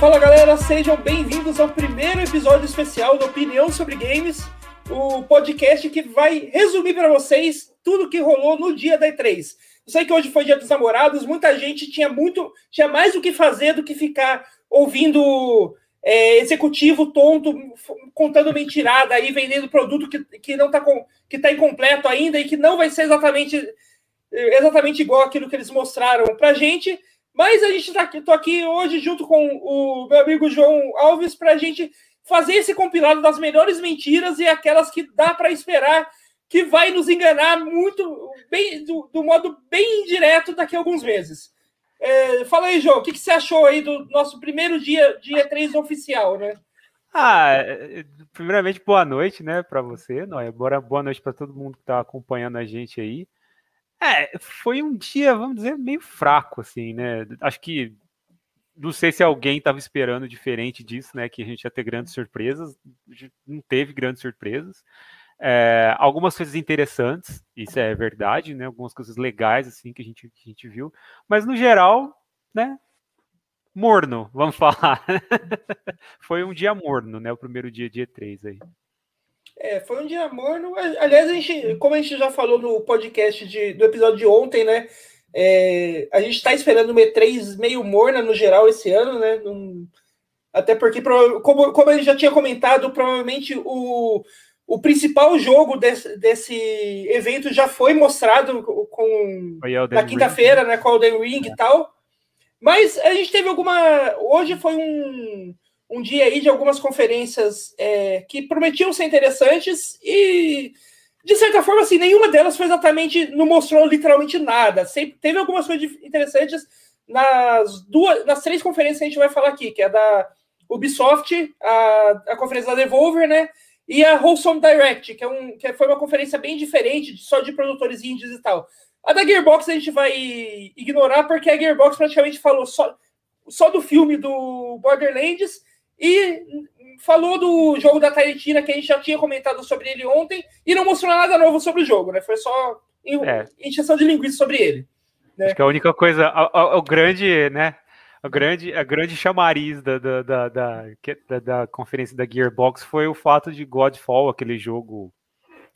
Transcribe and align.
Fala 0.00 0.16
galera, 0.20 0.56
sejam 0.56 0.96
bem-vindos 0.96 1.58
ao 1.58 1.70
primeiro 1.70 2.20
episódio 2.20 2.64
especial 2.64 3.18
do 3.18 3.24
Opinião 3.24 3.68
sobre 3.68 3.96
Games, 3.96 4.44
o 4.88 5.24
podcast 5.24 5.90
que 5.90 6.02
vai 6.02 6.50
resumir 6.52 6.94
para 6.94 7.08
vocês 7.08 7.74
tudo 7.82 8.08
que 8.08 8.20
rolou 8.20 8.56
no 8.56 8.76
dia 8.76 8.96
da 8.96 9.08
E3. 9.08 9.56
Eu 9.84 9.92
sei 9.92 10.04
que 10.04 10.12
hoje 10.12 10.30
foi 10.30 10.44
dia 10.44 10.56
dos 10.56 10.68
namorados, 10.68 11.26
muita 11.26 11.58
gente 11.58 11.90
tinha 11.90 12.08
muito, 12.08 12.52
tinha 12.70 12.86
mais 12.86 13.16
o 13.16 13.20
que 13.20 13.32
fazer 13.32 13.72
do 13.72 13.82
que 13.82 13.92
ficar 13.92 14.46
ouvindo 14.70 15.76
é, 16.00 16.38
executivo 16.38 17.06
tonto 17.06 17.52
contando 18.14 18.54
mentirada 18.54 19.16
aí, 19.16 19.32
vendendo 19.32 19.68
produto 19.68 20.08
que, 20.08 20.20
que 20.38 20.56
não 20.56 20.70
tá 20.70 20.80
com, 20.80 21.04
que 21.28 21.40
tá 21.40 21.50
incompleto 21.50 22.06
ainda 22.06 22.38
e 22.38 22.44
que 22.44 22.56
não 22.56 22.76
vai 22.76 22.88
ser 22.88 23.02
exatamente 23.02 23.68
exatamente 24.30 25.02
igual 25.02 25.22
aquilo 25.22 25.48
que 25.48 25.56
eles 25.56 25.70
mostraram 25.70 26.36
pra 26.36 26.54
gente. 26.54 27.00
Mas 27.38 27.62
a 27.62 27.68
gente 27.68 27.86
está 27.86 28.02
aqui, 28.02 28.20
tô 28.20 28.32
aqui 28.32 28.66
hoje 28.66 28.98
junto 28.98 29.24
com 29.24 29.46
o 29.62 30.08
meu 30.08 30.20
amigo 30.22 30.50
João 30.50 30.92
Alves 30.96 31.36
para 31.36 31.52
a 31.52 31.56
gente 31.56 31.88
fazer 32.24 32.54
esse 32.54 32.74
compilado 32.74 33.22
das 33.22 33.38
melhores 33.38 33.80
mentiras 33.80 34.40
e 34.40 34.48
aquelas 34.48 34.90
que 34.90 35.04
dá 35.14 35.32
para 35.32 35.52
esperar 35.52 36.10
que 36.48 36.64
vai 36.64 36.90
nos 36.90 37.08
enganar 37.08 37.64
muito, 37.64 38.32
bem, 38.50 38.84
do, 38.84 39.08
do, 39.12 39.22
modo 39.22 39.56
bem 39.70 40.02
indireto 40.02 40.52
daqui 40.52 40.74
a 40.74 40.80
alguns 40.80 41.04
meses. 41.04 41.52
É, 42.00 42.44
fala 42.46 42.66
aí, 42.66 42.80
João, 42.80 42.98
o 42.98 43.02
que, 43.02 43.12
que, 43.12 43.20
você 43.20 43.30
achou 43.30 43.66
aí 43.66 43.82
do 43.82 44.04
nosso 44.06 44.40
primeiro 44.40 44.80
dia, 44.80 45.16
dia 45.22 45.48
3 45.48 45.76
oficial, 45.76 46.38
né? 46.38 46.58
Ah, 47.14 47.58
primeiramente, 48.32 48.82
boa 48.84 49.04
noite, 49.04 49.44
né, 49.44 49.62
para 49.62 49.80
você, 49.80 50.26
Noia. 50.26 50.50
Boa 50.50 51.04
noite 51.04 51.22
para 51.22 51.32
todo 51.32 51.54
mundo 51.54 51.76
que 51.76 51.82
está 51.82 52.00
acompanhando 52.00 52.58
a 52.58 52.64
gente 52.64 53.00
aí. 53.00 53.28
É, 54.00 54.38
foi 54.38 54.82
um 54.82 54.96
dia, 54.96 55.34
vamos 55.34 55.56
dizer, 55.56 55.76
meio 55.76 56.00
fraco, 56.00 56.60
assim, 56.60 56.92
né? 56.94 57.26
Acho 57.40 57.60
que 57.60 57.96
não 58.76 58.92
sei 58.92 59.10
se 59.10 59.22
alguém 59.22 59.58
estava 59.58 59.78
esperando 59.78 60.28
diferente 60.28 60.84
disso, 60.84 61.16
né? 61.16 61.28
Que 61.28 61.42
a 61.42 61.44
gente 61.44 61.64
ia 61.64 61.70
ter 61.70 61.82
grandes 61.82 62.12
surpresas. 62.12 62.78
Não 63.46 63.60
teve 63.62 63.92
grandes 63.92 64.22
surpresas. 64.22 64.84
É, 65.40 65.94
algumas 65.98 66.36
coisas 66.36 66.54
interessantes, 66.54 67.44
isso 67.56 67.78
é 67.78 67.94
verdade, 67.94 68.54
né? 68.54 68.66
Algumas 68.66 68.94
coisas 68.94 69.16
legais, 69.16 69.66
assim, 69.66 69.92
que 69.92 70.02
a 70.02 70.04
gente, 70.04 70.28
que 70.30 70.42
a 70.46 70.48
gente 70.48 70.68
viu. 70.68 70.92
Mas 71.28 71.44
no 71.44 71.56
geral, 71.56 72.14
né? 72.54 72.78
Morno, 73.74 74.30
vamos 74.32 74.54
falar. 74.56 75.04
Foi 76.20 76.44
um 76.44 76.54
dia 76.54 76.74
morno, 76.74 77.18
né? 77.18 77.32
O 77.32 77.36
primeiro 77.36 77.70
dia, 77.70 77.90
dia 77.90 78.06
3 78.06 78.44
aí. 78.44 78.58
É, 79.60 79.80
foi 79.80 80.02
um 80.02 80.06
dia 80.06 80.28
morno. 80.28 80.74
Aliás, 80.76 81.28
a 81.28 81.32
gente, 81.32 81.76
como 81.76 81.94
a 81.94 82.00
gente 82.00 82.16
já 82.16 82.30
falou 82.30 82.58
no 82.58 82.80
podcast 82.82 83.46
de, 83.46 83.74
do 83.74 83.84
episódio 83.84 84.18
de 84.18 84.26
ontem, 84.26 84.64
né? 84.64 84.88
É, 85.34 86.08
a 86.12 86.20
gente 86.20 86.36
está 86.36 86.54
esperando 86.54 86.90
uma 86.90 87.00
E3 87.00 87.58
meio 87.58 87.82
morna 87.82 88.22
no 88.22 88.34
geral 88.34 88.68
esse 88.68 88.90
ano, 88.90 89.18
né? 89.18 89.40
Até 90.52 90.74
porque, 90.74 91.02
como, 91.42 91.72
como 91.72 91.90
a 91.90 91.94
gente 91.94 92.06
já 92.06 92.16
tinha 92.16 92.30
comentado, 92.30 92.90
provavelmente 92.90 93.60
o, 93.64 94.24
o 94.66 94.80
principal 94.80 95.38
jogo 95.38 95.76
desse, 95.76 96.16
desse 96.18 96.54
evento 97.10 97.52
já 97.52 97.66
foi 97.66 97.94
mostrado 97.94 98.62
com 98.62 99.58
na 99.90 100.04
quinta-feira, 100.04 100.62
né? 100.62 100.76
Com 100.76 100.90
o 100.90 100.94
Elden 100.94 101.20
Ring 101.20 101.46
é. 101.46 101.52
e 101.52 101.56
tal. 101.56 101.92
Mas 102.60 102.96
a 102.98 103.12
gente 103.12 103.32
teve 103.32 103.48
alguma. 103.48 104.14
Hoje 104.18 104.56
foi 104.56 104.74
um 104.76 105.54
um 105.90 106.02
dia 106.02 106.24
aí 106.24 106.40
de 106.40 106.48
algumas 106.48 106.78
conferências 106.78 107.74
é, 107.78 108.22
que 108.28 108.42
prometiam 108.42 108.92
ser 108.92 109.04
interessantes 109.04 109.98
e, 110.02 110.72
de 111.24 111.36
certa 111.36 111.62
forma, 111.62 111.82
assim, 111.82 111.98
nenhuma 111.98 112.28
delas 112.28 112.56
foi 112.56 112.66
exatamente, 112.66 113.30
não 113.30 113.46
mostrou 113.46 113.86
literalmente 113.86 114.38
nada. 114.38 114.84
Sempre, 114.84 115.18
teve 115.18 115.38
algumas 115.38 115.66
coisas 115.66 115.90
interessantes 116.02 116.66
nas 117.06 117.82
duas, 117.86 118.26
nas 118.26 118.42
três 118.42 118.62
conferências 118.62 118.98
que 118.98 119.04
a 119.04 119.08
gente 119.08 119.18
vai 119.18 119.30
falar 119.30 119.48
aqui, 119.48 119.70
que 119.70 119.82
é 119.82 119.88
da 119.88 120.28
Ubisoft, 120.68 121.54
a, 121.62 122.22
a 122.28 122.36
conferência 122.36 122.70
da 122.70 122.82
Devolver, 122.82 123.26
né? 123.26 123.48
E 123.88 124.04
a 124.04 124.20
Wholesome 124.20 124.60
Direct, 124.60 125.14
que, 125.14 125.24
é 125.24 125.26
um, 125.28 125.56
que 125.56 125.72
foi 125.72 125.86
uma 125.86 125.98
conferência 125.98 126.38
bem 126.38 126.58
diferente, 126.58 127.16
só 127.16 127.40
de 127.40 127.52
produtores 127.52 128.04
indies 128.04 128.30
e 128.30 128.42
tal. 128.42 128.68
A 129.02 129.14
da 129.14 129.24
Gearbox 129.24 129.66
a 129.70 129.72
gente 129.72 129.90
vai 129.90 130.12
ignorar, 130.76 131.24
porque 131.24 131.48
a 131.48 131.56
Gearbox 131.56 131.96
praticamente 131.96 132.38
falou 132.38 132.66
só, 132.66 132.94
só 133.48 133.70
do 133.70 133.80
filme 133.80 134.18
do 134.18 134.78
Borderlands 134.82 135.62
e 135.98 136.42
falou 137.00 137.38
do 137.38 137.80
jogo 137.80 137.98
da 137.98 138.10
Tarentina, 138.10 138.62
que 138.62 138.72
a 138.72 138.74
gente 138.74 138.86
já 138.86 138.98
tinha 139.00 139.18
comentado 139.18 139.62
sobre 139.64 139.88
ele 139.88 140.06
ontem, 140.06 140.44
e 140.66 140.74
não 140.74 140.84
mostrou 140.84 141.12
nada 141.12 141.38
novo 141.38 141.60
sobre 141.60 141.82
o 141.82 141.84
jogo, 141.84 142.12
né? 142.12 142.20
Foi 142.20 142.36
só 142.36 142.80
é. 143.06 143.44
de 143.96 144.04
linguiça 144.04 144.36
sobre 144.36 144.56
ele. 144.56 144.88
Né? 145.36 145.46
Acho 145.46 145.56
que 145.56 145.62
a 145.62 145.66
única 145.66 145.94
coisa, 145.94 146.32
o 146.74 146.82
grande, 146.82 147.48
né? 147.50 147.76
A 148.20 148.28
grande, 148.28 148.74
a 148.74 148.82
grande 148.82 149.16
chamariz 149.16 149.80
da, 149.80 149.98
da, 149.98 150.22
da, 150.22 150.48
da, 150.48 151.38
da 151.40 151.66
conferência 151.68 152.16
da 152.16 152.26
Gearbox 152.28 152.82
foi 152.82 153.06
o 153.06 153.14
fato 153.14 153.52
de 153.52 153.64
Godfall, 153.64 154.28
aquele 154.28 154.58
jogo 154.58 155.12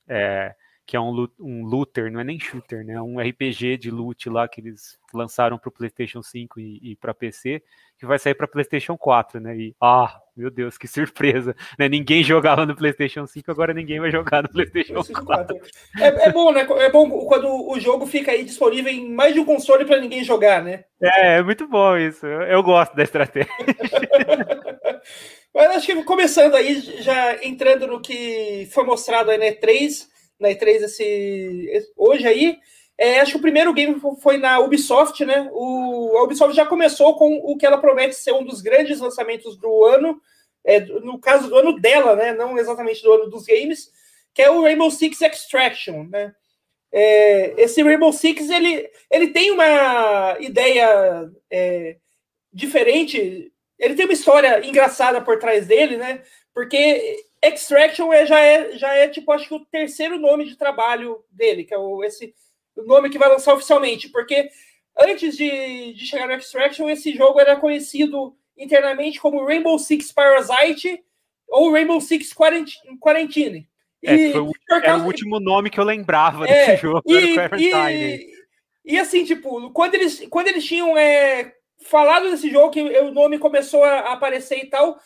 é, 0.09 0.53
que 0.93 0.97
é 0.97 1.01
um, 1.01 1.27
um 1.41 1.65
looter, 1.65 2.13
não 2.13 2.21
é 2.21 2.25
nem 2.25 2.39
shooter, 2.39 2.85
né? 2.85 3.01
Um 3.01 3.19
RPG 3.19 3.79
de 3.79 3.91
loot 3.91 4.29
lá 4.29 4.47
que 4.47 4.61
eles 4.61 4.99
lançaram 5.15 5.57
para 5.57 5.71
o 5.71 5.73
PlayStation 5.73 6.23
5 6.23 6.61
e, 6.61 6.81
e 6.83 6.97
para 6.97 7.15
PC, 7.15 7.63
que 7.99 8.05
vai 8.05 8.19
sair 8.19 8.35
para 8.35 8.47
PlayStation 8.47 8.95
4, 8.99 9.41
né? 9.41 9.57
E 9.57 9.75
ah, 9.81 10.21
meu 10.37 10.51
Deus, 10.51 10.77
que 10.77 10.87
surpresa! 10.93 11.57
Né? 11.79 11.89
Ninguém 11.89 12.23
jogava 12.23 12.67
no 12.67 12.77
PlayStation 12.77 13.27
5, 13.27 13.51
agora 13.51 13.73
ninguém 13.73 14.01
vai 14.01 14.11
jogar 14.11 14.43
no 14.43 14.51
PlayStation 14.51 15.03
4. 15.03 15.57
É, 15.99 16.27
é 16.27 16.31
bom, 16.31 16.53
né? 16.53 16.69
É 16.81 16.91
bom 16.91 17.09
quando 17.25 17.49
o 17.71 17.81
jogo 17.81 18.05
fica 18.05 18.31
aí 18.31 18.45
disponível 18.45 18.93
em 18.93 19.11
mais 19.11 19.33
de 19.33 19.41
um 19.41 19.47
console 19.47 19.87
para 19.87 19.99
ninguém 19.99 20.23
jogar, 20.23 20.63
né? 20.63 20.85
É, 21.01 21.39
é 21.39 21.43
muito 21.43 21.67
bom 21.67 21.97
isso. 21.97 22.27
Eu 22.27 22.63
gosto 22.63 22.95
da 22.95 23.03
estratégia. 23.03 23.51
Mas 25.55 25.71
acho 25.71 25.87
que 25.87 26.05
começando 26.05 26.55
aí, 26.55 26.79
já 27.01 27.43
entrando 27.43 27.87
no 27.87 28.03
que 28.03 28.69
foi 28.71 28.85
mostrado 28.85 29.31
aí 29.31 29.39
na 29.39 29.47
E3, 29.47 30.12
na 30.43 30.51
E3 30.51 30.83
esse, 30.85 31.93
hoje 31.97 32.27
aí. 32.27 32.59
É, 32.99 33.21
acho 33.21 33.33
que 33.33 33.39
o 33.39 33.43
primeiro 33.43 33.73
game 33.73 33.99
foi 34.21 34.37
na 34.37 34.61
Ubisoft, 34.61 35.25
né? 35.25 35.49
O, 35.53 36.17
a 36.19 36.25
Ubisoft 36.25 36.55
já 36.55 36.67
começou 36.67 37.17
com 37.17 37.37
o 37.37 37.57
que 37.57 37.65
ela 37.65 37.79
promete 37.79 38.15
ser 38.15 38.33
um 38.33 38.45
dos 38.45 38.61
grandes 38.61 39.01
lançamentos 39.01 39.57
do 39.57 39.85
ano, 39.87 40.21
é, 40.65 40.81
no 40.81 41.19
caso 41.19 41.49
do 41.49 41.57
ano 41.57 41.81
dela, 41.81 42.15
né? 42.15 42.33
Não 42.35 42.59
exatamente 42.59 43.03
do 43.03 43.13
ano 43.13 43.31
dos 43.31 43.45
games, 43.45 43.91
que 44.35 44.43
é 44.43 44.51
o 44.51 44.63
Rainbow 44.63 44.91
Six 44.91 45.21
Extraction, 45.21 46.05
né? 46.05 46.35
É, 46.93 47.55
esse 47.63 47.83
Rainbow 47.83 48.13
Six 48.13 48.51
ele, 48.51 48.89
ele 49.11 49.29
tem 49.29 49.51
uma 49.51 50.37
ideia 50.39 51.31
é, 51.51 51.97
diferente, 52.53 53.51
ele 53.79 53.95
tem 53.95 54.05
uma 54.05 54.13
história 54.13 54.65
engraçada 54.65 55.21
por 55.23 55.39
trás 55.39 55.67
dele, 55.67 55.97
né? 55.97 56.23
Porque 56.53 57.25
Extraction 57.43 58.13
é, 58.13 58.25
já, 58.25 58.39
é, 58.41 58.79
já 58.79 58.95
é, 58.95 59.09
tipo, 59.09 59.33
acho 59.33 59.49
que 59.49 59.55
o 59.55 59.65
terceiro 59.67 60.19
nome 60.19 60.45
de 60.45 60.57
trabalho 60.57 61.25
dele, 61.31 61.65
que 61.65 61.75
é 61.75 61.79
o, 61.79 62.05
esse 62.05 62.35
o 62.77 62.85
nome 62.85 63.11
que 63.11 63.19
vai 63.19 63.29
lançar 63.29 63.55
oficialmente, 63.55 64.09
porque 64.09 64.49
antes 64.99 65.37
de, 65.37 65.93
de 65.93 66.07
chegar 66.07 66.27
no 66.27 66.35
Extraction, 66.35 66.89
esse 66.89 67.13
jogo 67.13 67.41
era 67.41 67.57
conhecido 67.57 68.35
internamente 68.57 69.21
como 69.21 69.45
Rainbow 69.45 69.79
Six 69.79 70.13
Parasite 70.13 71.03
ou 71.49 71.73
Rainbow 71.73 72.01
Six 72.01 72.33
Quarantine. 72.33 73.69
É, 74.05 74.33
foi 74.33 74.41
o, 74.41 74.53
é 74.83 74.95
o 74.95 75.05
último 75.05 75.39
nome 75.39 75.71
que 75.71 75.79
eu 75.79 75.85
lembrava 75.85 76.47
é, 76.47 76.67
desse 76.67 76.83
jogo. 76.83 77.03
E, 77.07 77.37
e, 77.59 78.27
e, 78.85 78.99
assim, 78.99 79.25
tipo, 79.25 79.71
quando 79.71 79.95
eles, 79.95 80.27
quando 80.29 80.49
eles 80.49 80.65
tinham 80.65 80.97
é, 80.99 81.55
falado 81.85 82.29
desse 82.29 82.51
jogo, 82.51 82.71
que 82.71 82.83
o 82.83 83.13
nome 83.13 83.39
começou 83.39 83.85
a 83.85 84.13
aparecer 84.13 84.59
e 84.59 84.67
tal, 84.67 84.99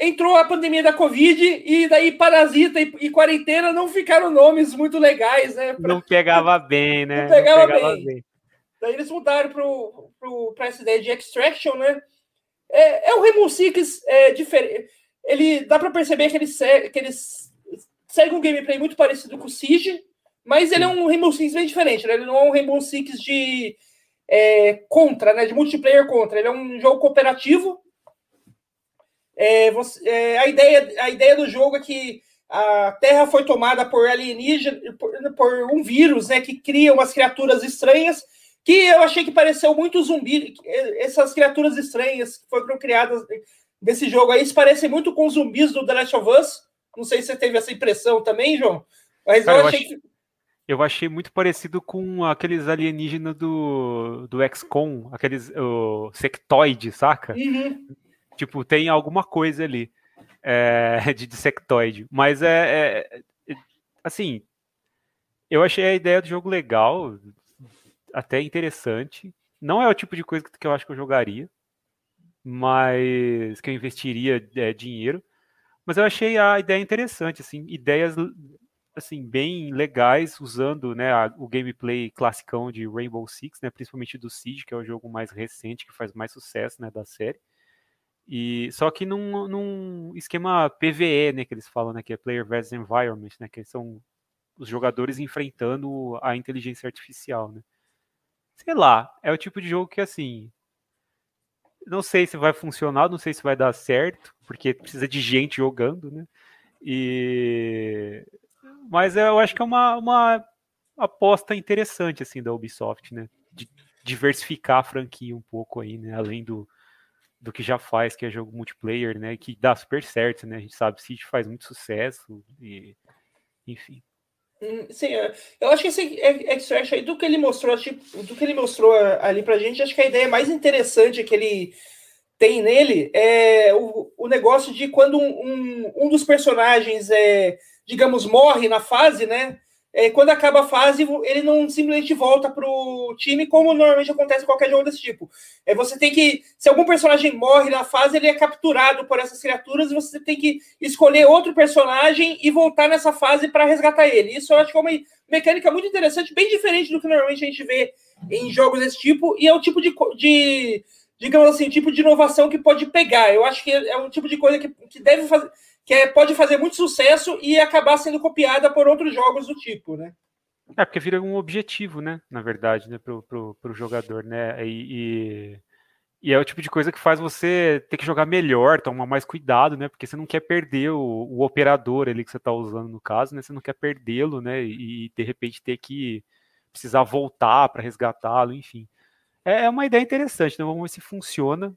entrou 0.00 0.34
a 0.34 0.44
pandemia 0.44 0.82
da 0.82 0.94
Covid 0.94 1.62
e 1.64 1.86
daí 1.86 2.10
Parasita 2.12 2.80
e, 2.80 2.92
e 3.00 3.10
Quarentena 3.10 3.70
não 3.70 3.86
ficaram 3.86 4.30
nomes 4.30 4.74
muito 4.74 4.98
legais, 4.98 5.54
né? 5.54 5.74
Pra... 5.74 5.88
Não 5.88 6.00
pegava 6.00 6.58
bem, 6.58 7.04
né? 7.04 7.24
Não 7.28 7.28
pegava, 7.28 7.66
não 7.66 7.74
pegava 7.74 7.94
bem. 7.96 8.04
bem. 8.06 8.24
Daí 8.80 8.94
eles 8.94 9.10
mudaram 9.10 9.50
para 10.54 10.66
essa 10.66 10.80
ideia 10.80 11.02
de 11.02 11.10
Extraction, 11.10 11.74
né? 11.74 12.00
É, 12.72 13.10
é 13.10 13.14
um 13.14 13.20
Rainbow 13.20 13.48
Six 13.50 14.02
é, 14.06 14.32
diferente. 14.32 14.88
Ele 15.22 15.66
dá 15.66 15.78
para 15.78 15.90
perceber 15.90 16.30
que 16.30 16.36
ele, 16.36 16.46
segue, 16.46 16.88
que 16.88 16.98
ele 16.98 17.10
segue 18.08 18.34
um 18.34 18.40
gameplay 18.40 18.78
muito 18.78 18.96
parecido 18.96 19.36
com 19.36 19.46
o 19.46 19.50
Siege, 19.50 20.02
mas 20.42 20.72
ele 20.72 20.84
é 20.84 20.88
um 20.88 21.06
Rainbow 21.06 21.30
Six 21.30 21.52
bem 21.52 21.66
diferente. 21.66 22.06
Né? 22.06 22.14
Ele 22.14 22.24
não 22.24 22.36
é 22.36 22.42
um 22.44 22.52
Rainbow 22.52 22.80
Six 22.80 23.20
de 23.20 23.76
é, 24.26 24.80
contra, 24.88 25.34
né? 25.34 25.44
De 25.44 25.52
multiplayer 25.52 26.06
contra. 26.06 26.38
Ele 26.38 26.48
é 26.48 26.52
um 26.52 26.80
jogo 26.80 27.00
cooperativo 27.00 27.78
é, 29.40 29.70
você, 29.70 30.06
é, 30.06 30.36
a, 30.36 30.46
ideia, 30.46 30.92
a 30.98 31.08
ideia 31.08 31.34
do 31.34 31.48
jogo 31.48 31.74
é 31.74 31.80
que 31.80 32.22
a 32.46 32.92
Terra 33.00 33.26
foi 33.26 33.42
tomada 33.42 33.86
por 33.86 34.06
alienígenas, 34.06 34.78
por, 34.98 35.10
por, 35.32 35.72
um 35.72 35.82
vírus, 35.82 36.28
né, 36.28 36.42
que 36.42 36.60
cria 36.60 36.92
umas 36.92 37.14
criaturas 37.14 37.62
estranhas, 37.62 38.22
que 38.62 38.72
eu 38.72 39.00
achei 39.00 39.24
que 39.24 39.32
pareceu 39.32 39.74
muito 39.74 40.02
zumbi. 40.02 40.52
Essas 40.98 41.32
criaturas 41.32 41.78
estranhas 41.78 42.36
que 42.36 42.48
foram 42.50 42.78
criadas 42.78 43.22
desse 43.80 44.10
jogo 44.10 44.30
aí, 44.30 44.44
se 44.44 44.52
parecem 44.52 44.90
muito 44.90 45.14
com 45.14 45.26
os 45.26 45.32
zumbis 45.32 45.72
do 45.72 45.86
The 45.86 45.94
Last 45.94 46.16
of 46.16 46.28
Us. 46.28 46.60
Não 46.94 47.04
sei 47.04 47.22
se 47.22 47.28
você 47.28 47.36
teve 47.36 47.56
essa 47.56 47.72
impressão 47.72 48.22
também, 48.22 48.58
João, 48.58 48.84
mas 49.26 49.46
Cara, 49.46 49.60
eu, 49.60 49.66
achei 49.68 49.84
que... 49.84 49.98
Eu 50.68 50.82
achei 50.82 51.08
muito 51.08 51.32
parecido 51.32 51.80
com 51.80 52.26
aqueles 52.26 52.68
alienígenas 52.68 53.34
do, 53.34 54.26
do 54.28 54.38
XCOM, 54.54 55.08
aqueles 55.12 55.50
o 55.56 56.10
sectoide, 56.12 56.92
saca? 56.92 57.34
Uhum. 57.34 57.86
Tipo, 58.40 58.64
tem 58.64 58.88
alguma 58.88 59.22
coisa 59.22 59.64
ali 59.64 59.92
é, 60.42 60.98
de 61.12 61.26
dissectoide. 61.26 62.06
Mas 62.10 62.40
é, 62.40 63.02
é, 63.12 63.22
é, 63.48 63.54
Assim, 64.02 64.42
eu 65.50 65.62
achei 65.62 65.84
a 65.84 65.94
ideia 65.94 66.22
do 66.22 66.28
jogo 66.28 66.48
legal, 66.48 67.18
até 68.14 68.40
interessante. 68.40 69.30
Não 69.60 69.82
é 69.82 69.88
o 69.88 69.94
tipo 69.94 70.16
de 70.16 70.24
coisa 70.24 70.46
que 70.58 70.66
eu 70.66 70.72
acho 70.72 70.86
que 70.86 70.92
eu 70.92 70.96
jogaria, 70.96 71.50
mas 72.42 73.60
que 73.60 73.68
eu 73.68 73.74
investiria 73.74 74.48
é, 74.56 74.72
dinheiro. 74.72 75.22
Mas 75.84 75.98
eu 75.98 76.04
achei 76.04 76.38
a 76.38 76.58
ideia 76.58 76.80
interessante, 76.80 77.42
assim, 77.42 77.66
ideias 77.68 78.16
assim 78.96 79.22
bem 79.28 79.70
legais 79.74 80.40
usando 80.40 80.94
né, 80.94 81.12
a, 81.12 81.30
o 81.36 81.46
gameplay 81.46 82.10
classicão 82.10 82.72
de 82.72 82.88
Rainbow 82.88 83.28
Six, 83.28 83.60
né, 83.62 83.70
principalmente 83.70 84.16
do 84.16 84.30
Siege, 84.30 84.64
que 84.64 84.72
é 84.72 84.76
o 84.78 84.84
jogo 84.84 85.10
mais 85.10 85.30
recente 85.30 85.86
que 85.86 85.92
faz 85.92 86.14
mais 86.14 86.32
sucesso 86.32 86.80
né, 86.80 86.90
da 86.90 87.04
série. 87.04 87.38
E 88.26 88.70
só 88.72 88.90
que 88.90 89.04
num, 89.04 89.48
num 89.48 90.12
esquema 90.16 90.70
PVE, 90.70 91.32
né, 91.32 91.44
que 91.44 91.54
eles 91.54 91.66
falam, 91.68 91.92
né, 91.92 92.02
que 92.02 92.12
é 92.12 92.16
Player 92.16 92.46
versus 92.46 92.72
Environment, 92.72 93.30
né, 93.40 93.48
que 93.48 93.64
são 93.64 94.00
os 94.56 94.68
jogadores 94.68 95.18
enfrentando 95.18 96.18
a 96.22 96.36
inteligência 96.36 96.86
artificial, 96.86 97.50
né? 97.50 97.62
Sei 98.56 98.74
lá, 98.74 99.10
é 99.22 99.32
o 99.32 99.38
tipo 99.38 99.60
de 99.60 99.68
jogo 99.68 99.88
que 99.88 100.00
assim, 100.00 100.52
não 101.86 102.02
sei 102.02 102.26
se 102.26 102.36
vai 102.36 102.52
funcionar, 102.52 103.08
não 103.08 103.18
sei 103.18 103.32
se 103.32 103.42
vai 103.42 103.56
dar 103.56 103.72
certo, 103.72 104.34
porque 104.46 104.74
precisa 104.74 105.08
de 105.08 105.20
gente 105.20 105.56
jogando, 105.56 106.10
né? 106.10 106.26
E 106.82 108.26
mas 108.90 109.16
eu 109.16 109.38
acho 109.38 109.54
que 109.54 109.62
é 109.62 109.64
uma, 109.64 109.96
uma 109.96 110.44
aposta 110.96 111.54
interessante 111.54 112.22
assim 112.22 112.42
da 112.42 112.52
Ubisoft, 112.52 113.14
né? 113.14 113.28
De 113.52 113.68
diversificar 114.04 114.78
a 114.78 114.84
franquia 114.84 115.36
um 115.36 115.42
pouco 115.42 115.80
aí, 115.80 115.98
né? 115.98 116.14
Além 116.14 116.44
do, 116.44 116.68
do 117.40 117.52
que 117.52 117.62
já 117.62 117.78
faz, 117.78 118.14
que 118.14 118.26
é 118.26 118.30
jogo 118.30 118.54
multiplayer, 118.54 119.18
né? 119.18 119.36
Que 119.36 119.56
dá 119.58 119.74
super 119.74 120.02
certo, 120.02 120.46
né? 120.46 120.56
A 120.56 120.60
gente 120.60 120.76
sabe, 120.76 121.00
City 121.00 121.24
faz 121.24 121.46
muito 121.46 121.64
sucesso 121.64 122.42
e 122.60 122.94
enfim. 123.66 124.02
Hum, 124.62 124.86
sim, 124.90 125.14
é, 125.14 125.32
eu 125.58 125.70
acho 125.70 125.82
que 125.82 125.88
esse 125.88 126.20
extract 126.20 126.94
aí 126.94 127.00
do 127.00 127.16
que 127.16 127.24
ele 127.24 127.38
mostrou, 127.38 127.74
do 127.76 128.36
que 128.36 128.44
ele 128.44 128.52
mostrou 128.52 128.92
ali 128.92 129.42
pra 129.42 129.58
gente, 129.58 129.80
acho 129.80 129.94
que 129.94 130.02
a 130.02 130.06
ideia 130.06 130.28
mais 130.28 130.50
interessante 130.50 131.24
que 131.24 131.34
ele 131.34 131.74
tem 132.36 132.60
nele 132.62 133.10
é 133.14 133.72
o, 133.74 134.12
o 134.18 134.28
negócio 134.28 134.72
de 134.74 134.88
quando 134.88 135.18
um, 135.18 135.46
um, 135.46 135.92
um 135.96 136.08
dos 136.10 136.24
personagens 136.24 137.10
é, 137.10 137.58
digamos, 137.86 138.26
morre 138.26 138.68
na 138.68 138.80
fase, 138.80 139.26
né? 139.26 139.58
É, 139.92 140.08
quando 140.10 140.30
acaba 140.30 140.60
a 140.60 140.68
fase, 140.68 141.06
ele 141.24 141.42
não 141.42 141.68
simplesmente 141.68 142.14
volta 142.14 142.48
para 142.48 142.68
o 142.68 143.14
time, 143.16 143.46
como 143.46 143.74
normalmente 143.74 144.10
acontece 144.10 144.44
em 144.44 144.46
qualquer 144.46 144.70
jogo 144.70 144.84
desse 144.84 145.00
tipo. 145.00 145.28
É, 145.66 145.74
você 145.74 145.98
tem 145.98 146.12
que. 146.12 146.42
Se 146.58 146.68
algum 146.68 146.84
personagem 146.84 147.32
morre 147.32 147.70
na 147.70 147.82
fase, 147.82 148.16
ele 148.16 148.28
é 148.28 148.34
capturado 148.34 149.04
por 149.06 149.18
essas 149.18 149.40
criaturas, 149.40 149.90
e 149.90 149.94
você 149.94 150.20
tem 150.20 150.36
que 150.36 150.60
escolher 150.80 151.26
outro 151.26 151.52
personagem 151.52 152.38
e 152.40 152.50
voltar 152.50 152.88
nessa 152.88 153.12
fase 153.12 153.48
para 153.48 153.64
resgatar 153.64 154.06
ele. 154.06 154.36
Isso 154.36 154.52
eu 154.52 154.58
acho 154.58 154.70
que 154.70 154.78
é 154.78 154.80
uma 154.80 154.90
mecânica 155.28 155.70
muito 155.72 155.88
interessante, 155.88 156.34
bem 156.34 156.48
diferente 156.48 156.92
do 156.92 157.00
que 157.00 157.08
normalmente 157.08 157.44
a 157.44 157.48
gente 157.48 157.64
vê 157.64 157.92
em 158.30 158.52
jogos 158.52 158.80
desse 158.80 158.98
tipo, 158.98 159.34
e 159.38 159.48
é 159.48 159.54
o 159.54 159.60
tipo 159.60 159.80
de. 159.80 159.92
de 160.16 160.84
digamos 161.18 161.50
assim, 161.50 161.68
tipo 161.68 161.92
de 161.92 162.00
inovação 162.00 162.48
que 162.48 162.58
pode 162.58 162.86
pegar. 162.86 163.34
Eu 163.34 163.44
acho 163.44 163.62
que 163.62 163.70
é 163.70 163.96
um 163.98 164.08
tipo 164.08 164.28
de 164.28 164.38
coisa 164.38 164.58
que, 164.58 164.68
que 164.88 165.02
deve 165.02 165.26
fazer 165.26 165.50
que 165.90 165.94
é, 165.94 166.06
pode 166.06 166.36
fazer 166.36 166.56
muito 166.56 166.76
sucesso 166.76 167.36
e 167.42 167.58
acabar 167.58 167.96
sendo 167.96 168.20
copiada 168.20 168.72
por 168.72 168.86
outros 168.86 169.12
jogos 169.12 169.48
do 169.48 169.56
tipo, 169.56 169.96
né? 169.96 170.14
É, 170.76 170.84
porque 170.84 171.00
vira 171.00 171.20
um 171.20 171.34
objetivo, 171.34 172.00
né? 172.00 172.22
Na 172.30 172.40
verdade, 172.40 172.88
né? 172.88 172.96
Pro, 172.96 173.24
pro, 173.24 173.56
pro 173.60 173.74
jogador, 173.74 174.22
né? 174.22 174.64
E, 174.64 174.86
e, 174.88 175.60
e, 176.22 176.32
é 176.32 176.38
o 176.38 176.44
tipo 176.44 176.62
de 176.62 176.70
coisa 176.70 176.92
que 176.92 176.98
faz 177.00 177.18
você 177.18 177.84
ter 177.90 177.96
que 177.96 178.06
jogar 178.06 178.24
melhor, 178.24 178.80
tomar 178.80 179.04
mais 179.04 179.24
cuidado, 179.24 179.76
né? 179.76 179.88
Porque 179.88 180.06
você 180.06 180.14
não 180.14 180.26
quer 180.26 180.38
perder 180.38 180.90
o, 180.90 181.00
o 181.00 181.42
operador 181.42 182.08
ali 182.08 182.24
que 182.24 182.30
você 182.30 182.36
está 182.36 182.52
usando 182.52 182.88
no 182.88 183.00
caso, 183.00 183.34
né? 183.34 183.42
Você 183.42 183.52
não 183.52 183.60
quer 183.60 183.74
perdê-lo, 183.74 184.40
né? 184.40 184.62
E, 184.62 185.06
e 185.06 185.12
de 185.16 185.24
repente 185.24 185.60
ter 185.60 185.76
que 185.76 186.22
precisar 186.72 187.02
voltar 187.02 187.68
para 187.68 187.82
resgatá-lo, 187.82 188.52
enfim. 188.52 188.86
É, 189.44 189.64
é 189.64 189.68
uma 189.68 189.86
ideia 189.86 190.02
interessante, 190.02 190.56
né? 190.56 190.64
Vamos 190.64 190.82
ver 190.82 190.94
se 190.94 191.00
funciona, 191.00 191.74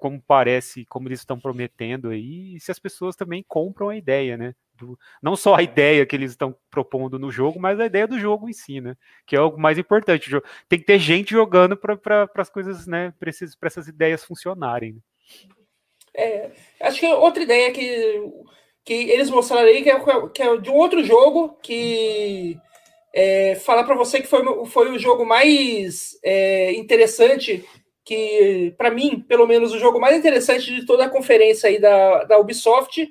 como 0.00 0.22
parece, 0.26 0.84
como 0.86 1.08
eles 1.08 1.20
estão 1.20 1.38
prometendo 1.38 2.10
aí, 2.10 2.56
e 2.56 2.60
se 2.60 2.70
as 2.70 2.78
pessoas 2.78 3.16
também 3.16 3.44
compram 3.46 3.88
a 3.88 3.96
ideia, 3.96 4.36
né? 4.36 4.54
Do, 4.74 4.98
não 5.22 5.34
só 5.34 5.54
a 5.54 5.62
ideia 5.62 6.04
que 6.04 6.14
eles 6.14 6.32
estão 6.32 6.54
propondo 6.70 7.18
no 7.18 7.30
jogo, 7.30 7.58
mas 7.58 7.80
a 7.80 7.86
ideia 7.86 8.06
do 8.06 8.18
jogo 8.18 8.48
em 8.48 8.52
si, 8.52 8.80
né? 8.80 8.94
Que 9.26 9.34
é 9.34 9.40
o 9.40 9.56
mais 9.56 9.78
importante. 9.78 10.30
Tem 10.68 10.78
que 10.78 10.84
ter 10.84 10.98
gente 10.98 11.30
jogando 11.30 11.76
para 11.76 12.28
as 12.36 12.50
coisas, 12.50 12.86
né? 12.86 13.12
Para 13.18 13.30
essas 13.66 13.88
ideias 13.88 14.24
funcionarem. 14.24 14.94
Né? 14.94 15.00
É, 16.14 16.50
acho 16.80 17.00
que 17.00 17.06
outra 17.06 17.42
ideia 17.42 17.72
que, 17.72 18.32
que 18.84 18.94
eles 18.94 19.30
mostraram 19.30 19.68
aí, 19.68 19.82
que 19.82 19.90
é, 19.90 20.28
que 20.28 20.42
é 20.42 20.56
de 20.56 20.70
um 20.70 20.74
outro 20.74 21.04
jogo 21.04 21.58
que 21.62 22.58
é, 23.14 23.54
falar 23.54 23.84
para 23.84 23.94
você 23.94 24.20
que 24.20 24.26
foi, 24.26 24.42
foi 24.66 24.90
o 24.90 24.98
jogo 24.98 25.24
mais 25.24 26.18
é, 26.22 26.72
interessante, 26.72 27.64
que 28.06 28.72
para 28.78 28.90
mim, 28.90 29.20
pelo 29.26 29.46
menos, 29.46 29.74
o 29.74 29.78
jogo 29.78 30.00
mais 30.00 30.16
interessante 30.16 30.72
de 30.72 30.86
toda 30.86 31.04
a 31.04 31.10
conferência 31.10 31.68
aí 31.68 31.80
da, 31.80 32.24
da 32.24 32.38
Ubisoft, 32.38 33.06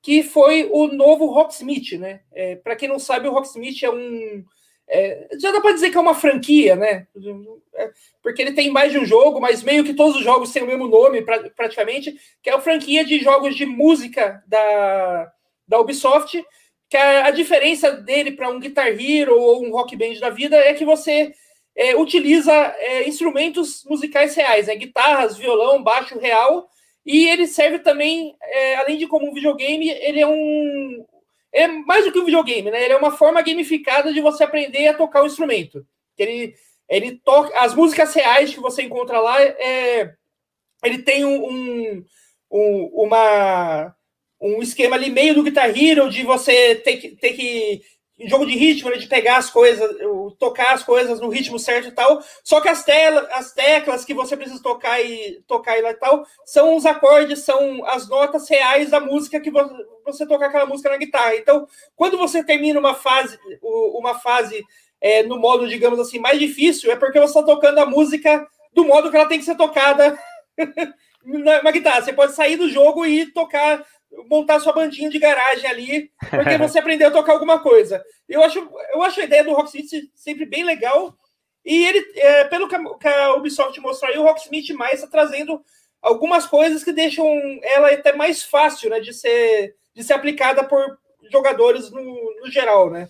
que 0.00 0.22
foi 0.22 0.70
o 0.72 0.86
novo 0.86 1.26
Rocksmith, 1.26 1.98
né? 1.98 2.20
É, 2.32 2.54
para 2.54 2.76
quem 2.76 2.88
não 2.88 2.98
sabe, 2.98 3.26
o 3.26 3.32
Rocksmith 3.32 3.82
é 3.82 3.90
um 3.90 4.44
é, 4.88 5.26
já 5.40 5.50
dá 5.50 5.60
para 5.60 5.72
dizer 5.72 5.90
que 5.90 5.98
é 5.98 6.00
uma 6.00 6.14
franquia, 6.14 6.76
né? 6.76 7.08
É, 7.74 7.90
porque 8.22 8.40
ele 8.40 8.52
tem 8.52 8.70
mais 8.70 8.92
de 8.92 8.98
um 8.98 9.04
jogo, 9.04 9.40
mas 9.40 9.64
meio 9.64 9.82
que 9.82 9.94
todos 9.94 10.16
os 10.16 10.22
jogos 10.22 10.52
têm 10.52 10.62
o 10.62 10.66
mesmo 10.66 10.86
nome, 10.86 11.22
pra, 11.22 11.50
praticamente, 11.50 12.14
que 12.40 12.48
é 12.48 12.54
a 12.54 12.60
franquia 12.60 13.04
de 13.04 13.18
jogos 13.18 13.56
de 13.56 13.66
música 13.66 14.44
da, 14.46 15.32
da 15.66 15.80
Ubisoft 15.80 16.40
que 16.88 16.96
a, 16.96 17.26
a 17.26 17.30
diferença 17.30 17.90
dele 17.90 18.32
para 18.32 18.48
um 18.48 18.60
Guitar 18.60 18.88
Hero 18.88 19.36
ou 19.36 19.64
um 19.64 19.72
Rock 19.72 19.96
Band 19.96 20.20
da 20.20 20.30
vida 20.30 20.56
é 20.56 20.72
que 20.72 20.84
você 20.84 21.32
é, 21.76 21.94
utiliza 21.94 22.52
é, 22.52 23.06
instrumentos 23.06 23.84
musicais 23.84 24.34
reais, 24.34 24.66
né? 24.66 24.74
guitarras, 24.74 25.36
violão, 25.36 25.82
baixo 25.82 26.18
real, 26.18 26.68
e 27.04 27.28
ele 27.28 27.46
serve 27.46 27.80
também, 27.80 28.34
é, 28.40 28.76
além 28.76 28.96
de 28.96 29.06
como 29.06 29.30
um 29.30 29.34
videogame, 29.34 29.90
ele 29.90 30.20
é 30.20 30.26
um 30.26 31.04
é 31.52 31.68
mais 31.68 32.04
do 32.04 32.12
que 32.12 32.18
um 32.18 32.24
videogame, 32.24 32.70
né? 32.70 32.84
Ele 32.84 32.92
é 32.92 32.96
uma 32.96 33.16
forma 33.16 33.40
gamificada 33.40 34.12
de 34.12 34.20
você 34.20 34.44
aprender 34.44 34.88
a 34.88 34.94
tocar 34.94 35.22
o 35.22 35.26
instrumento. 35.26 35.86
Ele, 36.18 36.54
ele 36.86 37.12
toca 37.24 37.58
as 37.58 37.74
músicas 37.74 38.12
reais 38.14 38.52
que 38.52 38.60
você 38.60 38.82
encontra 38.82 39.20
lá, 39.20 39.42
é, 39.42 40.12
ele 40.84 40.98
tem 40.98 41.24
um, 41.24 42.04
um, 42.50 42.90
uma 42.92 43.94
um 44.40 44.62
esquema 44.62 44.96
ali 44.96 45.10
meio 45.10 45.34
do 45.34 45.42
Guitar 45.42 45.70
Hero 45.70 46.10
de 46.10 46.22
você 46.22 46.74
ter 46.74 46.98
que, 46.98 47.08
ter 47.16 47.32
que 47.32 47.82
jogo 48.20 48.46
de 48.46 48.56
ritmo, 48.56 48.88
né, 48.88 48.96
de 48.96 49.06
pegar 49.06 49.36
as 49.36 49.50
coisas, 49.50 49.90
tocar 50.38 50.72
as 50.72 50.82
coisas 50.82 51.20
no 51.20 51.28
ritmo 51.28 51.58
certo 51.58 51.88
e 51.88 51.92
tal. 51.92 52.22
Só 52.42 52.60
que 52.60 52.68
as, 52.68 52.82
tela, 52.82 53.28
as 53.32 53.52
teclas 53.52 54.04
que 54.04 54.14
você 54.14 54.36
precisa 54.36 54.62
tocar 54.62 55.00
e 55.02 55.42
tocar 55.46 55.78
e 55.78 55.94
tal 55.94 56.26
são 56.44 56.76
os 56.76 56.86
acordes, 56.86 57.40
são 57.40 57.84
as 57.86 58.08
notas 58.08 58.48
reais 58.48 58.90
da 58.90 59.00
música 59.00 59.40
que 59.40 59.50
você, 59.50 59.74
você 60.04 60.26
tocar 60.26 60.46
aquela 60.46 60.66
música 60.66 60.88
na 60.88 60.96
guitarra. 60.96 61.36
Então, 61.36 61.68
quando 61.94 62.16
você 62.16 62.42
termina 62.42 62.80
uma 62.80 62.94
fase, 62.94 63.38
uma 63.62 64.18
fase 64.18 64.64
é, 65.00 65.22
no 65.22 65.38
modo, 65.38 65.68
digamos 65.68 66.00
assim, 66.00 66.18
mais 66.18 66.38
difícil, 66.38 66.90
é 66.90 66.96
porque 66.96 67.20
você 67.20 67.38
está 67.38 67.42
tocando 67.42 67.78
a 67.78 67.86
música 67.86 68.46
do 68.72 68.84
modo 68.84 69.10
que 69.10 69.16
ela 69.16 69.28
tem 69.28 69.38
que 69.38 69.44
ser 69.44 69.56
tocada 69.56 70.18
na, 71.24 71.70
guitarra. 71.70 72.02
Você 72.02 72.12
pode 72.12 72.32
sair 72.34 72.56
do 72.56 72.68
jogo 72.68 73.04
e 73.04 73.26
tocar 73.26 73.84
montar 74.28 74.60
sua 74.60 74.72
bandinha 74.72 75.10
de 75.10 75.18
garagem 75.18 75.68
ali, 75.68 76.10
porque 76.30 76.56
você 76.58 76.78
aprendeu 76.78 77.08
a 77.08 77.12
tocar 77.12 77.32
alguma 77.32 77.58
coisa. 77.60 78.04
Eu 78.28 78.42
acho, 78.42 78.58
eu 78.92 79.02
acho 79.02 79.20
a 79.20 79.24
ideia 79.24 79.44
do 79.44 79.52
Rocksmith 79.52 80.10
sempre 80.14 80.46
bem 80.46 80.64
legal. 80.64 81.16
E 81.64 81.84
ele, 81.84 82.04
é, 82.16 82.44
pelo 82.44 82.68
que 82.68 83.08
a 83.08 83.34
Ubisoft 83.34 83.80
mostrou 83.80 84.10
aí, 84.10 84.18
o 84.18 84.22
Rocksmith 84.22 84.72
mais 84.74 84.94
está 84.94 85.06
trazendo 85.08 85.60
algumas 86.00 86.46
coisas 86.46 86.84
que 86.84 86.92
deixam 86.92 87.26
ela 87.62 87.90
até 87.90 88.14
mais 88.14 88.42
fácil 88.42 88.90
né, 88.90 89.00
de, 89.00 89.12
ser, 89.12 89.74
de 89.94 90.04
ser 90.04 90.12
aplicada 90.12 90.62
por 90.62 90.98
jogadores 91.30 91.90
no, 91.90 92.02
no 92.40 92.50
geral, 92.50 92.90
né? 92.90 93.08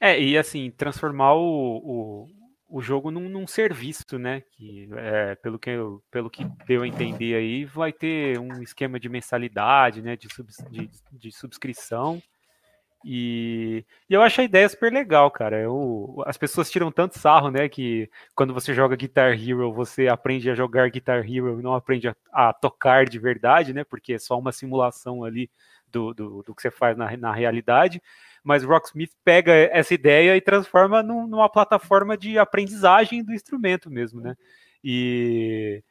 É, 0.00 0.20
e 0.20 0.38
assim, 0.38 0.70
transformar 0.70 1.34
o, 1.34 1.78
o, 1.78 2.28
o 2.68 2.82
jogo 2.82 3.10
num, 3.10 3.28
num, 3.28 3.46
serviço, 3.46 4.18
né? 4.18 4.42
Que 4.52 4.88
é, 4.96 5.34
pelo 5.36 5.58
que 5.58 5.70
eu, 5.70 6.02
pelo 6.10 6.28
que 6.28 6.44
deu 6.66 6.82
a 6.82 6.88
entender 6.88 7.34
aí, 7.34 7.64
vai 7.64 7.92
ter 7.92 8.38
um 8.38 8.62
esquema 8.62 9.00
de 9.00 9.08
mensalidade, 9.08 10.02
né? 10.02 10.16
De, 10.16 10.28
de, 10.70 10.90
de 11.10 11.32
subscrição. 11.32 12.22
E, 13.04 13.84
e, 14.10 14.14
eu 14.14 14.20
acho 14.20 14.40
a 14.40 14.44
ideia 14.44 14.68
super 14.68 14.92
legal, 14.92 15.30
cara. 15.30 15.58
Eu, 15.58 16.22
as 16.26 16.36
pessoas 16.36 16.70
tiram 16.70 16.92
tanto 16.92 17.18
sarro, 17.18 17.50
né? 17.50 17.68
Que 17.68 18.10
quando 18.34 18.52
você 18.52 18.74
joga 18.74 18.96
Guitar 18.96 19.32
Hero, 19.32 19.72
você 19.72 20.08
aprende 20.08 20.50
a 20.50 20.54
jogar 20.54 20.90
Guitar 20.90 21.24
Hero 21.24 21.58
e 21.58 21.62
não 21.62 21.74
aprende 21.74 22.08
a, 22.08 22.16
a 22.32 22.52
tocar 22.52 23.06
de 23.06 23.18
verdade, 23.18 23.72
né? 23.72 23.84
Porque 23.84 24.14
é 24.14 24.18
só 24.18 24.38
uma 24.38 24.52
simulação 24.52 25.24
ali 25.24 25.50
do, 25.90 26.12
do, 26.12 26.42
do 26.42 26.54
que 26.54 26.60
você 26.60 26.70
faz 26.70 26.96
na, 26.96 27.16
na 27.16 27.32
realidade 27.32 28.02
mas 28.42 28.64
o 28.64 28.68
Rocksmith 28.68 29.12
pega 29.24 29.52
essa 29.52 29.94
ideia 29.94 30.36
e 30.36 30.40
transforma 30.40 31.02
num, 31.02 31.26
numa 31.26 31.48
plataforma 31.48 32.16
de 32.16 32.38
aprendizagem 32.38 33.22
do 33.24 33.32
instrumento 33.32 33.90
mesmo, 33.90 34.20
né? 34.20 34.34
E, 34.82 35.82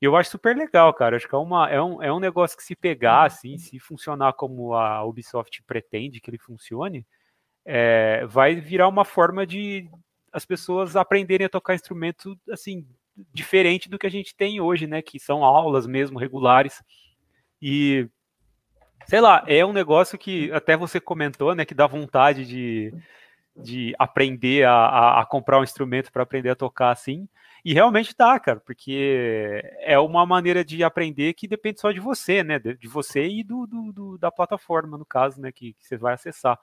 eu 0.00 0.14
acho 0.14 0.30
super 0.30 0.56
legal, 0.56 0.92
cara. 0.94 1.16
Acho 1.16 1.28
que 1.28 1.34
é, 1.34 1.38
uma, 1.38 1.70
é, 1.70 1.82
um, 1.82 2.02
é 2.02 2.12
um 2.12 2.20
negócio 2.20 2.56
que 2.56 2.62
se 2.62 2.76
pegar, 2.76 3.24
assim, 3.24 3.58
se 3.58 3.78
funcionar 3.78 4.34
como 4.34 4.74
a 4.74 5.04
Ubisoft 5.04 5.62
pretende 5.64 6.20
que 6.20 6.30
ele 6.30 6.38
funcione, 6.38 7.06
é, 7.64 8.24
vai 8.26 8.54
virar 8.56 8.88
uma 8.88 9.04
forma 9.04 9.46
de 9.46 9.88
as 10.32 10.44
pessoas 10.44 10.96
aprenderem 10.96 11.46
a 11.46 11.50
tocar 11.50 11.74
instrumento, 11.74 12.38
assim, 12.50 12.86
diferente 13.32 13.88
do 13.88 13.98
que 13.98 14.06
a 14.06 14.10
gente 14.10 14.36
tem 14.36 14.60
hoje, 14.60 14.86
né? 14.86 15.00
Que 15.00 15.18
são 15.18 15.42
aulas 15.42 15.86
mesmo, 15.86 16.18
regulares. 16.18 16.82
E, 17.60 18.08
sei 19.06 19.20
lá, 19.20 19.44
é 19.46 19.64
um 19.64 19.72
negócio 19.72 20.18
que 20.18 20.50
até 20.52 20.76
você 20.76 21.00
comentou, 21.00 21.54
né? 21.54 21.64
Que 21.64 21.74
dá 21.74 21.86
vontade 21.86 22.44
de, 22.44 22.92
de 23.56 23.94
aprender 23.98 24.64
a, 24.64 24.72
a, 24.72 25.22
a 25.22 25.26
comprar 25.26 25.60
um 25.60 25.64
instrumento 25.64 26.12
para 26.12 26.22
aprender 26.22 26.50
a 26.50 26.56
tocar 26.56 26.90
assim. 26.90 27.28
E 27.64 27.74
realmente 27.74 28.14
dá, 28.16 28.38
cara, 28.38 28.60
porque 28.60 29.60
é 29.80 29.98
uma 29.98 30.24
maneira 30.24 30.64
de 30.64 30.84
aprender 30.84 31.34
que 31.34 31.48
depende 31.48 31.80
só 31.80 31.90
de 31.90 31.98
você, 31.98 32.44
né? 32.44 32.58
De 32.58 32.86
você 32.86 33.26
e 33.26 33.42
do, 33.42 33.66
do, 33.66 33.92
do 33.92 34.18
da 34.18 34.30
plataforma, 34.30 34.96
no 34.96 35.04
caso, 35.04 35.40
né? 35.40 35.50
Que, 35.52 35.72
que, 35.74 35.86
você 35.86 35.96
vai 35.96 36.14
acessar. 36.14 36.58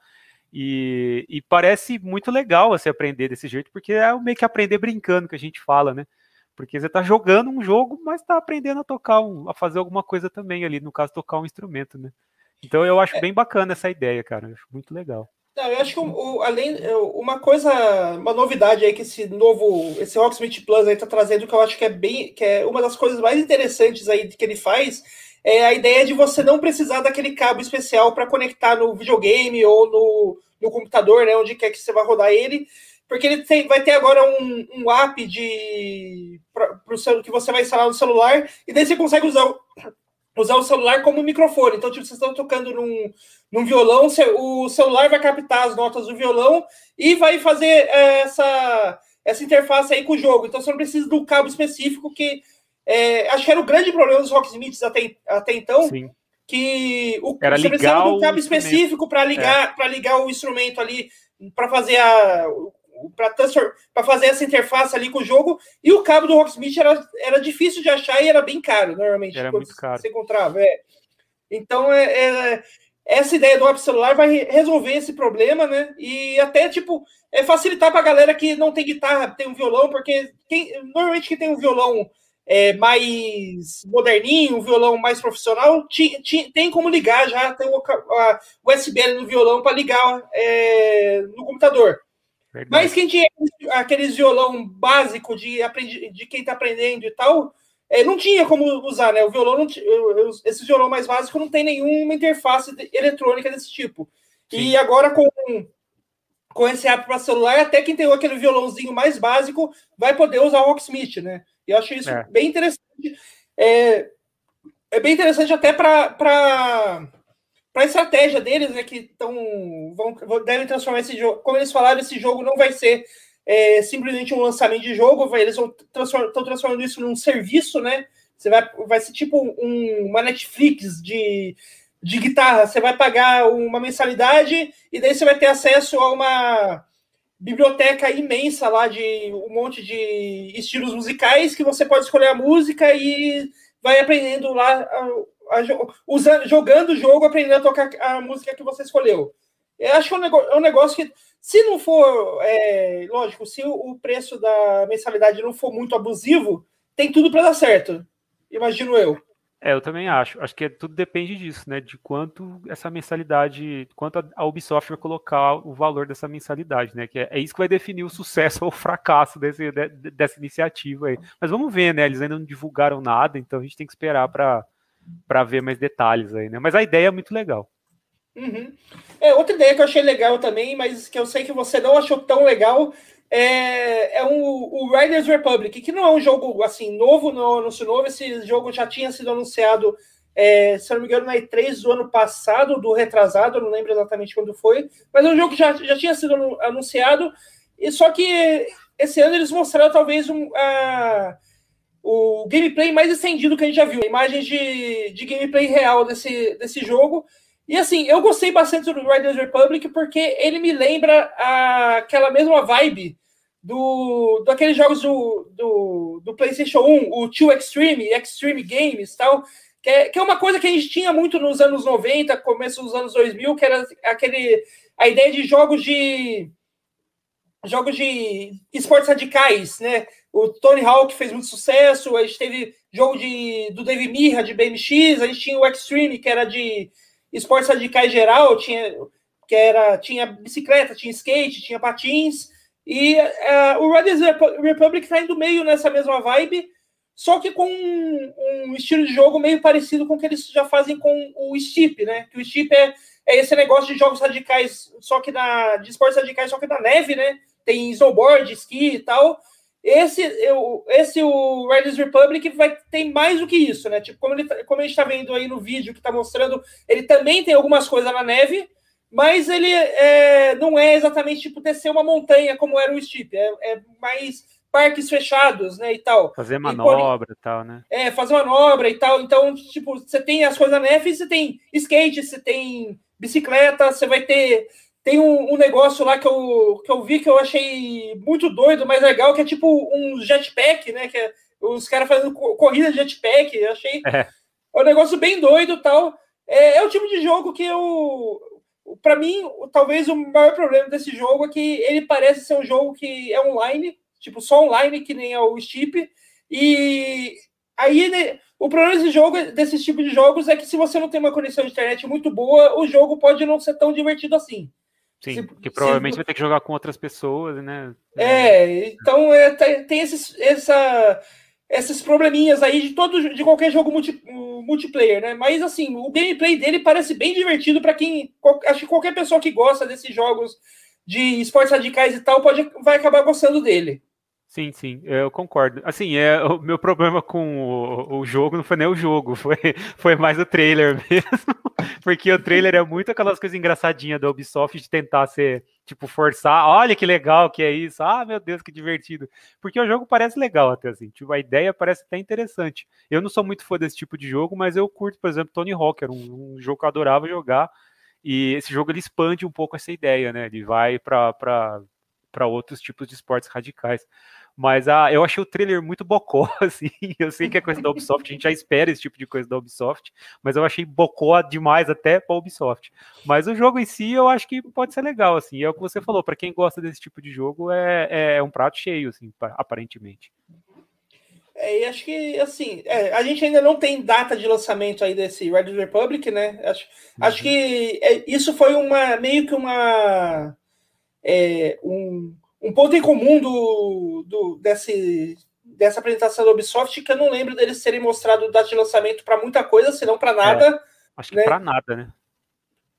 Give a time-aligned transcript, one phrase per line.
[0.53, 5.27] E, e parece muito legal você aprender desse jeito, porque é meio que aprender brincando
[5.27, 6.05] que a gente fala, né?
[6.55, 10.03] Porque você está jogando um jogo, mas está aprendendo a tocar, um, a fazer alguma
[10.03, 12.11] coisa também ali, no caso, tocar um instrumento, né?
[12.63, 13.21] Então eu acho é.
[13.21, 14.47] bem bacana essa ideia, cara.
[14.47, 15.29] Eu acho muito legal.
[15.55, 16.77] Não, eu acho que o, além
[17.13, 17.71] uma coisa,
[18.13, 21.77] uma novidade aí que esse novo, esse Rocksmith Plus aí tá trazendo que eu acho
[21.77, 25.03] que é bem, que é uma das coisas mais interessantes aí que ele faz
[25.43, 29.91] é a ideia de você não precisar daquele cabo especial para conectar no videogame ou
[29.91, 32.65] no, no computador, né, onde quer que você vá rodar ele,
[33.09, 37.61] porque ele tem, vai ter agora um, um app de pra, pro, que você vai
[37.61, 39.53] instalar no celular e daí você consegue usar
[40.37, 41.77] usar o celular como microfone.
[41.77, 43.11] Então, tipo, vocês estão tocando num,
[43.51, 46.65] num violão, o celular vai captar as notas do violão
[46.97, 50.45] e vai fazer é, essa, essa interface aí com o jogo.
[50.45, 52.41] Então, você não precisa do cabo específico que
[52.85, 55.87] é, acho que era o grande problema dos Rocksmiths até, até então.
[55.87, 56.09] Sim.
[56.45, 59.71] Que o, era você precisava do cabo específico para ligar, é.
[59.73, 61.09] para ligar o instrumento ali,
[61.55, 62.45] para fazer a,
[63.11, 65.59] para fazer essa interface ali com o jogo.
[65.83, 69.37] E o cabo do Rocksmith era, era difícil de achar e era bem caro, normalmente.
[69.37, 70.01] Era muito caro.
[70.01, 70.61] Você encontrava.
[70.61, 70.81] É.
[71.49, 72.63] Então, é, é,
[73.05, 75.93] essa ideia do app celular vai resolver esse problema, né?
[75.99, 79.89] E até, tipo, é facilitar para a galera que não tem guitarra, tem um violão,
[79.89, 82.09] porque quem, normalmente quem tem um violão
[82.45, 87.77] é, mais moderninho, um violão mais profissional, ti, ti, tem como ligar já, tem o
[87.77, 91.99] a USB no violão para ligar é, no computador.
[92.53, 92.69] Verdade.
[92.69, 93.27] Mas quem tinha
[93.71, 97.53] aqueles violão básico de, aprendi, de quem está aprendendo e tal,
[97.89, 99.23] é, não tinha como usar, né?
[99.23, 99.67] O violão, não,
[100.45, 104.07] esse violão mais básico não tem nenhuma interface eletrônica desse tipo.
[104.51, 104.57] Sim.
[104.59, 105.27] E agora com,
[106.53, 110.61] com esse app para celular, até quem tem aquele violãozinho mais básico vai poder usar
[110.61, 111.43] o Rocksmith, né?
[111.67, 112.23] E eu acho isso é.
[112.29, 112.83] bem interessante.
[113.57, 114.11] É,
[114.91, 117.07] é bem interessante até para
[117.73, 119.35] para a estratégia deles, né, que tão,
[119.95, 120.15] vão,
[120.45, 121.41] devem transformar esse jogo.
[121.41, 123.03] Como eles falaram, esse jogo não vai ser
[123.45, 128.05] é, simplesmente um lançamento de jogo, vai, eles estão transform, transformando isso num serviço, né?
[128.37, 131.55] Você vai, vai ser tipo um, uma Netflix de,
[132.01, 132.67] de guitarra.
[132.67, 136.85] Você vai pagar uma mensalidade e daí você vai ter acesso a uma
[137.39, 142.93] biblioteca imensa lá de um monte de estilos musicais que você pode escolher a música
[142.93, 143.49] e
[143.81, 144.87] vai aprendendo lá
[146.07, 149.33] usando, jogando o jogo, aprendendo a tocar a música que você escolheu.
[149.79, 153.63] Eu acho é um negócio, é um negócio que, se não for, é, lógico, se
[153.65, 158.05] o preço da mensalidade não for muito abusivo, tem tudo para dar certo.
[158.51, 159.17] Imagino eu.
[159.65, 160.41] É, eu também acho.
[160.41, 161.79] Acho que tudo depende disso, né?
[161.79, 167.07] De quanto essa mensalidade, quanto a Ubisoft vai colocar o valor dessa mensalidade, né?
[167.07, 170.37] Que é, é isso que vai definir o sucesso ou o fracasso desse, de, dessa
[170.37, 171.17] iniciativa aí.
[171.39, 172.05] Mas vamos ver, né?
[172.05, 174.65] Eles ainda não divulgaram nada, então a gente tem que esperar para
[175.27, 176.59] para ver mais detalhes aí, né?
[176.59, 177.69] Mas a ideia é muito legal.
[178.35, 178.73] Uhum.
[179.21, 181.97] É, outra ideia que eu achei legal também, mas que eu sei que você não
[181.97, 182.93] achou tão legal,
[183.29, 187.85] é, é um, o Riders Republic, que não é um jogo assim novo, não anúncio
[187.85, 188.07] novo.
[188.07, 189.95] Esse jogo já tinha sido anunciado,
[190.35, 194.35] é, se não me engano, na E3 do ano passado, do retrasado, não lembro exatamente
[194.35, 197.31] quando foi, mas é um jogo que já, já tinha sido anunciado,
[197.77, 198.67] e só que
[198.97, 200.45] esse ano eles mostraram talvez um.
[200.47, 201.35] Uh,
[202.03, 206.55] o gameplay mais estendido que a gente já viu, imagens de, de gameplay real desse,
[206.55, 207.25] desse jogo.
[207.65, 212.61] E assim, eu gostei bastante do Riders Republic porque ele me lembra a, aquela mesma
[212.65, 213.17] vibe
[213.63, 219.45] do daqueles jogos do, do, do PlayStation 1, o 2 Extreme, Extreme Games tal,
[219.81, 222.83] que é, que é uma coisa que a gente tinha muito nos anos 90, começo
[222.83, 224.61] dos anos 2000, que era aquele
[224.97, 226.51] a ideia de jogos de
[227.65, 230.05] jogos de esportes radicais, né?
[230.33, 234.55] O Tony Hawk fez muito sucesso, a gente teve jogo de, do Dave Mirra, de
[234.55, 236.89] BMX, a gente tinha o Extreme, que era de
[237.31, 238.95] esportes radicais geral, tinha,
[239.47, 242.49] que era, tinha bicicleta, tinha skate, tinha patins,
[242.85, 244.19] e uh, o Riders
[244.59, 246.67] Republic está indo meio nessa mesma vibe,
[247.15, 250.65] só que com um, um, estilo de jogo meio parecido com o que eles já
[250.65, 252.27] fazem com o Steep, né?
[252.31, 252.95] Que o Steep é,
[253.27, 256.81] é esse negócio de jogos radicais, só que na, de esportes radicais, só que na
[256.81, 257.37] neve, né?
[257.63, 259.39] Tem snowboard, esqui e tal,
[259.83, 263.99] Esse, eu, esse o Riders Republic vai tem mais do que isso, né?
[263.99, 266.63] Tipo, como, ele, tá, como a gente está vendo aí no vídeo que está mostrando,
[266.87, 268.69] ele também tem algumas coisas na neve,
[269.11, 273.73] mas ele é, não é exatamente tipo descer uma montanha como era o Steep, é,
[273.73, 276.33] é mais parques fechados, né, e tal.
[276.33, 277.83] Fazer manobra e, e tal, né?
[277.91, 279.21] É, fazer manobra e tal.
[279.21, 284.07] Então, tipo, você tem as coisas na neve, você tem skate, você tem bicicleta, você
[284.07, 284.67] vai ter
[285.03, 288.85] tem um, um, negócio lá que eu, que eu vi que eu achei muito doido,
[288.85, 291.09] mas legal, que é tipo um jetpack, né?
[291.09, 293.55] Que é os caras fazendo corrida de jetpack.
[293.55, 294.19] Eu achei é.
[294.19, 294.27] é.
[294.73, 296.17] um negócio bem doido tal.
[296.47, 298.39] É, é o tipo de jogo que eu.
[299.01, 302.93] Para mim, talvez o maior problema desse jogo é que ele parece ser um jogo
[302.93, 306.09] que é online, tipo, só online, que nem é o Steep.
[306.49, 307.35] E
[307.77, 311.09] aí, né, o problema desse jogo, desse tipo de jogos, é que se você não
[311.09, 314.71] tem uma conexão de internet muito boa, o jogo pode não ser tão divertido assim.
[315.23, 316.17] Sim, se, que provavelmente se...
[316.17, 317.95] vai ter que jogar com outras pessoas, né?
[318.17, 319.51] É, então é,
[319.85, 321.21] tem esses, essa,
[321.69, 324.21] esses probleminhas aí de todo de qualquer jogo multi,
[324.65, 325.33] multiplayer, né?
[325.33, 328.35] Mas assim, o gameplay dele parece bem divertido para quem.
[328.67, 330.57] Acho que qualquer pessoa que gosta desses jogos
[331.07, 334.01] de esportes radicais e tal pode, vai acabar gostando dele.
[334.53, 335.81] Sim, sim, eu concordo.
[335.83, 339.57] Assim, é, o meu problema com o, o, jogo não foi nem o jogo, foi,
[339.97, 341.55] foi mais o trailer mesmo.
[342.03, 346.67] Porque o trailer é muito aquelas coisas engraçadinhas da Ubisoft de tentar ser, tipo, forçar.
[346.67, 348.03] Olha que legal que é isso.
[348.03, 349.27] Ah, meu Deus, que divertido.
[349.59, 351.09] Porque o jogo parece legal até assim.
[351.09, 352.87] Tipo, a ideia parece até interessante.
[353.09, 355.73] Eu não sou muito fã desse tipo de jogo, mas eu curto, por exemplo, Tony
[355.73, 357.71] Hawk, era um, um jogo que eu adorava jogar.
[358.23, 360.45] E esse jogo ele expande um pouco essa ideia, né?
[360.45, 361.81] Ele vai para
[362.41, 364.05] outros tipos de esportes radicais.
[364.55, 366.91] Mas ah, eu achei o trailer muito bocó, assim.
[367.17, 369.49] Eu sei que é coisa da Ubisoft, a gente já espera esse tipo de coisa
[369.49, 372.91] da Ubisoft, mas eu achei bocó demais até para Ubisoft.
[373.25, 375.63] Mas o jogo em si eu acho que pode ser legal, assim.
[375.63, 378.51] É o que você falou, para quem gosta desse tipo de jogo, é, é um
[378.51, 380.31] prato cheio, assim, aparentemente.
[381.55, 385.13] É, e acho que, assim, é, a gente ainda não tem data de lançamento aí
[385.13, 386.59] desse Red Republic, né?
[386.63, 386.85] Acho,
[387.17, 387.25] uhum.
[387.25, 390.55] acho que é, isso foi uma meio que uma.
[391.23, 397.17] É, um, um ponto em comum do, do, desse, dessa apresentação da Ubisoft que eu
[397.17, 400.67] não lembro deles terem mostrado data de lançamento para muita coisa, senão para nada.
[400.67, 400.79] É,
[401.17, 401.43] acho que né?
[401.43, 402.13] para nada, né?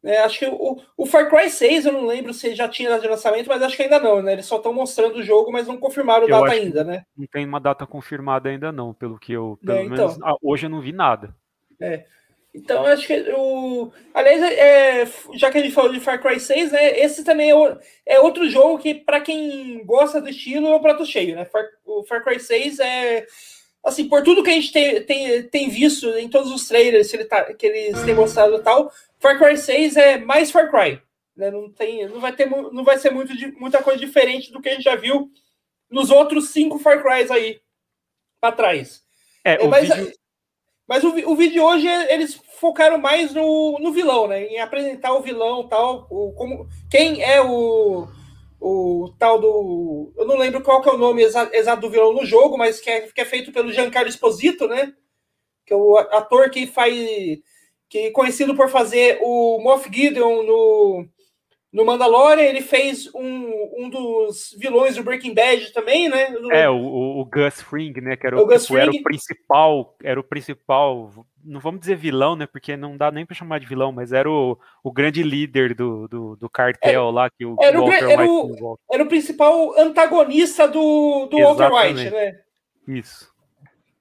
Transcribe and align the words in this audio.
É, 0.05 0.19
acho 0.19 0.39
que 0.39 0.47
o, 0.47 0.79
o 0.99 1.07
Far 1.07 1.31
Cry 1.31 1.49
6, 1.49 1.87
eu 1.87 1.93
não 1.93 2.05
lembro 2.05 2.35
se 2.35 2.55
já 2.55 2.69
tinha 2.69 2.91
data 2.91 3.01
de 3.01 3.09
lançamento, 3.09 3.49
mas 3.49 3.63
acho 3.63 3.75
que 3.75 3.85
ainda 3.85 3.99
não, 3.99 4.21
né? 4.21 4.35
Eles 4.35 4.45
só 4.45 4.59
estão 4.59 4.71
mostrando 4.71 5.17
o 5.17 5.23
jogo, 5.23 5.51
mas 5.51 5.67
não 5.67 5.79
confirmaram 5.79 6.29
data 6.29 6.53
ainda, 6.53 6.85
né? 6.85 7.07
Não 7.17 7.27
tem 7.27 7.47
uma 7.47 7.59
data 7.59 7.87
confirmada 7.87 8.51
ainda, 8.51 8.71
não, 8.71 8.93
pelo 8.93 9.19
que 9.19 9.33
eu. 9.33 9.59
Pelo 9.65 9.79
é, 9.79 9.83
então. 9.85 10.09
menos 10.09 10.19
ah, 10.23 10.37
hoje 10.43 10.67
eu 10.67 10.71
não 10.71 10.83
vi 10.83 10.93
nada. 10.93 11.35
É. 11.81 12.05
Então, 12.55 12.87
acho 12.87 13.07
que 13.07 13.15
o. 13.37 13.91
Aliás, 14.15 14.41
é, 14.43 15.07
já 15.35 15.51
que 15.51 15.59
a 15.59 15.63
gente 15.63 15.75
falou 15.75 15.93
de 15.93 15.99
Far 15.99 16.23
Cry 16.23 16.39
6, 16.39 16.71
né? 16.71 17.01
Esse 17.01 17.25
também 17.25 17.51
é, 17.51 17.79
é 18.07 18.21
outro 18.21 18.49
jogo 18.49 18.79
que, 18.79 18.95
para 18.95 19.21
quem 19.21 19.85
gosta 19.85 20.21
do 20.21 20.29
estilo, 20.29 20.69
é 20.69 20.77
um 20.77 20.81
prato 20.81 21.05
cheio, 21.05 21.35
né? 21.35 21.45
Far, 21.47 21.65
o 21.85 22.05
Far 22.05 22.23
Cry 22.23 22.39
6 22.39 22.79
é. 22.79 23.27
Assim, 23.83 24.09
por 24.09 24.23
tudo 24.23 24.43
que 24.43 24.51
a 24.51 24.55
gente 24.55 24.73
tem, 24.73 25.03
tem, 25.03 25.43
tem 25.43 25.69
visto 25.69 26.09
em 26.17 26.29
todos 26.29 26.51
os 26.51 26.67
trailers 26.67 27.11
que, 27.11 27.17
ele 27.17 27.25
tá, 27.25 27.53
que 27.53 27.67
eles 27.67 28.03
têm 28.03 28.15
mostrado 28.15 28.57
e 28.57 28.63
tal, 28.63 28.91
Far 29.19 29.39
Cry 29.39 29.59
6 29.59 29.97
é 29.97 30.19
mais 30.19 30.51
Far 30.51 30.71
Cry. 30.71 31.03
Né? 31.37 31.51
Não, 31.51 31.71
tem, 31.71 32.09
não, 32.09 32.21
vai 32.21 32.33
ter, 32.33 32.49
não 32.49 32.85
vai 32.85 32.99
ser 32.99 33.11
muito, 33.11 33.33
muita 33.59 33.83
coisa 33.83 33.99
diferente 33.99 34.53
do 34.53 34.61
que 34.61 34.69
a 34.69 34.73
gente 34.73 34.85
já 34.85 34.97
viu 34.97 35.31
nos 35.91 36.11
outros 36.11 36.51
cinco 36.51 36.79
Far 36.79 37.03
Crys 37.03 37.31
aí 37.31 37.61
para 38.41 38.55
trás. 38.55 39.03
É, 39.45 39.63
é 39.63 39.69
mas, 39.69 39.89
vídeo... 39.89 40.13
Mas 40.87 41.03
o, 41.03 41.09
o 41.09 41.37
vídeo 41.37 41.55
de 41.55 41.61
hoje 41.61 41.89
eles 41.89 42.41
focaram 42.61 42.99
mais 42.99 43.33
no, 43.33 43.79
no 43.81 43.93
vilão, 43.93 44.29
né? 44.29 44.45
Em 44.45 44.61
apresentar 44.61 45.15
o 45.15 45.23
vilão 45.23 45.67
tal, 45.67 46.07
o, 46.11 46.33
como, 46.33 46.69
quem 46.91 47.23
é 47.23 47.41
o, 47.41 48.07
o 48.61 49.15
tal 49.19 49.41
do. 49.41 50.13
Eu 50.17 50.27
não 50.27 50.37
lembro 50.37 50.63
qual 50.63 50.83
que 50.83 50.89
é 50.89 50.93
o 50.93 50.99
nome 50.99 51.23
exato, 51.23 51.55
exato 51.55 51.83
do 51.83 51.91
vilão 51.91 52.13
no 52.13 52.25
jogo, 52.25 52.59
mas 52.59 52.81
que 52.81 52.91
é, 52.91 53.01
que 53.03 53.21
é 53.21 53.25
feito 53.25 53.53
pelo 53.53 53.73
Giancarlo 53.73 54.09
Esposito, 54.09 54.69
né? 54.69 54.93
Que 55.67 55.73
é 55.73 55.77
o 55.77 55.97
ator 55.97 56.51
que 56.51 56.67
faz. 56.67 56.95
que 57.89 57.99
é 57.99 58.11
conhecido 58.11 58.55
por 58.55 58.69
fazer 58.69 59.19
o 59.23 59.59
Moff 59.61 59.89
Gideon 59.93 60.43
no 60.43 61.07
no 61.75 61.85
Mandalorian, 61.85 62.45
ele 62.45 62.61
fez 62.61 63.13
um, 63.13 63.85
um 63.85 63.91
dos 63.91 64.55
vilões 64.57 64.95
do 64.95 65.03
Breaking 65.03 65.35
Bad 65.35 65.73
também, 65.73 66.09
né? 66.09 66.33
É, 66.53 66.71
o, 66.71 66.77
o 66.77 67.25
Gus 67.25 67.61
Fring, 67.61 67.93
né? 68.01 68.17
Que 68.17 68.29
era 68.29 68.41
o, 68.41 68.47
o 68.47 68.59
tipo, 68.59 68.79
era 68.79 68.93
o 68.93 69.03
principal, 69.03 69.97
era 70.01 70.21
o 70.21 70.23
principal, 70.23 71.11
não 71.45 71.59
vamos 71.59 71.81
dizer 71.81 71.97
vilão, 71.97 72.37
né? 72.37 72.47
Porque 72.47 72.77
não 72.77 72.97
dá 72.97 73.11
nem 73.11 73.27
para 73.27 73.35
chamar 73.35 73.59
de 73.59 73.67
vilão, 73.67 73.91
mas 73.91 74.13
era 74.13 74.31
o, 74.31 74.57
o 74.85 74.93
grande 74.93 75.25
líder 75.25 75.75
do, 75.75 76.07
do, 76.07 76.37
do 76.37 76.49
cartel 76.49 77.09
é, 77.09 77.13
lá 77.13 77.29
que 77.29 77.45
o 77.45 77.57
era 77.61 77.81
Walter 77.81 78.07
o, 78.07 78.11
era 78.11 78.23
White 78.23 78.63
o, 78.63 78.79
era 78.93 79.03
o 79.03 79.09
principal 79.09 79.77
antagonista 79.77 80.69
do, 80.69 81.27
do 81.27 81.41
Walter 81.41 81.73
White, 81.73 82.11
né? 82.11 82.41
Isso. 82.87 83.29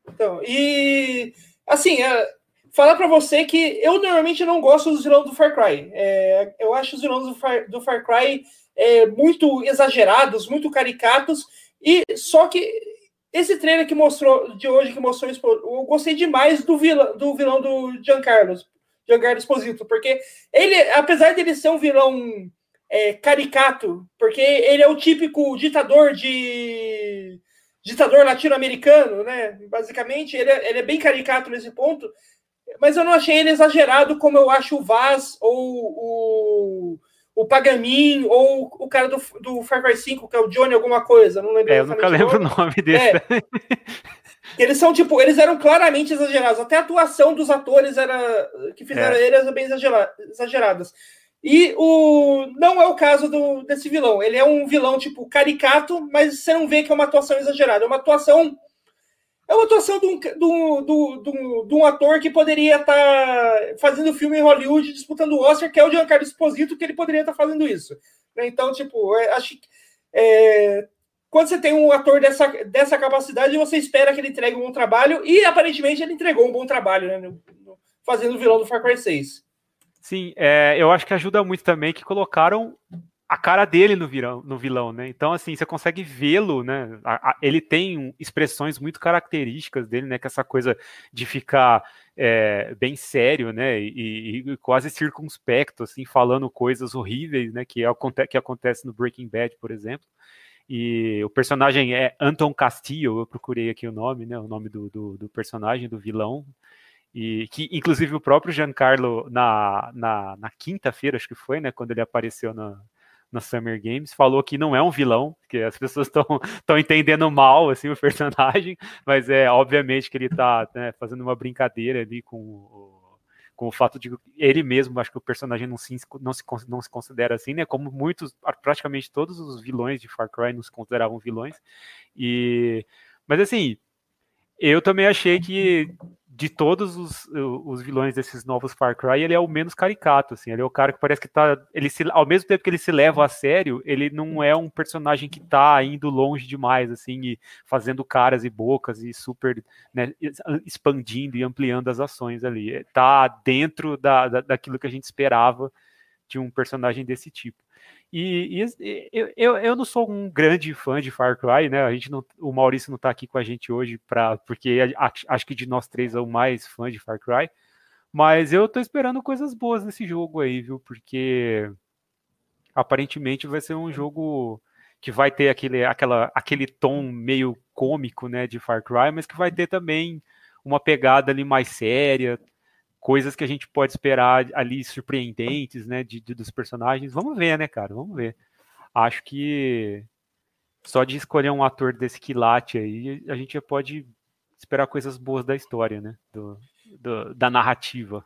Então, 0.07 0.43
e 0.43 1.33
assim, 1.65 2.03
é, 2.03 2.27
falar 2.73 2.95
para 2.95 3.07
você 3.07 3.45
que 3.45 3.79
eu 3.81 4.01
normalmente 4.01 4.43
não 4.43 4.59
gosto 4.59 4.89
dos 4.89 5.03
vilões 5.03 5.25
do 5.25 5.36
Far 5.36 5.53
Cry. 5.53 5.89
É, 5.93 6.55
eu 6.59 6.73
acho 6.73 6.95
os 6.95 7.01
vilões 7.01 7.27
do 7.27 7.36
Far, 7.36 7.69
do 7.69 7.79
Far 7.79 8.03
Cry 8.03 8.43
é, 8.75 9.05
muito 9.05 9.63
exagerados, 9.63 10.49
muito 10.49 10.71
caricatos, 10.71 11.45
e 11.81 12.03
só 12.17 12.47
que 12.47 12.67
esse 13.31 13.57
trailer 13.57 13.88
que 13.88 13.95
mostrou 13.95 14.57
de 14.57 14.67
hoje, 14.67 14.93
que 14.93 14.99
mostrou 14.99 15.31
eu 15.31 15.83
gostei 15.83 16.15
demais 16.15 16.63
do 16.63 16.77
vilão 16.77 17.17
do, 17.17 17.36
vilão 17.36 17.62
do 17.62 18.03
Giancarlo, 18.03 18.55
Giancarlo 19.07 19.38
Esposito, 19.38 19.86
porque 19.86 20.19
ele, 20.51 20.75
apesar 20.91 21.33
de 21.33 21.41
ele 21.41 21.55
ser 21.55 21.69
um 21.69 21.77
vilão 21.77 22.49
é, 22.89 23.13
caricato, 23.13 24.07
porque 24.17 24.41
ele 24.41 24.81
é 24.81 24.88
o 24.88 24.95
típico 24.95 25.55
ditador 25.57 26.13
de 26.13 27.39
ditador 27.83 28.23
latino-americano, 28.23 29.23
né? 29.23 29.59
Basicamente, 29.69 30.38
ele 30.38 30.49
é, 30.49 30.69
ele 30.69 30.79
é 30.79 30.83
bem 30.83 30.97
caricato 30.97 31.49
nesse 31.49 31.69
ponto 31.71 32.09
mas 32.79 32.97
eu 32.97 33.03
não 33.03 33.13
achei 33.13 33.38
ele 33.38 33.49
exagerado 33.49 34.17
como 34.17 34.38
eu 34.38 34.49
acho 34.49 34.77
o 34.77 34.83
Vaz 34.83 35.38
ou 35.41 35.55
o, 35.55 36.99
o 37.36 37.45
Pagamin 37.45 38.25
ou 38.29 38.69
o 38.79 38.88
cara 38.88 39.07
do, 39.07 39.21
do 39.41 39.63
Far 39.63 39.81
Cry 39.81 39.97
5, 39.97 40.27
que 40.27 40.36
é 40.36 40.39
o 40.39 40.47
Johnny 40.47 40.73
alguma 40.73 41.03
coisa, 41.03 41.41
não 41.41 41.53
lembro. 41.53 41.73
É, 41.73 41.79
eu 41.79 41.88
nunca 41.88 42.07
lembro 42.07 42.38
o 42.38 42.43
nome 42.43 42.75
desse. 42.83 43.17
É. 43.17 43.23
Eles 44.57 44.77
são 44.77 44.93
tipo, 44.93 45.19
eles 45.21 45.38
eram 45.38 45.57
claramente 45.57 46.13
exagerados. 46.13 46.59
Até 46.59 46.77
a 46.77 46.81
atuação 46.81 47.33
dos 47.33 47.49
atores 47.49 47.97
era 47.97 48.49
que 48.75 48.86
fizeram 48.86 49.15
é. 49.15 49.25
eles 49.25 49.53
bem 49.53 49.65
exageradas. 49.65 50.93
E 51.43 51.73
o 51.77 52.47
não 52.57 52.81
é 52.81 52.88
o 52.88 52.95
caso 52.95 53.27
do, 53.29 53.63
desse 53.63 53.89
vilão. 53.89 54.21
Ele 54.21 54.38
é 54.38 54.43
um 54.43 54.65
vilão 54.67 54.97
tipo 54.97 55.27
caricato, 55.27 56.07
mas 56.12 56.39
você 56.39 56.53
não 56.53 56.67
vê 56.67 56.83
que 56.83 56.91
é 56.91 56.95
uma 56.95 57.03
atuação 57.05 57.38
exagerada. 57.38 57.83
É 57.83 57.88
uma 57.88 57.97
atuação 57.97 58.55
é 59.47 59.53
uma 59.53 59.65
atuação 59.65 59.99
de 59.99 60.06
um, 60.06 60.19
de 60.19 60.45
um, 60.45 60.84
de 61.21 61.29
um, 61.29 61.67
de 61.67 61.75
um 61.75 61.86
ator 61.86 62.19
que 62.19 62.29
poderia 62.29 62.77
estar 62.77 62.93
tá 62.93 63.75
fazendo 63.79 64.13
filme 64.13 64.38
em 64.38 64.41
Hollywood 64.41 64.93
disputando 64.93 65.34
o 65.34 65.41
Oscar, 65.41 65.71
que 65.71 65.79
é 65.79 65.86
o 65.86 65.91
Giancarlo 65.91 66.23
Esposito, 66.23 66.77
que 66.77 66.84
ele 66.84 66.93
poderia 66.93 67.21
estar 67.21 67.34
tá 67.34 67.38
fazendo 67.38 67.67
isso. 67.67 67.97
Né? 68.36 68.47
Então, 68.47 68.71
tipo, 68.71 69.15
é, 69.17 69.34
acho 69.34 69.56
que. 69.60 69.67
É, 70.13 70.88
quando 71.29 71.47
você 71.47 71.60
tem 71.60 71.73
um 71.73 71.91
ator 71.91 72.21
dessa, 72.21 72.47
dessa 72.65 72.97
capacidade, 72.97 73.58
você 73.58 73.75
espera 73.75 74.13
que 74.13 74.21
ele 74.21 74.27
entregue 74.27 74.56
um 74.56 74.62
bom 74.62 74.71
trabalho, 74.71 75.25
e 75.25 75.43
aparentemente 75.43 76.03
ele 76.03 76.13
entregou 76.13 76.47
um 76.47 76.51
bom 76.51 76.63
trabalho, 76.63 77.08
né? 77.08 77.34
Fazendo 78.06 78.36
o 78.36 78.38
vilão 78.38 78.60
do 78.60 78.67
Far 78.67 78.84
Cry 78.84 78.97
6. 78.97 79.43
Sim, 79.99 80.34
é, 80.36 80.75
eu 80.77 80.91
acho 80.91 81.08
que 81.08 81.13
ajuda 81.13 81.43
muito 81.43 81.63
também 81.63 81.91
que 81.91 82.03
colocaram 82.03 82.77
a 83.34 83.38
cara 83.38 83.65
dele 83.65 83.96
no, 83.96 84.08
virão, 84.08 84.43
no 84.43 84.60
vilão, 84.60 84.93
né? 84.93 85.08
Então, 85.08 85.34
assim, 85.34 85.56
você 85.56 85.65
consegue 85.65 86.04
vê-lo, 86.04 86.63
né? 86.63 87.00
A, 87.04 87.32
a, 87.32 87.38
ele 87.41 87.60
tem 87.60 88.13
expressões 88.19 88.78
muito 88.78 89.00
características 89.00 89.88
dele, 89.88 90.06
né? 90.06 90.19
Que 90.19 90.28
é 90.28 90.30
essa 90.30 90.43
coisa 90.43 90.78
de 91.12 91.26
ficar 91.26 91.84
é, 92.15 92.76
bem 92.76 92.96
sério, 92.96 93.52
né? 93.52 93.82
E, 93.82 94.43
e, 94.46 94.58
quase 94.58 94.88
circunspecto, 94.91 95.82
assim, 95.82 96.06
falando 96.06 96.48
coisas 96.48 96.93
horríveis, 96.93 97.52
né? 97.52 97.65
Que, 97.65 97.84
é, 97.84 98.28
que 98.30 98.38
acontece 98.38 98.86
no 98.86 98.93
Breaking 98.93 99.28
Bad, 99.28 99.58
por 99.60 99.72
exemplo. 99.72 100.06
E 100.69 101.24
o 101.24 101.30
personagem 101.30 101.96
é 101.96 102.15
Anton 102.19 102.54
Castillo, 102.54 103.22
eu 103.22 103.26
procurei 103.26 103.67
aqui 103.67 103.88
o 103.88 103.91
nome, 103.91 104.28
né? 104.28 104.38
O 104.38 104.48
nome 104.48 104.69
do, 104.69 104.91
do, 104.91 105.17
do 105.17 105.28
personagem, 105.28 105.89
do 105.89 105.98
vilão. 105.98 106.46
E 107.15 107.48
que, 107.48 107.67
inclusive, 107.72 108.13
o 108.13 108.22
próprio 108.22 108.54
Giancarlo, 108.54 109.28
na, 109.32 109.91
na, 109.96 110.38
na 110.38 110.52
quinta-feira, 110.52 111.17
acho 111.17 111.28
que 111.28 111.34
foi, 111.34 111.60
né? 111.60 111.72
Quando 111.72 111.89
ele 111.89 112.02
apareceu 112.02 112.54
na, 112.54 112.80
na 113.34 113.41
Summer 113.41 113.82
Games, 113.82 114.13
falou 114.13 114.43
que 114.43 114.58
não 114.58 114.76
é 114.76 114.82
um 114.82 114.91
vilão, 114.91 115.36
que 115.50 115.58
as 115.58 115.78
pessoas 115.78 116.08
estão 116.08 116.78
entendendo 116.78 117.30
mal 117.32 117.69
assim 117.69 117.89
o 117.89 117.98
personagem, 117.98 118.78
mas 119.06 119.30
é 119.30 119.50
obviamente 119.50 120.10
que 120.10 120.17
ele 120.17 120.26
está 120.26 120.67
né, 120.74 120.91
fazendo 120.93 121.22
uma 121.22 121.36
brincadeira 121.36 122.02
ali 122.02 122.22
com 122.22 122.38
o, 122.38 123.19
com 123.56 123.67
o 123.67 123.72
fato 123.72 124.00
de 124.00 124.12
ele 124.38 124.63
mesmo, 124.63 125.00
acho 125.00 125.12
que 125.12 125.17
o 125.17 125.22
personagem 125.22 125.67
não 125.67 125.78
se, 125.78 125.98
não 126.22 126.34
se, 126.34 126.43
não 126.67 126.82
se 126.82 126.89
considera 126.89 127.36
assim, 127.36 127.54
né? 127.54 127.65
Como 127.65 127.91
muitos, 127.91 128.36
praticamente 128.62 129.12
todos 129.12 129.39
os 129.39 129.62
vilões 129.62 130.02
de 130.02 130.08
Far 130.08 130.30
Cry 130.30 130.54
não 130.54 130.63
se 130.63 130.72
consideravam 130.72 131.17
vilões. 131.19 131.56
E 132.15 132.86
mas 133.28 133.39
assim, 133.39 133.78
eu 134.60 134.82
também 134.82 135.08
achei 135.08 135.39
que 135.39 135.93
de 136.36 136.50
todos 136.50 136.98
os, 136.98 137.28
os 137.28 137.82
vilões 137.84 138.15
desses 138.15 138.43
novos 138.43 138.74
Far 138.74 138.96
Cry, 138.96 139.22
ele 139.22 139.36
é 139.36 139.39
o 139.39 139.48
menos 139.48 139.76
caricato, 139.76 140.34
assim, 140.34 140.52
ele 140.52 140.63
é 140.63 140.65
o 140.65 140.69
cara 140.69 140.91
que 140.91 141.00
parece 141.00 141.22
que 141.22 141.28
tá, 141.28 141.56
ele 141.72 141.91
se, 141.91 142.04
ao 142.10 142.26
mesmo 142.26 142.48
tempo 142.48 142.63
que 142.63 142.69
ele 142.72 142.80
se 142.80 142.91
leva 142.91 143.24
a 143.24 143.28
sério, 143.28 143.84
ele 143.86 144.10
não 144.10 144.41
é 144.41 144.56
um 144.56 144.67
personagem 144.67 145.30
que 145.30 145.39
tá 145.39 145.82
indo 145.84 146.10
longe 146.10 146.48
demais, 146.48 146.89
assim, 146.89 147.22
e 147.24 147.39
fazendo 147.67 148.04
caras 148.04 148.43
e 148.43 148.50
bocas 148.50 149.04
e 149.04 149.13
super, 149.13 149.63
né, 149.93 150.12
expandindo 150.65 151.38
e 151.38 151.43
ampliando 151.43 151.89
as 151.89 152.00
ações 152.00 152.43
ali, 152.43 152.74
é, 152.74 152.84
tá 152.91 153.28
dentro 153.28 153.96
da, 153.96 154.28
da, 154.28 154.41
daquilo 154.41 154.80
que 154.80 154.88
a 154.88 154.91
gente 154.91 155.04
esperava 155.04 155.72
de 156.28 156.39
um 156.39 156.50
personagem 156.50 157.06
desse 157.06 157.30
tipo. 157.30 157.62
E, 158.15 158.62
e 158.62 159.32
eu, 159.36 159.58
eu, 159.58 159.76
não 159.76 159.84
sou 159.84 160.08
um 160.08 160.30
grande 160.30 160.71
fã 160.76 161.02
de 161.02 161.10
Far 161.10 161.36
Cry, 161.36 161.67
né? 161.67 161.82
A 161.82 161.91
gente 161.91 162.12
não, 162.12 162.23
o 162.39 162.54
Maurício 162.54 162.91
não 162.91 162.95
está 162.95 163.10
aqui 163.10 163.26
com 163.26 163.39
a 163.39 163.43
gente 163.43 163.71
hoje 163.71 163.97
para 163.97 164.38
porque 164.38 164.93
acho 165.28 165.45
que 165.47 165.56
de 165.56 165.67
nós 165.67 165.88
três 165.88 166.13
é 166.13 166.19
o 166.19 166.28
mais 166.28 166.67
fã 166.67 166.91
de 166.91 166.99
Far 166.99 167.17
Cry. 167.19 167.49
Mas 168.12 168.54
eu 168.54 168.69
tô 168.69 168.80
esperando 168.80 169.23
coisas 169.23 169.56
boas 169.56 169.84
nesse 169.84 170.06
jogo 170.06 170.41
aí, 170.41 170.62
viu? 170.62 170.80
Porque 170.80 171.71
aparentemente 172.76 173.47
vai 173.47 173.62
ser 173.62 173.73
um 173.73 173.91
jogo 173.91 174.62
que 175.02 175.12
vai 175.12 175.32
ter 175.32 175.49
aquele, 175.49 175.84
aquela, 175.84 176.32
aquele 176.36 176.67
tom 176.67 177.12
meio 177.12 177.58
cômico, 177.73 178.28
né, 178.28 178.45
de 178.45 178.60
Far 178.60 178.84
Cry, 178.84 179.12
mas 179.12 179.26
que 179.26 179.36
vai 179.36 179.52
ter 179.52 179.65
também 179.65 180.21
uma 180.63 180.80
pegada 180.80 181.32
ali 181.32 181.43
mais 181.43 181.69
séria, 181.69 182.39
coisas 183.03 183.35
que 183.35 183.43
a 183.43 183.47
gente 183.47 183.67
pode 183.67 183.91
esperar 183.91 184.47
ali 184.53 184.81
surpreendentes, 184.81 185.85
né, 185.85 186.05
de, 186.05 186.21
de, 186.21 186.33
dos 186.33 186.49
personagens. 186.49 187.11
Vamos 187.11 187.37
ver, 187.37 187.59
né, 187.59 187.67
cara? 187.67 187.93
Vamos 187.93 188.15
ver. 188.15 188.33
Acho 188.95 189.21
que 189.25 190.05
só 190.85 191.03
de 191.03 191.17
escolher 191.17 191.51
um 191.51 191.63
ator 191.63 191.91
desse 191.91 192.17
quilate 192.17 192.77
aí, 192.77 193.21
a 193.27 193.35
gente 193.35 193.53
já 193.53 193.61
pode 193.61 194.07
esperar 194.57 194.87
coisas 194.87 195.17
boas 195.17 195.43
da 195.43 195.53
história, 195.53 195.99
né? 195.99 196.15
Do, 196.31 196.57
do, 196.97 197.35
da 197.35 197.49
narrativa. 197.49 198.25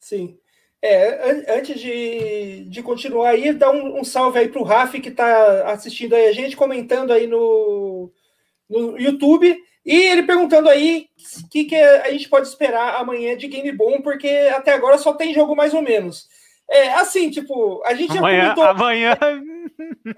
Sim. 0.00 0.36
É, 0.82 1.30
an 1.30 1.44
antes 1.58 1.80
de, 1.80 2.64
de 2.64 2.82
continuar 2.82 3.30
aí, 3.30 3.52
dá 3.52 3.70
um, 3.70 4.00
um 4.00 4.04
salve 4.04 4.40
aí 4.40 4.48
pro 4.48 4.64
Raf 4.64 5.00
que 5.00 5.10
está 5.10 5.72
assistindo 5.72 6.14
aí 6.14 6.26
a 6.26 6.32
gente, 6.32 6.56
comentando 6.56 7.12
aí 7.12 7.28
no, 7.28 8.12
no 8.68 8.98
YouTube. 8.98 9.56
E 9.88 9.96
ele 9.96 10.22
perguntando 10.24 10.68
aí 10.68 11.08
o 11.42 11.48
que, 11.48 11.64
que 11.64 11.74
a 11.74 12.12
gente 12.12 12.28
pode 12.28 12.46
esperar 12.46 12.96
amanhã 12.96 13.34
de 13.34 13.48
game 13.48 13.72
bom, 13.72 14.02
porque 14.02 14.28
até 14.54 14.74
agora 14.74 14.98
só 14.98 15.14
tem 15.14 15.32
jogo 15.32 15.56
mais 15.56 15.72
ou 15.72 15.80
menos. 15.80 16.28
É, 16.70 16.90
assim, 16.90 17.30
tipo, 17.30 17.82
a 17.86 17.94
gente 17.94 18.18
amanhã, 18.18 18.48
já 18.48 18.54
comentou. 18.54 18.64
Amanhã. 18.64 19.18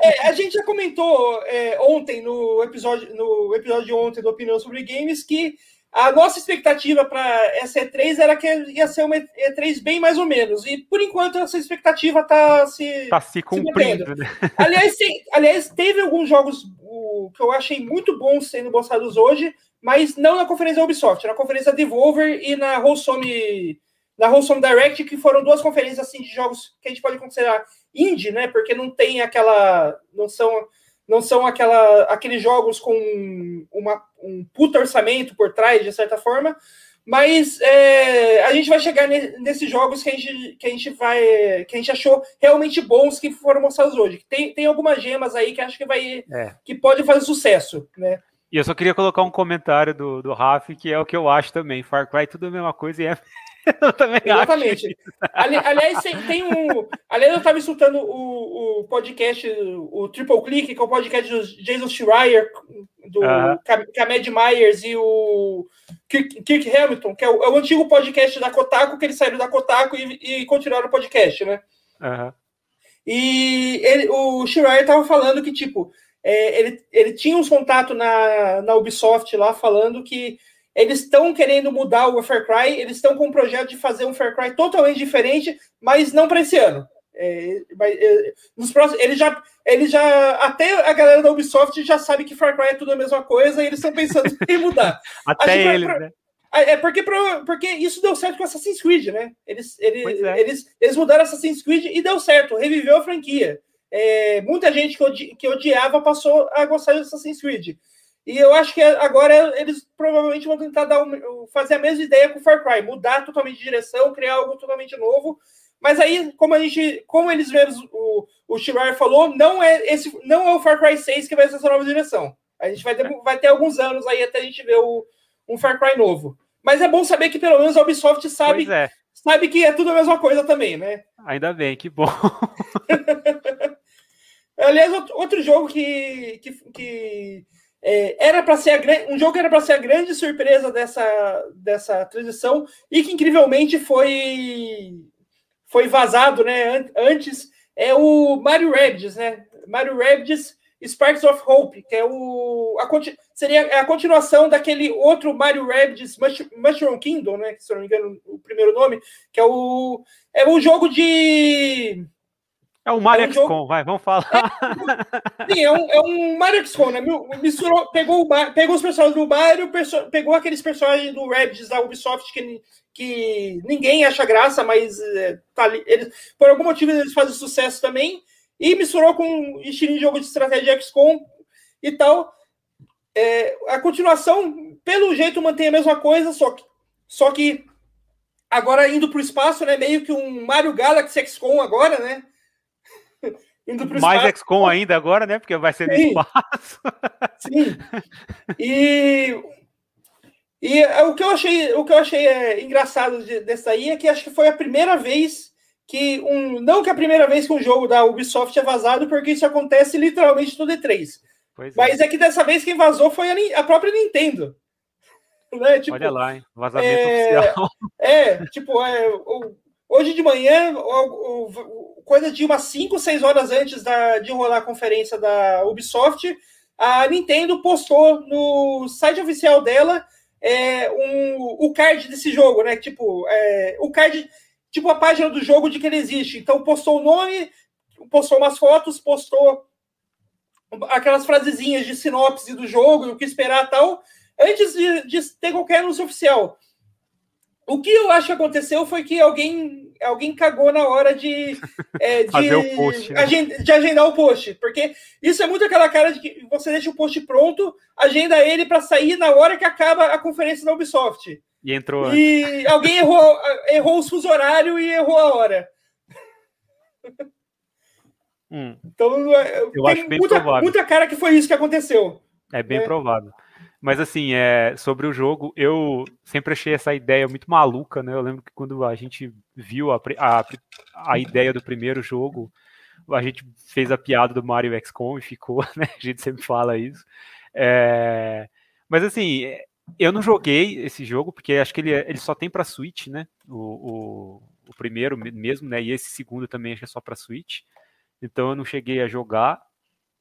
É, 0.02 0.26
a 0.26 0.33
gente 0.33 0.54
já 0.54 0.64
comentou 0.64 1.40
é, 1.44 1.78
ontem, 1.80 2.20
no 2.20 2.62
episódio, 2.64 3.14
no 3.14 3.54
episódio 3.54 3.85
de 3.85 3.92
ontem 3.92 4.20
do 4.20 4.30
Opinião 4.30 4.59
sobre 4.59 4.83
Games, 4.83 5.22
que 5.22 5.54
a 5.92 6.12
nossa 6.12 6.38
expectativa 6.38 7.05
para 7.05 7.24
essa 7.57 7.81
E3 7.81 8.18
era 8.18 8.37
que 8.37 8.46
ia 8.46 8.87
ser 8.87 9.05
uma 9.05 9.16
E3 9.16 9.83
bem 9.83 9.98
mais 9.98 10.18
ou 10.18 10.24
menos. 10.24 10.64
E 10.64 10.79
por 10.79 11.00
enquanto 11.00 11.38
essa 11.38 11.59
expectativa 11.59 12.20
está 12.20 12.66
se. 12.66 13.09
Tá 13.09 13.20
se 13.20 13.42
cumprindo. 13.42 14.05
Se 14.05 14.14
né? 14.14 14.31
aliás, 14.57 14.96
aliás, 15.33 15.68
teve 15.68 16.00
alguns 16.00 16.29
jogos 16.29 16.64
o, 16.81 17.33
que 17.35 17.42
eu 17.42 17.50
achei 17.50 17.85
muito 17.85 18.16
bons 18.18 18.50
sendo 18.50 18.70
mostrados 18.70 19.16
hoje, 19.16 19.53
mas 19.83 20.16
não 20.16 20.37
na 20.37 20.46
conferência 20.46 20.79
da 20.79 20.85
Ubisoft, 20.85 21.26
na 21.26 21.35
conferência 21.35 21.72
Devolver 21.72 22.40
e 22.40 22.55
na 22.55 22.79
Wholesome, 22.79 23.81
na 24.16 24.29
Wholesome 24.29 24.61
Direct, 24.61 25.03
que 25.05 25.16
foram 25.16 25.42
duas 25.42 25.61
conferências 25.61 26.07
assim, 26.07 26.22
de 26.22 26.29
jogos 26.29 26.76
que 26.81 26.88
a 26.88 26.90
gente 26.90 27.03
pode 27.03 27.18
considerar 27.18 27.64
indie, 27.92 28.31
né? 28.31 28.46
Porque 28.46 28.74
não 28.74 28.90
tem 28.90 29.22
aquela. 29.22 29.98
Não 30.14 30.29
são 30.29 30.68
não 31.11 31.20
são 31.20 31.44
aquela, 31.44 32.05
aqueles 32.05 32.40
jogos 32.40 32.79
com 32.79 33.66
uma, 33.73 34.01
um 34.23 34.46
puto 34.55 34.79
orçamento 34.79 35.35
por 35.35 35.53
trás, 35.53 35.83
de 35.83 35.92
certa 35.92 36.16
forma, 36.16 36.57
mas 37.05 37.61
é, 37.61 38.44
a 38.44 38.55
gente 38.55 38.68
vai 38.68 38.79
chegar 38.79 39.09
nesses 39.09 39.68
jogos 39.68 40.05
que 40.05 40.11
a 40.11 40.12
gente, 40.12 40.57
que 40.57 40.66
a 40.68 40.70
gente 40.70 40.90
vai 40.90 41.64
que 41.64 41.75
a 41.75 41.79
gente 41.79 41.90
achou 41.90 42.23
realmente 42.40 42.81
bons 42.81 43.18
que 43.18 43.33
foram 43.33 43.61
mostrados 43.61 43.99
hoje. 43.99 44.25
Tem, 44.29 44.55
tem 44.55 44.66
algumas 44.66 45.03
gemas 45.03 45.35
aí 45.35 45.53
que 45.53 45.61
acho 45.61 45.77
que 45.77 45.85
vai 45.85 46.23
é. 46.33 46.55
que 46.64 46.77
pode 46.77 47.03
fazer 47.03 47.23
sucesso, 47.23 47.88
né? 47.99 48.23
E 48.53 48.57
eu 48.57 48.64
só 48.64 48.73
queria 48.73 48.94
colocar 48.94 49.23
um 49.23 49.31
comentário 49.31 49.92
do, 49.92 50.23
do 50.23 50.33
Raf, 50.33 50.68
que 50.77 50.92
é 50.92 50.99
o 50.99 51.07
que 51.07 51.16
eu 51.16 51.29
acho 51.29 51.53
também. 51.53 51.83
Far 51.83 52.09
Cry 52.09 52.29
tudo 52.29 52.46
a 52.46 52.51
mesma 52.51 52.73
coisa 52.73 53.03
e 53.03 53.07
é 53.07 53.18
eu 53.81 53.92
também 53.92 54.20
Exatamente. 54.25 54.87
Acho. 54.87 55.31
Ali, 55.33 55.57
aliás, 55.57 56.01
tem, 56.27 56.42
um. 56.42 56.88
Aliás, 57.09 57.33
eu 57.33 57.38
estava 57.38 57.59
escutando 57.59 57.99
o, 57.99 58.81
o 58.81 58.85
podcast, 58.85 59.49
o 59.90 60.09
Triple 60.09 60.42
Click, 60.42 60.75
que 60.75 60.81
é 60.81 60.85
o 60.85 60.88
podcast 60.88 61.31
do 61.31 61.42
Jason 61.62 61.88
Schreier, 61.88 62.51
do 63.11 63.20
uh 63.20 63.25
-huh. 63.25 64.53
Myers 64.53 64.83
e 64.85 64.96
o 64.96 65.66
Kirk, 66.09 66.42
Kirk 66.42 66.77
Hamilton, 66.77 67.14
que 67.14 67.25
é 67.25 67.29
o, 67.29 67.42
é 67.42 67.49
o, 67.49 67.57
antigo 67.57 67.88
podcast 67.88 68.38
da 68.40 68.51
Kotaku, 68.51 68.99
que 68.99 69.05
eles 69.05 69.16
saíram 69.16 69.38
da 69.38 69.49
Kotaku 69.49 69.96
e, 69.96 70.42
e 70.42 70.46
continuaram 70.46 70.88
o 70.88 70.90
podcast, 70.90 71.44
né? 71.44 71.61
Uh 72.01 72.07
-huh. 72.07 72.35
E 73.07 73.81
ele, 73.85 74.09
o 74.09 74.46
Schreier 74.46 74.83
estava 74.83 75.05
falando 75.05 75.42
que, 75.42 75.53
tipo, 75.53 75.90
é, 76.23 76.61
ele, 76.61 76.85
ele 76.92 77.12
tinha 77.14 77.37
uns 77.37 77.49
contatos 77.49 77.96
na, 77.96 78.62
na 78.62 78.75
Ubisoft 78.75 79.35
lá 79.37 79.55
falando 79.55 80.05
que 80.05 80.38
eles 80.74 81.00
estão 81.00 81.35
querendo 81.35 81.72
mudar 81.72 82.09
o 82.09 82.22
Far 82.22 82.46
Cry, 82.46 82.80
eles 82.80 82.96
estão 82.96 83.16
com 83.16 83.28
um 83.28 83.33
projeto 83.33 83.70
de 83.70 83.76
fazer 83.76 84.04
um 84.04 84.14
Far 84.14 84.35
Cry 84.35 84.54
totalmente 84.54 84.98
diferente, 84.98 85.59
mas 85.80 86.12
não 86.12 86.28
para 86.28 86.40
esse 86.40 86.56
ano. 86.56 86.87
É, 87.14 87.62
mas, 87.76 87.98
é, 87.98 88.33
nos 88.56 88.72
próximos, 88.72 89.02
ele 89.02 89.14
já, 89.14 89.42
ele 89.66 89.87
já, 89.87 90.37
até 90.37 90.88
a 90.88 90.92
galera 90.92 91.22
da 91.22 91.30
Ubisoft 91.30 91.83
já 91.83 91.98
sabe 91.98 92.24
que 92.24 92.37
Far 92.37 92.56
Cry 92.56 92.68
é 92.68 92.74
tudo 92.74 92.92
a 92.92 92.96
mesma 92.96 93.22
coisa 93.22 93.62
e 93.62 93.66
eles 93.66 93.78
estão 93.78 93.92
pensando 93.92 94.35
em 94.48 94.59
mudar. 94.59 95.00
até 95.26 95.74
eles, 95.74 95.87
né? 95.87 96.11
É 96.52 96.76
porque, 96.76 97.04
porque 97.46 97.68
isso 97.68 98.02
deu 98.02 98.16
certo 98.16 98.37
com 98.37 98.42
Assassin's 98.42 98.83
Creed, 98.83 99.06
né? 99.06 99.30
Eles, 99.46 99.78
eles, 99.78 100.22
é. 100.22 100.40
eles, 100.40 100.66
eles 100.80 100.96
mudaram 100.96 101.22
Assassin's 101.22 101.62
Creed 101.62 101.85
e 101.87 102.02
deu 102.02 102.18
certo, 102.18 102.56
reviveu 102.56 102.96
a 102.96 103.04
franquia. 103.04 103.61
É, 103.88 104.40
muita 104.42 104.72
gente 104.72 104.96
que, 104.96 105.04
odi, 105.04 105.37
que 105.37 105.48
odiava 105.48 106.00
passou 106.00 106.48
a 106.52 106.64
gostar 106.66 106.94
de 106.94 107.00
Assassin's 107.00 107.40
Creed. 107.40 107.76
E 108.31 108.38
eu 108.38 108.55
acho 108.55 108.73
que 108.73 108.81
agora 108.81 109.61
eles 109.61 109.85
provavelmente 109.97 110.47
vão 110.47 110.57
tentar 110.57 110.85
dar 110.85 111.03
um, 111.03 111.49
fazer 111.53 111.75
a 111.75 111.79
mesma 111.81 112.05
ideia 112.05 112.29
com 112.29 112.38
o 112.38 112.43
Far 112.43 112.62
Cry, 112.62 112.81
mudar 112.81 113.25
totalmente 113.25 113.59
de 113.59 113.64
direção, 113.64 114.12
criar 114.12 114.35
algo 114.35 114.57
totalmente 114.57 114.97
novo. 114.97 115.37
Mas 115.81 115.99
aí, 115.99 116.33
como 116.35 116.55
a 116.55 116.61
gente, 116.61 117.03
como 117.09 117.29
eles 117.29 117.51
mesmos, 117.51 117.85
o, 117.90 118.29
o 118.47 118.57
Shirar 118.57 118.95
falou, 118.95 119.37
não 119.37 119.61
é 119.61 119.85
esse, 119.93 120.16
não 120.23 120.49
é 120.49 120.55
o 120.55 120.61
Far 120.61 120.79
Cry 120.79 120.97
6 120.97 121.27
que 121.27 121.35
vai 121.35 121.49
ser 121.49 121.57
essa 121.57 121.69
nova 121.69 121.85
direção. 121.85 122.33
A 122.61 122.69
gente 122.69 122.85
vai 122.85 122.95
ter, 122.95 123.09
vai 123.25 123.37
ter 123.37 123.49
alguns 123.49 123.81
anos 123.81 124.07
aí 124.07 124.23
até 124.23 124.38
a 124.38 124.43
gente 124.43 124.62
ver 124.62 124.77
o, 124.77 125.05
um 125.49 125.59
Far 125.59 125.81
Cry 125.81 125.99
novo. 125.99 126.38
Mas 126.62 126.81
é 126.81 126.87
bom 126.87 127.03
saber 127.03 127.31
que 127.31 127.38
pelo 127.38 127.59
menos 127.59 127.77
a 127.77 127.83
Ubisoft 127.83 128.31
sabe, 128.31 128.71
é. 128.71 128.90
sabe 129.12 129.49
que 129.49 129.64
é 129.64 129.73
tudo 129.73 129.90
a 129.90 129.95
mesma 129.95 130.21
coisa 130.21 130.45
também, 130.45 130.77
né? 130.77 131.03
Ainda 131.27 131.53
bem, 131.53 131.77
que 131.77 131.90
bom. 131.90 132.07
Aliás, 134.57 134.93
outro 135.14 135.43
jogo 135.43 135.66
que, 135.66 136.38
que, 136.38 136.53
que 136.71 137.47
é, 137.83 138.29
era 138.29 138.43
para 138.43 138.57
ser 138.57 138.71
a, 138.71 139.12
um 139.12 139.19
jogo 139.19 139.33
que 139.33 139.38
era 139.38 139.49
para 139.49 139.61
ser 139.61 139.73
a 139.73 139.79
grande 139.79 140.14
surpresa 140.14 140.71
dessa, 140.71 141.49
dessa 141.55 142.05
transição 142.05 142.66
e 142.90 143.03
que 143.03 143.12
incrivelmente 143.12 143.79
foi 143.79 144.99
foi 145.66 145.87
vazado, 145.87 146.43
né? 146.43 146.90
Antes 146.97 147.49
é 147.77 147.95
o 147.95 148.37
Mario 148.37 148.73
Rabbids, 148.73 149.14
né? 149.16 149.47
Mario 149.69 149.97
Rabbids 149.97 150.59
Sparks 150.85 151.23
of 151.25 151.43
Hope, 151.47 151.83
que 151.83 151.95
é 151.95 152.05
o 152.05 152.77
a, 152.81 152.88
seria 153.35 153.81
a 153.81 153.85
continuação 153.85 154.49
daquele 154.49 154.90
outro 154.90 155.33
Mario 155.33 155.66
Rabbids 155.66 156.16
Mushroom 156.57 156.99
Kingdom, 156.99 157.37
né? 157.37 157.57
Se 157.59 157.73
não 157.73 157.81
me 157.81 157.87
engano, 157.87 158.21
o 158.27 158.38
primeiro 158.38 158.73
nome, 158.73 159.01
que 159.33 159.38
é 159.38 159.45
o 159.45 160.03
é 160.35 160.49
um 160.49 160.61
jogo 160.61 160.88
de 160.88 162.05
é 162.85 162.93
o 162.93 163.01
Mario 163.01 163.25
é 163.25 163.29
um 163.29 163.33
XCOM, 163.33 163.49
jogo... 163.49 163.66
vai, 163.66 163.85
vamos 163.85 164.03
falar. 164.03 164.27
É, 165.49 165.55
sim, 165.55 165.64
é 165.64 165.71
um, 165.71 165.90
é 165.90 166.01
um 166.01 166.38
Mario 166.38 166.66
XCOM, 166.66 166.90
né? 166.90 167.03
Misturou, 167.43 167.90
pegou, 167.90 168.27
pegou 168.55 168.77
os 168.77 168.83
personagens 168.83 169.14
do 169.14 169.27
Mario, 169.27 169.71
pegou 170.11 170.35
aqueles 170.35 170.62
personagens 170.62 171.14
do 171.14 171.29
Rabbids 171.29 171.69
da 171.69 171.81
Ubisoft 171.81 172.33
que, 172.33 172.62
que 172.95 173.61
ninguém 173.64 174.05
acha 174.05 174.25
graça, 174.25 174.64
mas 174.64 174.99
é, 174.99 175.38
tá, 175.55 175.69
eles, 175.87 176.33
por 176.38 176.49
algum 176.49 176.64
motivo 176.64 176.90
eles 176.90 177.12
fazem 177.12 177.35
sucesso 177.35 177.81
também, 177.83 178.23
e 178.59 178.75
misturou 178.75 179.14
com 179.14 179.61
estilo 179.61 179.95
de 179.95 180.01
jogo 180.01 180.19
de 180.19 180.27
estratégia 180.27 180.81
XCOM 180.81 181.21
e 181.83 181.93
tal. 181.93 182.33
É, 183.14 183.57
a 183.69 183.81
continuação, 183.81 184.79
pelo 184.85 185.14
jeito, 185.14 185.43
mantém 185.43 185.69
a 185.69 185.73
mesma 185.73 185.97
coisa, 185.97 186.33
só 186.33 186.53
que, 186.53 186.64
só 187.07 187.31
que 187.31 187.64
agora 188.51 188.88
indo 188.88 189.09
para 189.09 189.19
o 189.19 189.23
espaço, 189.23 189.64
né? 189.64 189.77
Meio 189.77 190.05
que 190.05 190.12
um 190.12 190.47
Mario 190.47 190.73
Galaxy 190.73 191.27
XCOM 191.27 191.61
agora, 191.61 191.99
né? 191.99 192.25
Indo 193.66 193.87
pro 193.87 194.00
Mais 194.00 194.20
espaço. 194.20 194.38
XCOM 194.38 194.66
ainda 194.66 194.96
agora, 194.96 195.26
né? 195.26 195.38
Porque 195.38 195.56
vai 195.56 195.72
ser 195.72 195.88
no 195.88 195.94
espaço. 195.94 196.80
Sim. 197.38 197.76
E, 198.59 199.42
e 200.62 200.85
o 201.04 201.14
que 201.14 201.22
eu 201.22 201.30
achei, 201.30 201.72
o 201.74 201.85
que 201.85 201.92
eu 201.92 201.98
achei 201.98 202.26
é, 202.26 202.62
engraçado 202.62 203.22
de, 203.24 203.40
dessa 203.40 203.70
aí 203.70 203.90
é 203.90 203.96
que 203.96 204.09
acho 204.09 204.24
que 204.24 204.30
foi 204.30 204.48
a 204.48 204.52
primeira 204.52 204.96
vez 204.96 205.50
que 205.87 206.20
um. 206.20 206.61
Não 206.61 206.83
que 206.83 206.90
a 206.90 206.94
primeira 206.94 207.26
vez 207.26 207.46
que 207.46 207.52
um 207.52 207.62
jogo 207.62 207.87
da 207.87 208.04
Ubisoft 208.04 208.56
é 208.59 208.62
vazado, 208.62 209.09
porque 209.09 209.33
isso 209.33 209.44
acontece 209.44 209.98
literalmente 209.98 210.59
no 210.59 210.66
D3. 210.66 211.09
Pois 211.54 211.74
Mas 211.74 212.00
é. 212.00 212.04
é 212.04 212.09
que 212.09 212.16
dessa 212.16 212.44
vez 212.44 212.64
quem 212.64 212.76
vazou 212.76 213.11
foi 213.11 213.30
a, 213.30 213.61
a 213.61 213.64
própria 213.64 213.92
Nintendo. 213.92 214.56
Né? 215.52 215.80
Tipo, 215.80 215.96
Olha 215.96 216.12
lá, 216.12 216.37
hein? 216.37 216.44
Vazamento 216.54 216.96
é, 216.96 217.40
oficial. 217.40 217.68
É, 217.98 218.46
tipo, 218.46 218.87
é, 218.87 219.12
hoje 219.88 220.14
de 220.14 220.22
manhã, 220.22 220.72
o, 220.78 221.48
o, 221.48 221.89
coisa 222.11 222.33
de 222.33 222.44
umas 222.44 222.62
5, 222.62 222.99
6 222.99 223.23
horas 223.23 223.53
antes 223.53 223.85
da, 223.85 224.18
de 224.18 224.33
rolar 224.33 224.57
a 224.57 224.62
conferência 224.62 225.16
da 225.16 225.64
Ubisoft, 225.64 226.37
a 226.77 227.07
Nintendo 227.07 227.62
postou 227.62 228.23
no 228.23 228.88
site 228.88 229.20
oficial 229.20 229.62
dela 229.62 230.05
é, 230.42 230.90
um, 230.90 231.37
o 231.38 231.73
card 231.73 232.09
desse 232.09 232.33
jogo, 232.33 232.64
né? 232.64 232.77
Tipo, 232.77 233.25
é, 233.29 233.77
o 233.79 233.92
card, 233.92 234.29
tipo 234.73 234.88
a 234.88 234.96
página 234.96 235.31
do 235.31 235.40
jogo 235.40 235.70
de 235.70 235.79
que 235.79 235.87
ele 235.87 235.99
existe. 235.99 236.38
Então, 236.38 236.64
postou 236.64 236.99
o 236.99 237.05
nome, 237.05 237.49
postou 238.11 238.38
umas 238.38 238.59
fotos, 238.59 238.99
postou 238.99 239.64
aquelas 240.88 241.25
frasezinhas 241.25 241.87
de 241.87 241.94
sinopse 241.94 242.57
do 242.57 242.66
jogo, 242.66 243.11
o 243.11 243.16
que 243.16 243.25
esperar 243.25 243.70
tal, 243.70 244.03
antes 244.37 244.73
de, 244.73 245.07
de 245.07 245.23
ter 245.35 245.53
qualquer 245.53 245.79
anúncio 245.79 246.07
oficial. 246.07 246.59
O 247.68 247.81
que 247.81 247.90
eu 247.90 248.11
acho 248.11 248.27
que 248.27 248.33
aconteceu 248.33 248.85
foi 248.85 249.05
que 249.05 249.20
alguém, 249.20 249.89
alguém 250.02 250.34
cagou 250.34 250.72
na 250.72 250.86
hora 250.86 251.14
de, 251.14 251.58
é, 252.00 252.24
de, 252.24 252.76
post, 252.76 253.12
né? 253.12 253.26
de, 253.26 253.72
agendar 253.72 254.06
o 254.06 254.14
post, 254.14 254.54
porque 254.54 254.94
isso 255.22 255.42
é 255.42 255.46
muito 255.46 255.64
aquela 255.64 255.88
cara 255.88 256.12
de 256.12 256.20
que 256.20 256.46
você 256.50 256.70
deixa 256.70 256.90
o 256.90 256.94
post 256.94 257.20
pronto, 257.22 257.74
agenda 257.96 258.38
ele 258.38 258.66
para 258.66 258.80
sair 258.80 259.16
na 259.16 259.30
hora 259.30 259.56
que 259.56 259.64
acaba 259.64 260.06
a 260.06 260.18
conferência 260.18 260.64
da 260.64 260.72
Ubisoft. 260.72 261.42
E 261.62 261.72
entrou. 261.74 262.12
E 262.14 262.66
alguém 262.68 262.98
errou, 262.98 263.38
errou 263.68 263.98
o 263.98 264.02
fuso 264.02 264.28
horário 264.28 264.78
e 264.78 264.90
errou 264.92 265.18
a 265.18 265.34
hora. 265.34 265.68
Hum. 268.50 268.76
Então, 268.84 269.32
é, 269.34 269.60
eu 269.60 269.70
tem 269.70 270.18
muita, 270.18 270.60
muita 270.60 270.84
cara 270.84 271.06
que 271.06 271.14
foi 271.14 271.36
isso 271.36 271.46
que 271.46 271.54
aconteceu. 271.54 272.20
É 272.52 272.62
bem 272.62 272.78
é. 272.78 272.84
provável. 272.84 273.30
Mas 273.81 273.99
assim, 273.99 274.35
é, 274.35 274.77
sobre 274.77 275.07
o 275.07 275.12
jogo, 275.12 275.53
eu 275.57 276.05
sempre 276.23 276.53
achei 276.53 276.75
essa 276.75 276.95
ideia 276.95 277.27
muito 277.27 277.51
maluca, 277.51 278.03
né? 278.03 278.12
Eu 278.12 278.21
lembro 278.21 278.43
que 278.43 278.53
quando 278.55 278.85
a 278.85 278.95
gente 278.95 279.33
viu 279.57 279.90
a, 279.90 280.01
a, 280.19 280.45
a 281.12 281.19
ideia 281.19 281.53
do 281.53 281.62
primeiro 281.62 282.03
jogo, 282.03 282.53
a 283.11 283.23
gente 283.23 283.45
fez 283.69 283.90
a 283.90 283.97
piada 283.97 284.35
do 284.35 284.45
Mario 284.45 284.79
XCOM 284.85 285.19
e 285.19 285.23
ficou, 285.23 285.64
né? 285.77 285.88
A 285.97 286.01
gente 286.01 286.21
sempre 286.21 286.43
fala 286.43 286.77
isso. 286.77 287.05
É, 287.55 288.49
mas 288.88 289.03
assim, 289.03 289.45
eu 289.99 290.12
não 290.12 290.23
joguei 290.23 290.79
esse 290.85 291.05
jogo, 291.05 291.33
porque 291.33 291.55
acho 291.55 291.73
que 291.73 291.81
ele, 291.81 291.93
ele 291.93 292.19
só 292.19 292.35
tem 292.35 292.51
para 292.51 292.64
Switch, 292.64 293.07
né? 293.07 293.27
O, 293.49 293.57
o, 293.57 294.43
o, 294.69 294.75
primeiro 294.77 295.16
mesmo, 295.16 295.69
né? 295.69 295.83
E 295.83 295.90
esse 295.90 296.11
segundo 296.11 296.47
também 296.47 296.73
acho 296.73 296.81
que 296.81 296.85
é 296.85 296.88
só 296.88 297.01
para 297.01 297.16
Switch. 297.16 297.61
Então 298.21 298.51
eu 298.51 298.57
não 298.57 298.64
cheguei 298.64 299.01
a 299.01 299.09
jogar. 299.09 299.61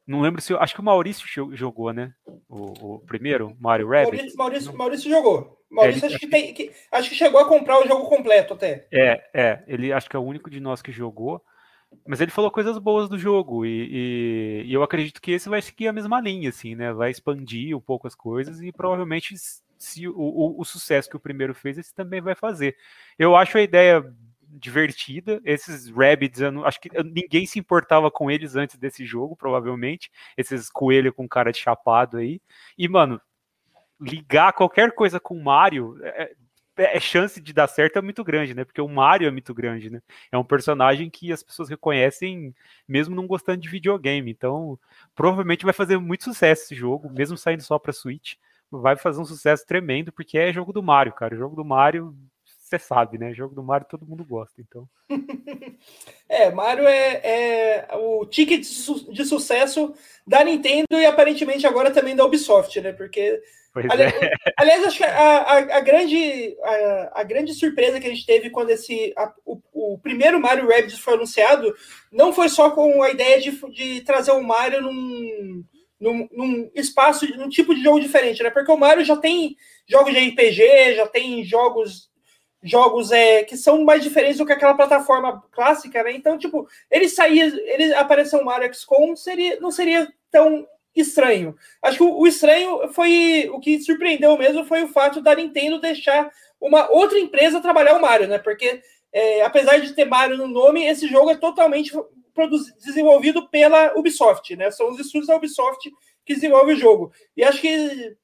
Não 0.10 0.22
lembro 0.22 0.42
se. 0.42 0.56
Acho 0.56 0.74
que 0.74 0.82
o 0.82 0.84
Maurício 0.84 1.56
jogou, 1.56 1.94
né? 1.94 2.12
O, 2.50 2.96
o 2.96 3.00
primeiro, 3.02 3.56
Mario 3.60 3.90
Rabbit. 3.90 4.16
Maurício, 4.16 4.38
Maurício, 4.38 4.78
Maurício 4.78 5.10
jogou. 5.12 5.64
Maurício 5.70 6.04
é, 6.04 6.08
acho, 6.08 6.18
que 6.18 6.26
tem, 6.26 6.52
que, 6.52 6.72
acho 6.92 7.10
que 7.10 7.16
chegou 7.16 7.40
a 7.40 7.48
comprar 7.48 7.80
o 7.80 7.88
jogo 7.88 8.10
completo 8.10 8.56
até. 8.56 8.88
É, 8.92 9.22
é. 9.32 9.64
Ele 9.68 9.94
acho 9.94 10.10
que 10.10 10.16
é 10.16 10.20
o 10.20 10.24
único 10.24 10.50
de 10.50 10.60
nós 10.60 10.82
que 10.82 10.92
jogou. 10.92 11.44
Mas 12.08 12.20
ele 12.22 12.32
falou 12.32 12.50
coisas 12.50 12.80
boas 12.80 13.08
do 13.08 13.20
jogo. 13.20 13.68
E, 13.68 14.64
e, 14.64 14.64
e 14.66 14.74
eu 14.74 14.82
acredito 14.82 15.22
que 15.22 15.32
esse 15.32 15.48
vai 15.48 15.62
seguir 15.62 15.88
a 15.90 15.94
mesma 15.94 16.20
linha, 16.20 16.50
assim, 16.50 16.74
né? 16.74 16.92
Vai 16.92 17.12
expandir 17.12 17.78
um 17.78 17.82
pouco 17.82 18.08
as 18.08 18.16
coisas 18.16 18.64
e 18.64 18.72
provavelmente 18.72 19.36
se 19.78 20.08
o, 20.08 20.16
o, 20.18 20.60
o 20.60 20.66
sucesso 20.66 21.08
que 21.08 21.18
o 21.18 21.20
primeiro 21.20 21.54
fez, 21.54 21.78
esse 21.78 21.94
também 21.94 22.20
vai 22.20 22.34
fazer. 22.34 22.76
Eu 23.18 23.36
acho 23.36 23.60
a 23.60 23.62
ideia 23.62 24.04
divertida. 24.50 25.40
Esses 25.44 25.90
Rabbids, 25.90 26.42
eu 26.42 26.52
não, 26.52 26.66
acho 26.66 26.80
que 26.80 26.90
ninguém 27.04 27.46
se 27.46 27.60
importava 27.60 28.10
com 28.10 28.30
eles 28.32 28.56
antes 28.56 28.78
desse 28.78 29.06
jogo, 29.06 29.36
provavelmente. 29.36 30.12
Esses 30.38 30.70
coelhos 30.70 31.14
com 31.16 31.28
cara 31.28 31.52
de 31.52 31.60
chapado 31.60 32.18
aí. 32.18 32.42
E, 32.78 32.88
mano, 32.88 33.22
ligar 34.00 34.54
qualquer 34.54 34.92
coisa 34.94 35.20
com 35.20 35.40
Mario. 35.42 35.98
É, 36.04 36.32
é, 36.78 36.98
é, 36.98 37.00
chance 37.00 37.42
de 37.42 37.54
dar 37.54 37.68
certo 37.68 37.98
é 37.98 38.02
muito 38.02 38.24
grande, 38.24 38.54
né? 38.54 38.64
Porque 38.64 38.82
o 38.82 38.88
Mario 38.88 39.28
é 39.28 39.32
muito 39.32 39.54
grande, 39.54 39.90
né? 39.90 40.02
É 40.32 40.38
um 40.38 40.44
personagem 40.44 41.10
que 41.10 41.32
as 41.32 41.44
pessoas 41.44 41.70
reconhecem 41.70 42.56
mesmo 42.88 43.16
não 43.16 43.28
gostando 43.28 43.60
de 43.62 43.70
videogame. 43.70 44.32
Então, 44.32 44.80
provavelmente 45.14 45.66
vai 45.66 45.74
fazer 45.74 45.98
muito 45.98 46.24
sucesso 46.24 46.64
esse 46.64 46.76
jogo, 46.76 47.10
mesmo 47.10 47.38
saindo 47.38 47.64
só 47.64 47.78
para 47.78 47.94
Switch. 47.94 48.36
Vai 48.72 48.96
fazer 48.96 49.20
um 49.20 49.26
sucesso 49.26 49.66
tremendo, 49.66 50.12
porque 50.12 50.38
é 50.38 50.54
jogo 50.54 50.72
do 50.72 50.84
Mario, 50.84 51.14
cara. 51.14 51.36
O 51.36 51.38
jogo 51.38 51.56
do 51.56 51.66
Mario 51.66 52.16
você 52.70 52.80
sabe, 52.80 53.18
né? 53.18 53.34
Jogo 53.34 53.56
do 53.56 53.64
Mario 53.64 53.88
todo 53.90 54.06
mundo 54.06 54.24
gosta, 54.24 54.62
então. 54.62 54.88
é, 56.30 56.52
Mario 56.52 56.88
é, 56.88 57.22
é 57.24 57.96
o 57.96 58.26
ticket 58.26 58.62
de, 58.62 58.68
su 58.68 59.12
de, 59.12 59.26
sucesso 59.26 59.94
da 60.26 60.44
Nintendo 60.44 60.86
e 60.92 61.06
aparentemente 61.06 61.66
agora 61.66 61.90
também 61.90 62.16
da 62.16 62.24
Ubisoft, 62.24 62.80
né? 62.80 62.94
Porque. 62.94 63.42
Ali, 63.76 64.04
é. 64.04 64.12
Aliás, 64.58 64.86
acho 64.86 64.98
que 64.98 65.04
a, 65.04 65.38
a, 65.38 65.58
a 65.58 65.80
grande, 65.80 66.56
a, 66.62 67.22
a, 67.22 67.24
grande 67.24 67.54
surpresa 67.54 68.00
que 68.00 68.08
a 68.08 68.10
gente 68.10 68.26
teve 68.26 68.50
quando 68.50 68.70
esse, 68.72 69.14
o, 69.46 69.60
o, 69.74 69.98
primeiro 69.98 70.40
Mario 70.40 70.68
Rabbids 70.68 71.00
foi 71.00 71.14
anunciado 71.14 71.74
não 72.12 72.34
foi 72.34 72.50
só 72.50 72.72
com 72.72 73.02
a 73.04 73.12
ideia 73.12 73.40
de, 73.40 73.52
de 73.72 74.02
trazer 74.02 74.32
o 74.32 74.44
Mario 74.44 74.82
num, 74.82 75.64
num, 76.00 76.28
num 76.32 76.72
espaço, 76.74 77.28
num 77.38 77.48
tipo 77.48 77.76
de 77.76 77.84
jogo 77.84 78.00
diferente, 78.00 78.42
né? 78.42 78.50
Porque 78.50 78.72
o 78.72 78.78
Mario 78.78 79.06
já 79.06 79.16
tem 79.16 79.56
jogos 79.88 80.14
de 80.14 80.20
RPG, 80.20 80.96
já 80.96 81.08
tem 81.08 81.44
jogos 81.44 82.09
jogos 82.62 83.12
é, 83.12 83.44
que 83.44 83.56
são 83.56 83.84
mais 83.84 84.04
diferentes 84.04 84.38
do 84.38 84.46
que 84.46 84.52
aquela 84.52 84.74
plataforma 84.74 85.42
clássica, 85.52 86.04
né? 86.04 86.12
Então, 86.12 86.38
tipo, 86.38 86.68
ele 86.92 87.08
sair, 87.08 87.54
ele 87.66 87.94
aparecer 87.94 88.38
um 88.38 88.44
Mario 88.44 88.74
XCOM 88.74 89.16
seria, 89.16 89.60
não 89.60 89.72
seria 89.72 90.08
tão 90.30 90.68
estranho. 90.96 91.56
Acho 91.82 91.98
que 91.98 92.04
o, 92.04 92.20
o, 92.20 92.28
estranho 92.28 92.92
foi 92.94 93.50
o 93.54 93.60
que 93.60 93.82
surpreendeu 93.82 94.38
mesmo 94.38 94.66
foi 94.66 94.84
o 94.84 94.90
fato 94.90 95.22
da 95.22 95.36
Nintendo 95.36 95.80
deixar 95.80 96.30
uma 96.60 96.90
outra 96.92 97.18
empresa 97.18 97.62
trabalhar 97.62 97.96
o 97.96 98.02
Mario, 98.02 98.28
né? 98.28 98.38
Porque 98.38 98.82
é, 99.14 99.42
apesar 99.42 99.80
de 99.80 99.94
ter 99.94 100.06
Mario 100.06 100.38
no 100.38 100.48
nome, 100.48 100.86
esse 100.86 101.08
jogo 101.08 101.30
é 101.32 101.36
totalmente 101.36 101.92
desenvolvido 102.84 103.50
pela 103.50 103.98
Ubisoft, 103.98 104.56
né? 104.56 104.72
São 104.72 104.90
os 104.90 105.00
estúdios 105.00 105.28
da 105.28 105.36
Ubisoft 105.36 105.90
que 106.26 106.36
desenvolvem 106.36 106.76
o 106.76 106.80
jogo. 106.80 107.12
E 107.36 107.44
acho 107.44 107.62
que 107.62 108.16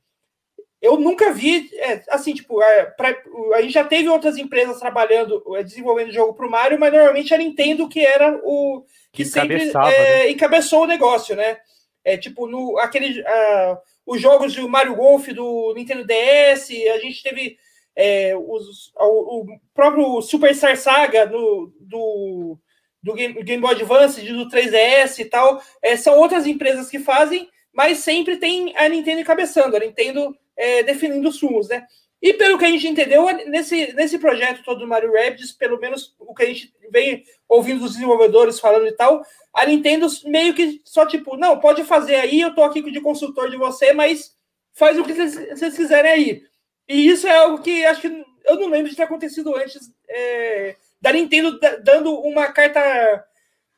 eu 0.81 0.97
nunca 0.97 1.31
vi, 1.33 1.69
é, 1.73 2.03
assim, 2.09 2.33
tipo, 2.33 2.61
é, 2.61 2.85
pra, 2.85 3.15
a 3.53 3.61
gente 3.61 3.73
já 3.73 3.83
teve 3.83 4.07
outras 4.09 4.37
empresas 4.37 4.79
trabalhando, 4.79 5.43
é, 5.55 5.63
desenvolvendo 5.63 6.11
jogo 6.11 6.33
para 6.33 6.47
o 6.47 6.51
Mario, 6.51 6.79
mas 6.79 6.93
normalmente 6.93 7.33
a 7.33 7.37
Nintendo 7.37 7.89
que 7.89 8.05
era 8.05 8.39
o 8.43 8.85
que, 9.11 9.23
que 9.23 9.25
sempre 9.25 9.69
é, 9.69 9.73
né? 9.73 10.29
encabeçou 10.29 10.83
o 10.83 10.87
negócio, 10.87 11.35
né? 11.35 11.57
É 12.03 12.17
tipo 12.17 12.45
no 12.45 12.77
aquele 12.77 13.21
uh, 13.21 13.77
os 14.05 14.21
jogos 14.21 14.53
do 14.53 14.69
Mario 14.69 14.95
Golf 14.95 15.27
do 15.29 15.73
Nintendo 15.75 16.05
DS, 16.05 16.69
a 16.93 16.99
gente 16.99 17.23
teve 17.23 17.57
é, 17.95 18.35
os, 18.35 18.91
o, 18.95 19.41
o, 19.41 19.59
próprio 19.73 20.21
Super 20.21 20.53
Star 20.53 20.77
Saga 20.77 21.25
do, 21.25 21.73
do, 21.79 22.59
do 23.01 23.13
Game, 23.13 23.41
Game 23.43 23.61
Boy 23.61 23.71
Advance, 23.71 24.21
do 24.21 24.49
3DS 24.49 25.19
e 25.19 25.25
tal. 25.25 25.61
É, 25.81 25.95
são 25.95 26.17
outras 26.17 26.45
empresas 26.45 26.89
que 26.89 26.99
fazem, 26.99 27.49
mas 27.73 27.99
sempre 27.99 28.37
tem 28.37 28.75
a 28.77 28.89
Nintendo 28.89 29.21
encabeçando. 29.21 29.75
A 29.75 29.79
Nintendo 29.79 30.35
é, 30.57 30.83
definindo 30.83 31.29
os 31.29 31.37
sumos, 31.37 31.67
né? 31.67 31.85
E 32.21 32.33
pelo 32.33 32.57
que 32.57 32.65
a 32.65 32.69
gente 32.69 32.87
entendeu, 32.87 33.25
nesse, 33.47 33.93
nesse 33.93 34.17
projeto 34.17 34.63
todo 34.63 34.79
do 34.79 34.87
Mario 34.87 35.13
Rabbids, 35.13 35.51
pelo 35.51 35.79
menos 35.79 36.15
o 36.19 36.33
que 36.33 36.43
a 36.43 36.47
gente 36.47 36.73
vem 36.89 37.23
ouvindo 37.47 37.81
dos 37.81 37.93
desenvolvedores 37.93 38.59
falando 38.59 38.87
e 38.87 38.91
tal, 38.93 39.23
a 39.53 39.65
Nintendo 39.65 40.07
meio 40.25 40.53
que 40.53 40.81
só 40.83 41.05
tipo, 41.05 41.37
não, 41.37 41.59
pode 41.59 41.83
fazer 41.83 42.15
aí, 42.15 42.41
eu 42.41 42.55
tô 42.55 42.63
aqui 42.63 42.81
de 42.81 43.01
consultor 43.01 43.49
de 43.49 43.57
você, 43.57 43.93
mas 43.93 44.35
faz 44.73 44.97
o 44.97 45.03
que 45.03 45.13
vocês 45.13 45.75
quiserem 45.75 46.11
aí. 46.11 46.43
E 46.87 47.07
isso 47.07 47.27
é 47.27 47.37
algo 47.37 47.61
que 47.61 47.85
acho 47.85 48.01
que 48.01 48.25
eu 48.45 48.59
não 48.59 48.69
lembro 48.69 48.89
de 48.89 48.95
ter 48.95 49.03
acontecido 49.03 49.55
antes 49.55 49.91
é, 50.09 50.75
da 51.01 51.11
Nintendo 51.11 51.59
dando 51.83 52.13
uma 52.21 52.51
carta 52.51 53.25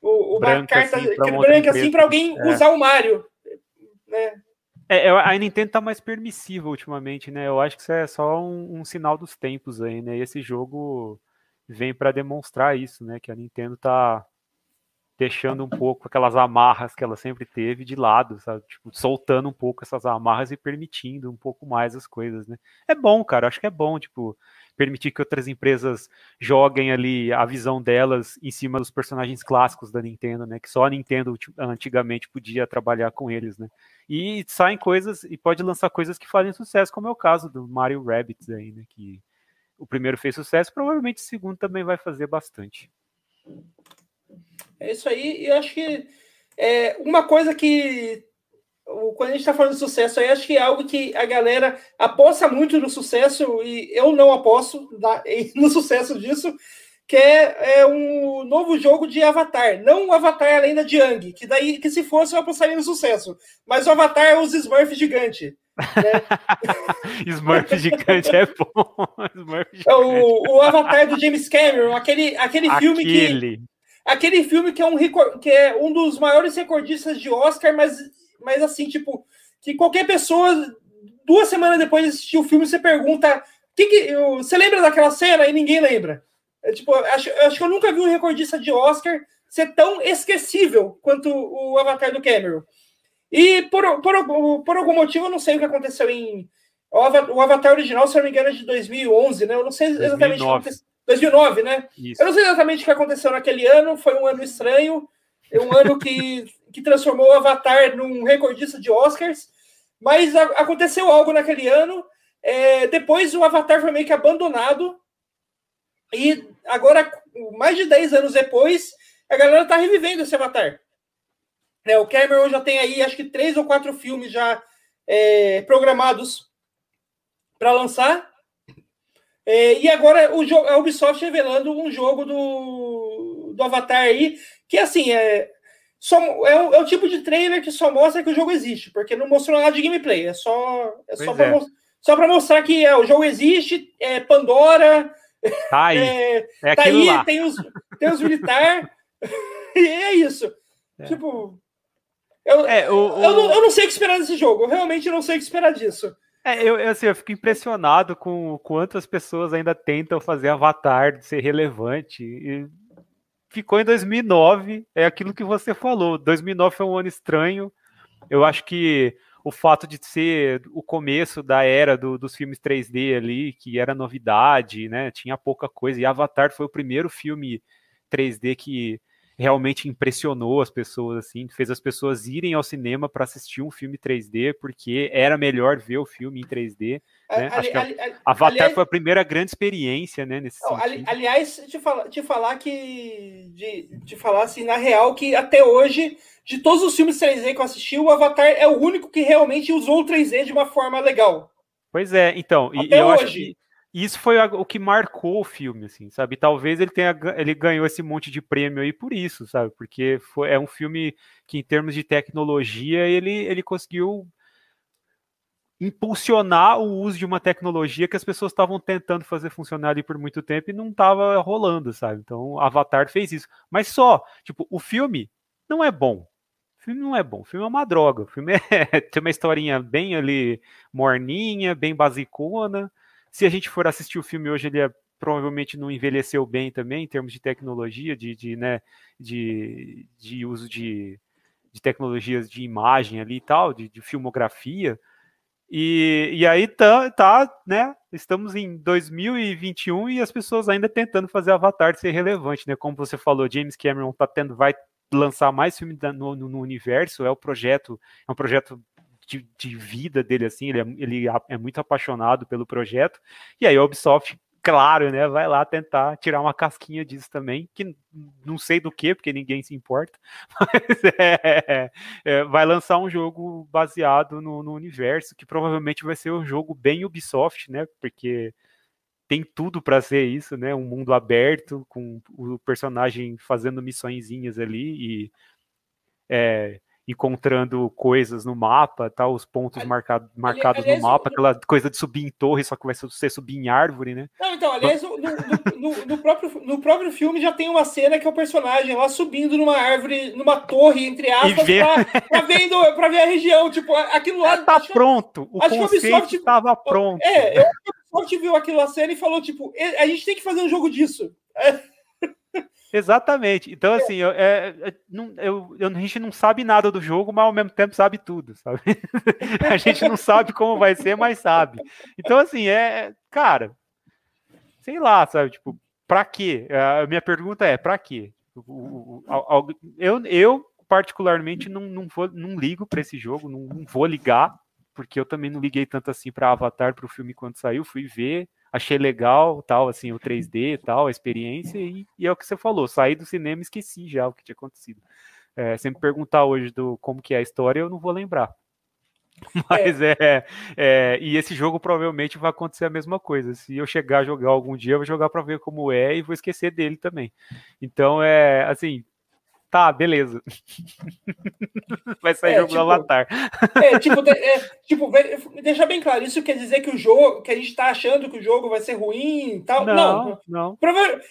uma 0.01 0.39
branca, 0.39 0.67
carta 0.67 0.97
assim, 0.97 1.37
branca 1.37 1.69
assim 1.71 1.91
para 1.91 2.03
alguém 2.03 2.37
é. 2.37 2.47
usar 2.53 2.69
o 2.69 2.77
Mario, 2.77 3.25
né? 4.07 4.41
É, 4.89 5.09
a 5.09 5.37
Nintendo 5.37 5.71
tá 5.71 5.81
mais 5.81 5.99
permissiva 5.99 6.69
ultimamente, 6.69 7.29
né? 7.29 7.47
Eu 7.47 7.59
acho 7.59 7.75
que 7.75 7.81
isso 7.81 7.91
é 7.91 8.07
só 8.07 8.41
um, 8.41 8.79
um 8.79 8.85
sinal 8.85 9.17
dos 9.17 9.35
tempos 9.35 9.81
aí, 9.81 10.01
né? 10.01 10.17
E 10.17 10.21
esse 10.21 10.41
jogo 10.41 11.19
vem 11.67 11.93
para 11.93 12.11
demonstrar 12.11 12.77
isso, 12.77 13.03
né? 13.03 13.19
Que 13.19 13.31
a 13.31 13.35
Nintendo 13.35 13.75
tá 13.77 14.25
deixando 15.17 15.63
um 15.63 15.69
pouco 15.69 16.07
aquelas 16.07 16.35
amarras 16.35 16.93
que 16.93 17.03
ela 17.03 17.15
sempre 17.15 17.45
teve 17.45 17.83
de 17.83 17.95
lado, 17.95 18.39
sabe? 18.39 18.63
Tipo, 18.67 18.91
soltando 18.93 19.49
um 19.49 19.53
pouco 19.53 19.83
essas 19.83 20.05
amarras 20.05 20.51
e 20.51 20.57
permitindo 20.57 21.31
um 21.31 21.35
pouco 21.35 21.65
mais 21.65 21.95
as 21.95 22.05
coisas, 22.05 22.47
né? 22.47 22.57
É 22.87 22.93
bom, 22.93 23.23
cara, 23.25 23.47
acho 23.47 23.59
que 23.59 23.65
é 23.65 23.71
bom, 23.71 23.97
tipo, 23.97 24.37
permitir 24.75 25.09
que 25.11 25.21
outras 25.21 25.47
empresas 25.47 26.07
joguem 26.39 26.91
ali 26.91 27.33
a 27.33 27.43
visão 27.45 27.81
delas 27.81 28.37
em 28.43 28.51
cima 28.51 28.77
dos 28.77 28.91
personagens 28.91 29.41
clássicos 29.41 29.91
da 29.91 30.01
Nintendo, 30.01 30.45
né? 30.45 30.59
Que 30.59 30.69
só 30.69 30.85
a 30.85 30.89
Nintendo 30.89 31.35
antigamente 31.57 32.29
podia 32.29 32.67
trabalhar 32.67 33.09
com 33.09 33.31
eles, 33.31 33.57
né? 33.57 33.69
E 34.07 34.45
saem 34.47 34.77
coisas 34.77 35.23
e 35.23 35.35
pode 35.35 35.63
lançar 35.63 35.89
coisas 35.89 36.19
que 36.19 36.29
fazem 36.29 36.53
sucesso, 36.53 36.91
como 36.91 37.07
é 37.07 37.11
o 37.11 37.15
caso 37.15 37.49
do 37.49 37.67
Mario 37.67 38.03
Rabbits 38.03 38.49
aí, 38.51 38.71
né? 38.71 38.83
Que 38.89 39.19
o 39.79 39.87
primeiro 39.87 40.17
fez 40.17 40.35
sucesso, 40.35 40.71
provavelmente 40.71 41.17
o 41.17 41.25
segundo 41.25 41.57
também 41.57 41.83
vai 41.83 41.97
fazer 41.97 42.27
bastante. 42.27 42.91
É 44.79 44.91
isso 44.91 45.07
aí, 45.09 45.41
e 45.41 45.47
eu 45.47 45.57
acho 45.57 45.73
que 45.73 46.07
é, 46.57 46.97
uma 46.99 47.23
coisa 47.23 47.53
que 47.53 48.23
quando 49.15 49.29
a 49.29 49.31
gente 49.33 49.41
está 49.41 49.53
falando 49.53 49.73
de 49.73 49.79
sucesso, 49.79 50.19
aí 50.19 50.29
acho 50.29 50.47
que 50.47 50.55
é 50.55 50.61
algo 50.61 50.85
que 50.85 51.15
a 51.15 51.25
galera 51.25 51.77
aposta 51.99 52.47
muito 52.47 52.79
no 52.79 52.89
sucesso, 52.89 53.61
e 53.63 53.89
eu 53.93 54.13
não 54.13 54.31
aposto 54.31 54.89
no 55.55 55.69
sucesso 55.69 56.17
disso, 56.17 56.55
que 57.07 57.15
é, 57.15 57.79
é, 57.79 57.85
um 57.85 58.43
novo 58.43 58.77
jogo 58.77 59.07
de 59.07 59.21
Avatar. 59.23 59.81
Não 59.81 60.07
o 60.07 60.13
Avatar 60.13 60.55
além 60.55 60.75
da 60.75 60.81
Yang, 60.81 61.33
que 61.33 61.47
daí 61.47 61.79
que 61.79 61.89
se 61.89 62.03
fosse 62.03 62.35
eu 62.35 62.39
apostaria 62.39 62.75
no 62.75 62.83
sucesso. 62.83 63.37
Mas 63.65 63.87
o 63.87 63.91
Avatar 63.91 64.25
é 64.25 64.39
os 64.39 64.53
Smurfs 64.53 64.97
gigante. 64.97 65.55
Né? 65.77 66.11
Smurf 67.27 67.77
gigante 67.77 68.35
é 68.35 68.45
bom. 68.45 68.93
Smurf 69.35 69.69
gigante. 69.71 69.89
É 69.89 69.95
o, 69.95 70.57
o 70.57 70.61
Avatar 70.61 71.07
do 71.07 71.19
James 71.19 71.47
Cameron, 71.47 71.95
aquele, 71.95 72.35
aquele, 72.35 72.67
aquele. 72.67 72.79
filme 72.79 73.05
que 73.05 73.61
Aquele 74.07 74.43
filme 74.45 74.71
que 74.71 74.81
é, 74.81 74.85
um, 74.85 74.97
que 75.37 75.49
é 75.49 75.75
um 75.75 75.91
dos 75.91 76.17
maiores 76.17 76.55
recordistas 76.55 77.19
de 77.19 77.29
Oscar, 77.29 77.75
mas, 77.75 77.97
mas 78.39 78.63
assim, 78.63 78.87
tipo, 78.87 79.27
que 79.61 79.75
qualquer 79.75 80.07
pessoa, 80.07 80.73
duas 81.25 81.49
semanas 81.49 81.77
depois 81.77 82.03
de 82.03 82.09
assistir 82.11 82.37
o 82.37 82.43
filme, 82.43 82.65
você 82.65 82.79
pergunta: 82.79 83.43
que 83.75 83.85
que, 83.85 84.15
você 84.37 84.57
lembra 84.57 84.81
daquela 84.81 85.11
cena? 85.11 85.45
E 85.45 85.51
ninguém 85.51 85.81
lembra. 85.81 86.23
É, 86.63 86.71
tipo, 86.71 86.95
acho, 86.95 87.29
acho 87.41 87.57
que 87.57 87.63
eu 87.63 87.69
nunca 87.69 87.91
vi 87.91 87.99
um 87.99 88.09
recordista 88.09 88.57
de 88.57 88.71
Oscar 88.71 89.19
ser 89.49 89.75
tão 89.75 90.01
esquecível 90.01 90.97
quanto 91.01 91.29
o 91.29 91.77
Avatar 91.77 92.13
do 92.13 92.21
Cameron. 92.21 92.63
E 93.31 93.63
por, 93.63 94.01
por, 94.01 94.63
por 94.63 94.77
algum 94.77 94.95
motivo, 94.95 95.25
eu 95.25 95.31
não 95.31 95.39
sei 95.39 95.57
o 95.57 95.59
que 95.59 95.65
aconteceu 95.65 96.09
em. 96.09 96.49
O 96.89 97.41
Avatar 97.41 97.73
original, 97.73 98.07
se 98.07 98.17
eu 98.17 98.23
não 98.23 98.31
me 98.31 98.31
engano, 98.31 98.49
é 98.49 98.53
de 98.53 98.65
2011, 98.65 99.45
né? 99.45 99.53
Eu 99.53 99.63
não 99.65 99.71
sei 99.71 99.87
exatamente 99.87 100.39
2009. 100.39 100.39
o 100.39 100.45
que 100.45 100.69
aconteceu. 100.69 100.87
2009, 101.07 101.63
né? 101.63 101.87
Isso. 101.97 102.21
Eu 102.21 102.27
não 102.27 102.33
sei 102.33 102.43
exatamente 102.43 102.81
o 102.81 102.85
que 102.85 102.91
aconteceu 102.91 103.31
naquele 103.31 103.65
ano, 103.65 103.97
foi 103.97 104.13
um 104.15 104.27
ano 104.27 104.43
estranho, 104.43 105.07
um 105.53 105.75
ano 105.75 105.97
que, 105.97 106.53
que 106.71 106.81
transformou 106.81 107.27
o 107.27 107.33
Avatar 107.33 107.95
num 107.95 108.23
recordista 108.23 108.79
de 108.79 108.91
Oscars, 108.91 109.49
mas 109.99 110.35
a, 110.35 110.43
aconteceu 110.61 111.09
algo 111.09 111.31
naquele 111.31 111.67
ano. 111.67 112.05
É, 112.43 112.87
depois 112.87 113.33
o 113.33 113.43
Avatar 113.43 113.81
foi 113.81 113.91
meio 113.91 114.05
que 114.05 114.13
abandonado, 114.13 114.99
e 116.13 116.47
agora, 116.65 117.11
mais 117.57 117.75
de 117.75 117.85
10 117.85 118.13
anos 118.13 118.33
depois, 118.33 118.93
a 119.29 119.35
galera 119.35 119.65
tá 119.65 119.75
revivendo 119.75 120.23
esse 120.23 120.35
Avatar. 120.35 120.79
É, 121.85 121.97
o 121.97 122.07
Cameron 122.07 122.49
já 122.49 122.61
tem 122.61 122.79
aí, 122.79 123.01
acho 123.01 123.15
que 123.15 123.25
três 123.25 123.57
ou 123.57 123.65
quatro 123.65 123.93
filmes 123.93 124.31
já 124.31 124.61
é, 125.05 125.61
programados 125.63 126.49
para 127.57 127.71
lançar. 127.71 128.29
É, 129.49 129.79
e 129.79 129.89
agora 129.89 130.35
o 130.35 130.67
a 130.67 130.77
Ubisoft 130.77 131.23
revelando 131.23 131.71
um 131.71 131.89
jogo 131.89 132.25
do, 132.25 133.53
do 133.55 133.63
Avatar 133.63 134.01
aí, 134.01 134.37
que 134.67 134.77
assim, 134.77 135.09
é, 135.09 135.49
só, 135.97 136.17
é, 136.45 136.61
o, 136.61 136.73
é 136.73 136.79
o 136.81 136.85
tipo 136.85 137.07
de 137.07 137.21
trailer 137.21 137.63
que 137.63 137.71
só 137.71 137.89
mostra 137.89 138.21
que 138.21 138.29
o 138.29 138.35
jogo 138.35 138.51
existe, 138.51 138.91
porque 138.91 139.15
não 139.15 139.29
mostrou 139.29 139.57
nada 139.57 139.71
de 139.71 139.81
gameplay, 139.81 140.27
é 140.27 140.33
só, 140.33 140.93
é 141.07 141.15
só 141.15 141.33
para 141.33 141.45
é. 141.55 142.15
pra 142.17 142.27
mostrar 142.27 142.61
que 142.61 142.85
é, 142.85 142.97
o 142.97 143.05
jogo 143.05 143.23
existe, 143.23 143.95
é 144.01 144.19
Pandora. 144.19 145.15
Tá 145.69 145.85
aí. 145.85 145.97
É, 146.61 146.71
é 146.71 146.75
tá 146.75 146.83
aí, 146.83 147.05
lá. 147.05 147.23
tem 147.23 147.41
os, 147.41 147.55
tem 147.97 148.11
os 148.11 148.19
militares. 148.19 148.85
e 149.77 149.79
é 149.79 150.13
isso. 150.15 150.53
É. 150.99 151.05
Tipo. 151.05 151.57
Eu, 152.43 152.67
é, 152.67 152.91
o... 152.91 153.23
Eu, 153.23 153.33
não, 153.33 153.53
eu 153.53 153.61
não 153.61 153.71
sei 153.71 153.85
o 153.85 153.87
que 153.87 153.93
esperar 153.93 154.19
desse 154.19 154.35
jogo. 154.35 154.63
Eu 154.63 154.69
realmente 154.69 155.09
não 155.09 155.21
sei 155.21 155.35
o 155.35 155.39
que 155.39 155.43
esperar 155.45 155.71
disso. 155.71 156.13
É, 156.47 156.63
eu, 156.63 156.77
assim, 156.89 157.07
eu 157.07 157.13
fico 157.13 157.33
impressionado 157.33 158.15
com 158.15 158.57
quantas 158.59 159.05
pessoas 159.05 159.51
ainda 159.51 159.75
tentam 159.75 160.17
fazer 160.21 160.47
Avatar 160.47 161.21
ser 161.21 161.41
relevante. 161.41 162.23
E 162.23 162.69
ficou 163.49 163.81
em 163.81 163.83
2009, 163.83 164.87
é 164.95 165.05
aquilo 165.05 165.33
que 165.33 165.43
você 165.43 165.73
falou. 165.73 166.17
2009 166.17 166.73
foi 166.73 166.85
um 166.85 166.97
ano 166.97 167.09
estranho. 167.09 167.69
Eu 168.29 168.45
acho 168.45 168.63
que 168.63 169.13
o 169.43 169.51
fato 169.51 169.85
de 169.85 169.99
ser 170.01 170.61
o 170.71 170.81
começo 170.81 171.43
da 171.43 171.63
era 171.65 171.97
do, 171.97 172.17
dos 172.17 172.33
filmes 172.33 172.61
3D 172.61 173.17
ali, 173.17 173.51
que 173.51 173.77
era 173.77 173.93
novidade, 173.93 174.87
né? 174.87 175.11
Tinha 175.11 175.37
pouca 175.37 175.67
coisa. 175.67 175.99
E 175.99 176.05
Avatar 176.05 176.53
foi 176.53 176.65
o 176.65 176.69
primeiro 176.69 177.09
filme 177.09 177.61
3D 178.09 178.55
que 178.55 179.01
realmente 179.37 179.87
impressionou 179.87 180.61
as 180.61 180.69
pessoas, 180.69 181.25
assim, 181.25 181.47
fez 181.47 181.69
as 181.69 181.79
pessoas 181.79 182.25
irem 182.25 182.55
ao 182.55 182.63
cinema 182.63 183.07
para 183.07 183.23
assistir 183.23 183.61
um 183.61 183.69
filme 183.69 183.97
3D, 183.97 184.55
porque 184.59 185.11
era 185.13 185.37
melhor 185.37 185.77
ver 185.77 185.99
o 185.99 186.05
filme 186.05 186.41
em 186.41 186.43
3D. 186.43 187.01
Né? 187.29 187.49
Ali, 187.51 187.71
ali, 187.73 187.99
ali, 187.99 188.15
Avatar 188.25 188.53
aliás, 188.53 188.73
foi 188.73 188.83
a 188.83 188.87
primeira 188.87 189.23
grande 189.23 189.51
experiência, 189.51 190.25
né? 190.25 190.39
Nesse 190.39 190.59
não, 190.63 190.75
aliás, 190.75 191.63
te 191.67 191.79
falar, 191.79 192.09
te 192.09 192.23
falar 192.23 192.57
que. 192.57 193.51
De, 193.53 193.99
te 194.05 194.15
falar 194.15 194.43
assim, 194.43 194.63
na 194.63 194.75
real, 194.75 195.13
que 195.13 195.35
até 195.35 195.63
hoje, 195.63 196.17
de 196.43 196.57
todos 196.57 196.81
os 196.81 196.95
filmes 196.95 197.19
3D 197.19 197.53
que 197.53 197.59
eu 197.59 197.65
assisti, 197.65 197.99
o 197.99 198.09
Avatar 198.09 198.47
é 198.47 198.67
o 198.67 198.79
único 198.79 199.09
que 199.09 199.21
realmente 199.21 199.71
usou 199.71 200.01
o 200.01 200.05
3D 200.05 200.45
de 200.45 200.51
uma 200.51 200.65
forma 200.65 200.99
legal. 200.99 201.51
Pois 201.91 202.11
é, 202.11 202.33
então, 202.35 202.71
e, 202.73 202.89
eu 202.91 203.07
hoje. 203.07 203.23
acho 203.23 203.33
que 203.33 203.57
isso 203.93 204.19
foi 204.19 204.37
o 204.37 204.65
que 204.65 204.77
marcou 204.77 205.39
o 205.39 205.43
filme, 205.43 205.85
assim, 205.85 206.09
sabe? 206.09 206.35
Talvez 206.35 206.79
ele 206.79 206.91
tenha 206.91 207.17
ele 207.35 207.53
ganhou 207.53 207.85
esse 207.85 208.03
monte 208.03 208.29
de 208.29 208.41
prêmio 208.41 208.83
aí 208.83 208.91
por 208.93 209.13
isso, 209.13 209.47
sabe? 209.47 209.73
Porque 209.77 210.19
foi, 210.33 210.51
é 210.51 210.59
um 210.59 210.67
filme 210.67 211.15
que, 211.47 211.57
em 211.57 211.63
termos 211.63 211.93
de 211.95 212.03
tecnologia, 212.03 213.07
ele, 213.07 213.31
ele 213.31 213.63
conseguiu 213.63 214.27
impulsionar 215.79 216.79
o 216.79 217.01
uso 217.01 217.17
de 217.17 217.25
uma 217.25 217.39
tecnologia 217.39 218.07
que 218.07 218.17
as 218.17 218.23
pessoas 218.23 218.51
estavam 218.51 218.79
tentando 218.79 219.23
fazer 219.23 219.49
funcionar 219.51 219.89
ali 219.89 220.03
por 220.03 220.17
muito 220.17 220.41
tempo 220.41 220.69
e 220.69 220.73
não 220.73 220.89
estava 220.89 221.37
rolando, 221.39 221.93
sabe? 221.93 222.19
Então, 222.21 222.59
Avatar 222.59 223.09
fez 223.09 223.31
isso. 223.31 223.47
Mas 223.69 223.87
só, 223.87 224.23
tipo, 224.43 224.67
o 224.69 224.79
filme 224.79 225.29
não 225.69 225.83
é 225.83 225.91
bom. 225.91 226.27
O 226.79 226.83
filme 226.83 226.99
não 226.99 227.15
é 227.15 227.23
bom. 227.23 227.41
O 227.41 227.45
filme 227.45 227.63
é 227.65 227.67
uma 227.67 227.85
droga. 227.85 228.23
O 228.23 228.27
filme 228.27 228.53
é, 228.71 229.01
tem 229.01 229.21
uma 229.21 229.29
historinha 229.29 229.79
bem 229.79 230.15
ali 230.15 230.61
morninha, 230.91 231.75
bem 231.75 231.95
basicona 231.95 232.91
se 233.37 233.45
a 233.45 233.49
gente 233.49 233.69
for 233.69 233.85
assistir 233.85 234.17
o 234.17 234.23
filme 234.23 234.49
hoje, 234.49 234.65
ele 234.65 234.79
é, 234.79 234.89
provavelmente 235.19 235.77
não 235.77 235.91
envelheceu 235.91 236.43
bem 236.43 236.71
também, 236.71 237.03
em 237.03 237.07
termos 237.07 237.31
de 237.31 237.39
tecnologia, 237.39 238.17
de, 238.17 238.35
de, 238.35 238.55
né, 238.55 238.81
de, 239.19 240.07
de 240.17 240.43
uso 240.43 240.67
de, 240.67 241.19
de 241.71 241.79
tecnologias 241.79 242.49
de 242.49 242.63
imagem 242.63 243.21
ali 243.21 243.35
e 243.35 243.41
tal, 243.41 243.75
de, 243.75 243.89
de 243.89 244.01
filmografia. 244.01 244.99
E, 245.69 246.31
e 246.33 246.47
aí 246.47 246.67
tá, 246.67 247.11
tá, 247.11 247.47
né? 247.67 247.93
Estamos 248.11 248.55
em 248.55 248.75
2021 248.75 250.09
e 250.09 250.19
as 250.19 250.31
pessoas 250.31 250.67
ainda 250.67 250.89
tentando 250.89 251.27
fazer 251.27 251.51
Avatar 251.51 251.95
ser 251.95 252.09
relevante, 252.09 252.67
né? 252.67 252.75
Como 252.75 252.97
você 252.97 253.19
falou, 253.19 253.47
James 253.47 253.75
Cameron 253.75 254.11
tá 254.13 254.25
tendo, 254.25 254.55
vai 254.55 254.73
lançar 255.13 255.51
mais 255.51 255.77
filmes 255.77 255.99
no, 256.01 256.35
no, 256.35 256.49
no, 256.49 256.59
universo, 256.59 257.23
é 257.23 257.29
o 257.29 257.35
projeto, 257.35 257.99
é 258.27 258.31
um 258.31 258.35
projeto 258.35 258.81
de, 259.27 259.47
de 259.57 259.75
vida 259.75 260.23
dele, 260.23 260.45
assim, 260.45 260.69
ele 260.69 260.79
é, 260.79 260.85
ele 260.97 261.25
é 261.49 261.57
muito 261.57 261.79
apaixonado 261.79 262.47
pelo 262.47 262.65
projeto, 262.65 263.19
e 263.59 263.67
aí 263.67 263.75
a 263.75 263.83
Ubisoft 263.83 264.39
claro, 264.67 265.09
né? 265.11 265.25
Vai 265.29 265.47
lá 265.47 265.63
tentar 265.63 266.17
tirar 266.17 266.41
uma 266.41 266.53
casquinha 266.53 267.05
disso 267.05 267.29
também, 267.31 267.69
que 267.73 267.95
não 268.45 268.57
sei 268.57 268.81
do 268.81 268.91
que, 268.91 269.15
porque 269.15 269.31
ninguém 269.31 269.63
se 269.63 269.73
importa, 269.73 270.19
mas 270.59 271.03
é, 271.17 271.89
é, 272.25 272.43
vai 272.43 272.65
lançar 272.65 272.97
um 272.97 273.09
jogo 273.09 273.65
baseado 273.71 274.41
no, 274.41 274.61
no, 274.63 274.73
universo, 274.73 275.35
que 275.37 275.45
provavelmente 275.45 276.03
vai 276.03 276.17
ser 276.17 276.31
um 276.31 276.45
jogo 276.45 276.75
bem 276.75 277.05
Ubisoft, 277.05 277.71
né? 277.71 277.87
Porque 278.01 278.53
tem 279.27 279.41
tudo 279.43 279.81
para 279.81 280.01
ser 280.01 280.25
isso, 280.25 280.57
né? 280.57 280.75
Um 280.75 280.83
mundo 280.83 281.13
aberto, 281.13 281.85
com 281.87 282.21
o 282.37 282.59
personagem 282.59 283.37
fazendo 283.37 283.81
missõezinhas 283.81 284.59
ali 284.59 285.23
e 285.25 285.31
é, 286.29 286.81
encontrando 287.07 287.89
coisas 287.95 288.43
no 288.43 288.53
mapa, 288.53 289.09
tá? 289.09 289.27
Os 289.27 289.45
pontos 289.45 289.77
ali, 289.77 289.87
marcado, 289.87 290.29
marcados 290.35 290.83
aliás, 290.83 291.01
no 291.01 291.07
mapa, 291.07 291.29
aquela 291.29 291.55
coisa 291.65 291.89
de 291.89 291.95
subir 291.95 292.25
em 292.25 292.29
torre, 292.29 292.63
só 292.65 292.75
que 292.75 292.85
vai 292.85 292.93
ser 292.93 293.29
subir 293.29 293.57
em 293.57 293.69
árvore, 293.69 294.13
né? 294.13 294.29
Não, 294.39 294.53
então, 294.53 294.73
aliás, 294.73 295.01
no, 295.01 295.17
no, 295.17 296.05
no, 296.05 296.17
próprio, 296.17 296.61
no 296.65 296.81
próprio 296.81 297.11
filme 297.11 297.41
já 297.41 297.53
tem 297.53 297.69
uma 297.69 297.85
cena 297.85 298.19
que 298.19 298.27
é 298.27 298.29
o 298.29 298.33
personagem 298.33 298.93
lá 298.93 299.07
subindo 299.07 299.57
numa 299.57 299.77
árvore, 299.77 300.33
numa 300.35 300.57
torre, 300.59 301.05
entre 301.05 301.31
aspas, 301.31 301.65
ver... 301.65 301.85
pra, 301.85 302.21
pra, 302.21 302.41
ver, 302.41 302.69
pra 302.95 303.07
ver 303.07 303.21
a 303.21 303.25
região. 303.25 303.71
Tipo, 303.71 303.95
aquilo 303.95 304.41
lá. 304.41 304.57
Tá 304.57 304.81
pronto. 304.81 305.47
O 305.51 305.63
acho 305.63 305.77
conceito 305.77 306.01
que 306.01 306.07
o 306.07 306.09
Ubisoft 306.09 306.35
estava 306.35 306.75
pronto. 306.75 307.23
É, 307.23 307.57
eu, 307.57 307.63
o 308.11 308.17
Ubisoft 308.17 308.37
viu 308.37 308.55
aquilo 308.55 308.81
a 308.81 308.87
cena 308.87 309.13
e 309.13 309.15
falou, 309.17 309.41
tipo, 309.41 309.73
a 309.97 310.05
gente 310.05 310.25
tem 310.25 310.35
que 310.35 310.43
fazer 310.43 310.61
um 310.61 310.69
jogo 310.69 310.89
disso. 310.89 311.33
É. 311.55 311.79
Exatamente. 312.93 313.71
Então, 313.71 313.93
é. 313.93 313.97
assim, 313.97 314.15
eu, 314.15 314.31
é, 314.31 314.75
é 314.81 314.93
não, 315.09 315.33
eu, 315.37 315.75
eu, 315.79 315.87
a 315.89 315.93
gente 315.93 316.19
não 316.19 316.31
sabe 316.31 316.63
nada 316.63 316.91
do 316.91 317.01
jogo, 317.01 317.31
mas 317.33 317.45
ao 317.45 317.53
mesmo 317.53 317.69
tempo 317.69 317.95
sabe 317.95 318.17
tudo, 318.17 318.55
sabe? 318.55 318.81
a 319.69 319.77
gente 319.77 320.07
não 320.07 320.17
sabe 320.17 320.53
como 320.53 320.79
vai 320.79 320.95
ser, 320.95 321.15
mas 321.15 321.39
sabe. 321.39 321.81
Então, 322.17 322.37
assim, 322.37 322.67
é. 322.67 323.13
Cara, 323.29 323.71
sei 324.81 324.99
lá, 324.99 325.25
sabe? 325.27 325.51
Tipo, 325.51 325.77
pra 326.07 326.23
quê? 326.23 326.67
A 327.03 327.05
minha 327.07 327.21
pergunta 327.21 327.65
é: 327.65 327.77
pra 327.77 327.97
quê? 327.97 328.31
Eu, 329.97 330.25
eu 330.25 330.65
particularmente, 330.87 331.69
não, 331.69 331.81
não, 331.81 332.07
vou, 332.07 332.29
não 332.31 332.57
ligo 332.57 332.87
para 332.87 333.01
esse 333.01 333.17
jogo, 333.17 333.49
não, 333.49 333.59
não 333.59 333.85
vou 333.85 334.05
ligar, 334.05 334.57
porque 334.95 335.19
eu 335.19 335.25
também 335.25 335.51
não 335.51 335.59
liguei 335.59 335.85
tanto 335.85 336.09
assim 336.09 336.31
para 336.31 336.51
Avatar, 336.51 336.95
para 336.95 337.05
o 337.05 337.09
filme 337.09 337.33
quando 337.33 337.57
saiu. 337.57 337.83
Fui 337.83 338.05
ver, 338.05 338.47
achei 338.77 338.97
legal, 338.97 339.61
tal, 339.61 339.89
assim, 339.89 340.11
o 340.11 340.19
3D 340.19 340.79
tal, 340.83 341.07
a 341.07 341.11
experiência, 341.11 341.77
e, 341.77 342.07
e 342.17 342.25
é 342.25 342.31
o 342.31 342.35
que 342.35 342.45
você 342.45 342.55
falou, 342.55 342.87
saí 342.87 343.15
do 343.15 343.25
cinema 343.25 343.61
e 343.61 343.63
esqueci 343.63 344.07
já 344.07 344.27
o 344.27 344.33
que 344.33 344.43
tinha 344.43 344.53
acontecido. 344.53 345.01
É, 345.55 345.75
me 345.85 345.99
perguntar 345.99 346.45
hoje 346.45 346.71
do 346.71 346.97
como 346.99 347.21
que 347.21 347.33
é 347.33 347.37
a 347.37 347.41
história, 347.41 347.79
eu 347.79 347.89
não 347.89 347.99
vou 347.99 348.11
lembrar. 348.11 348.53
Mas 349.69 350.01
é. 350.01 350.15
é, 350.19 350.45
é, 350.75 351.19
E 351.21 351.37
esse 351.37 351.53
jogo 351.53 351.79
provavelmente 351.79 352.37
vai 352.37 352.49
acontecer 352.49 352.85
a 352.85 352.89
mesma 352.89 353.19
coisa. 353.19 353.53
Se 353.53 353.75
eu 353.75 353.85
chegar 353.85 354.19
a 354.19 354.23
jogar 354.23 354.49
algum 354.49 354.75
dia, 354.75 354.93
eu 354.93 354.99
vou 354.99 355.05
jogar 355.05 355.29
para 355.29 355.41
ver 355.41 355.59
como 355.59 355.91
é 355.91 356.15
e 356.15 356.21
vou 356.21 356.33
esquecer 356.33 356.71
dele 356.71 356.97
também. 356.97 357.31
Então, 357.81 358.21
é 358.21 358.63
assim, 358.65 359.03
Tá, 359.77 359.91
beleza. 359.91 360.41
Vai 362.19 362.33
sair 362.33 362.53
é, 362.53 362.55
jogo 362.55 362.69
tipo, 362.69 362.83
do 362.83 362.91
Avatar. 362.91 363.27
É, 363.75 363.99
tipo, 363.99 364.27
é, 364.27 364.59
tipo, 364.87 365.11
deixa 365.61 365.85
bem 365.85 366.01
claro, 366.01 366.23
isso 366.23 366.41
quer 366.41 366.57
dizer 366.57 366.81
que 366.81 366.89
o 366.89 366.97
jogo, 366.97 367.43
que 367.43 367.51
a 367.51 367.55
gente 367.55 367.75
tá 367.75 367.91
achando 367.91 368.27
que 368.27 368.39
o 368.39 368.41
jogo 368.41 368.69
vai 368.69 368.81
ser 368.81 368.93
ruim 368.93 369.57
e 369.57 369.61
tal. 369.61 369.85
Não, 369.85 369.95
não. 369.95 370.39
não. 370.47 370.77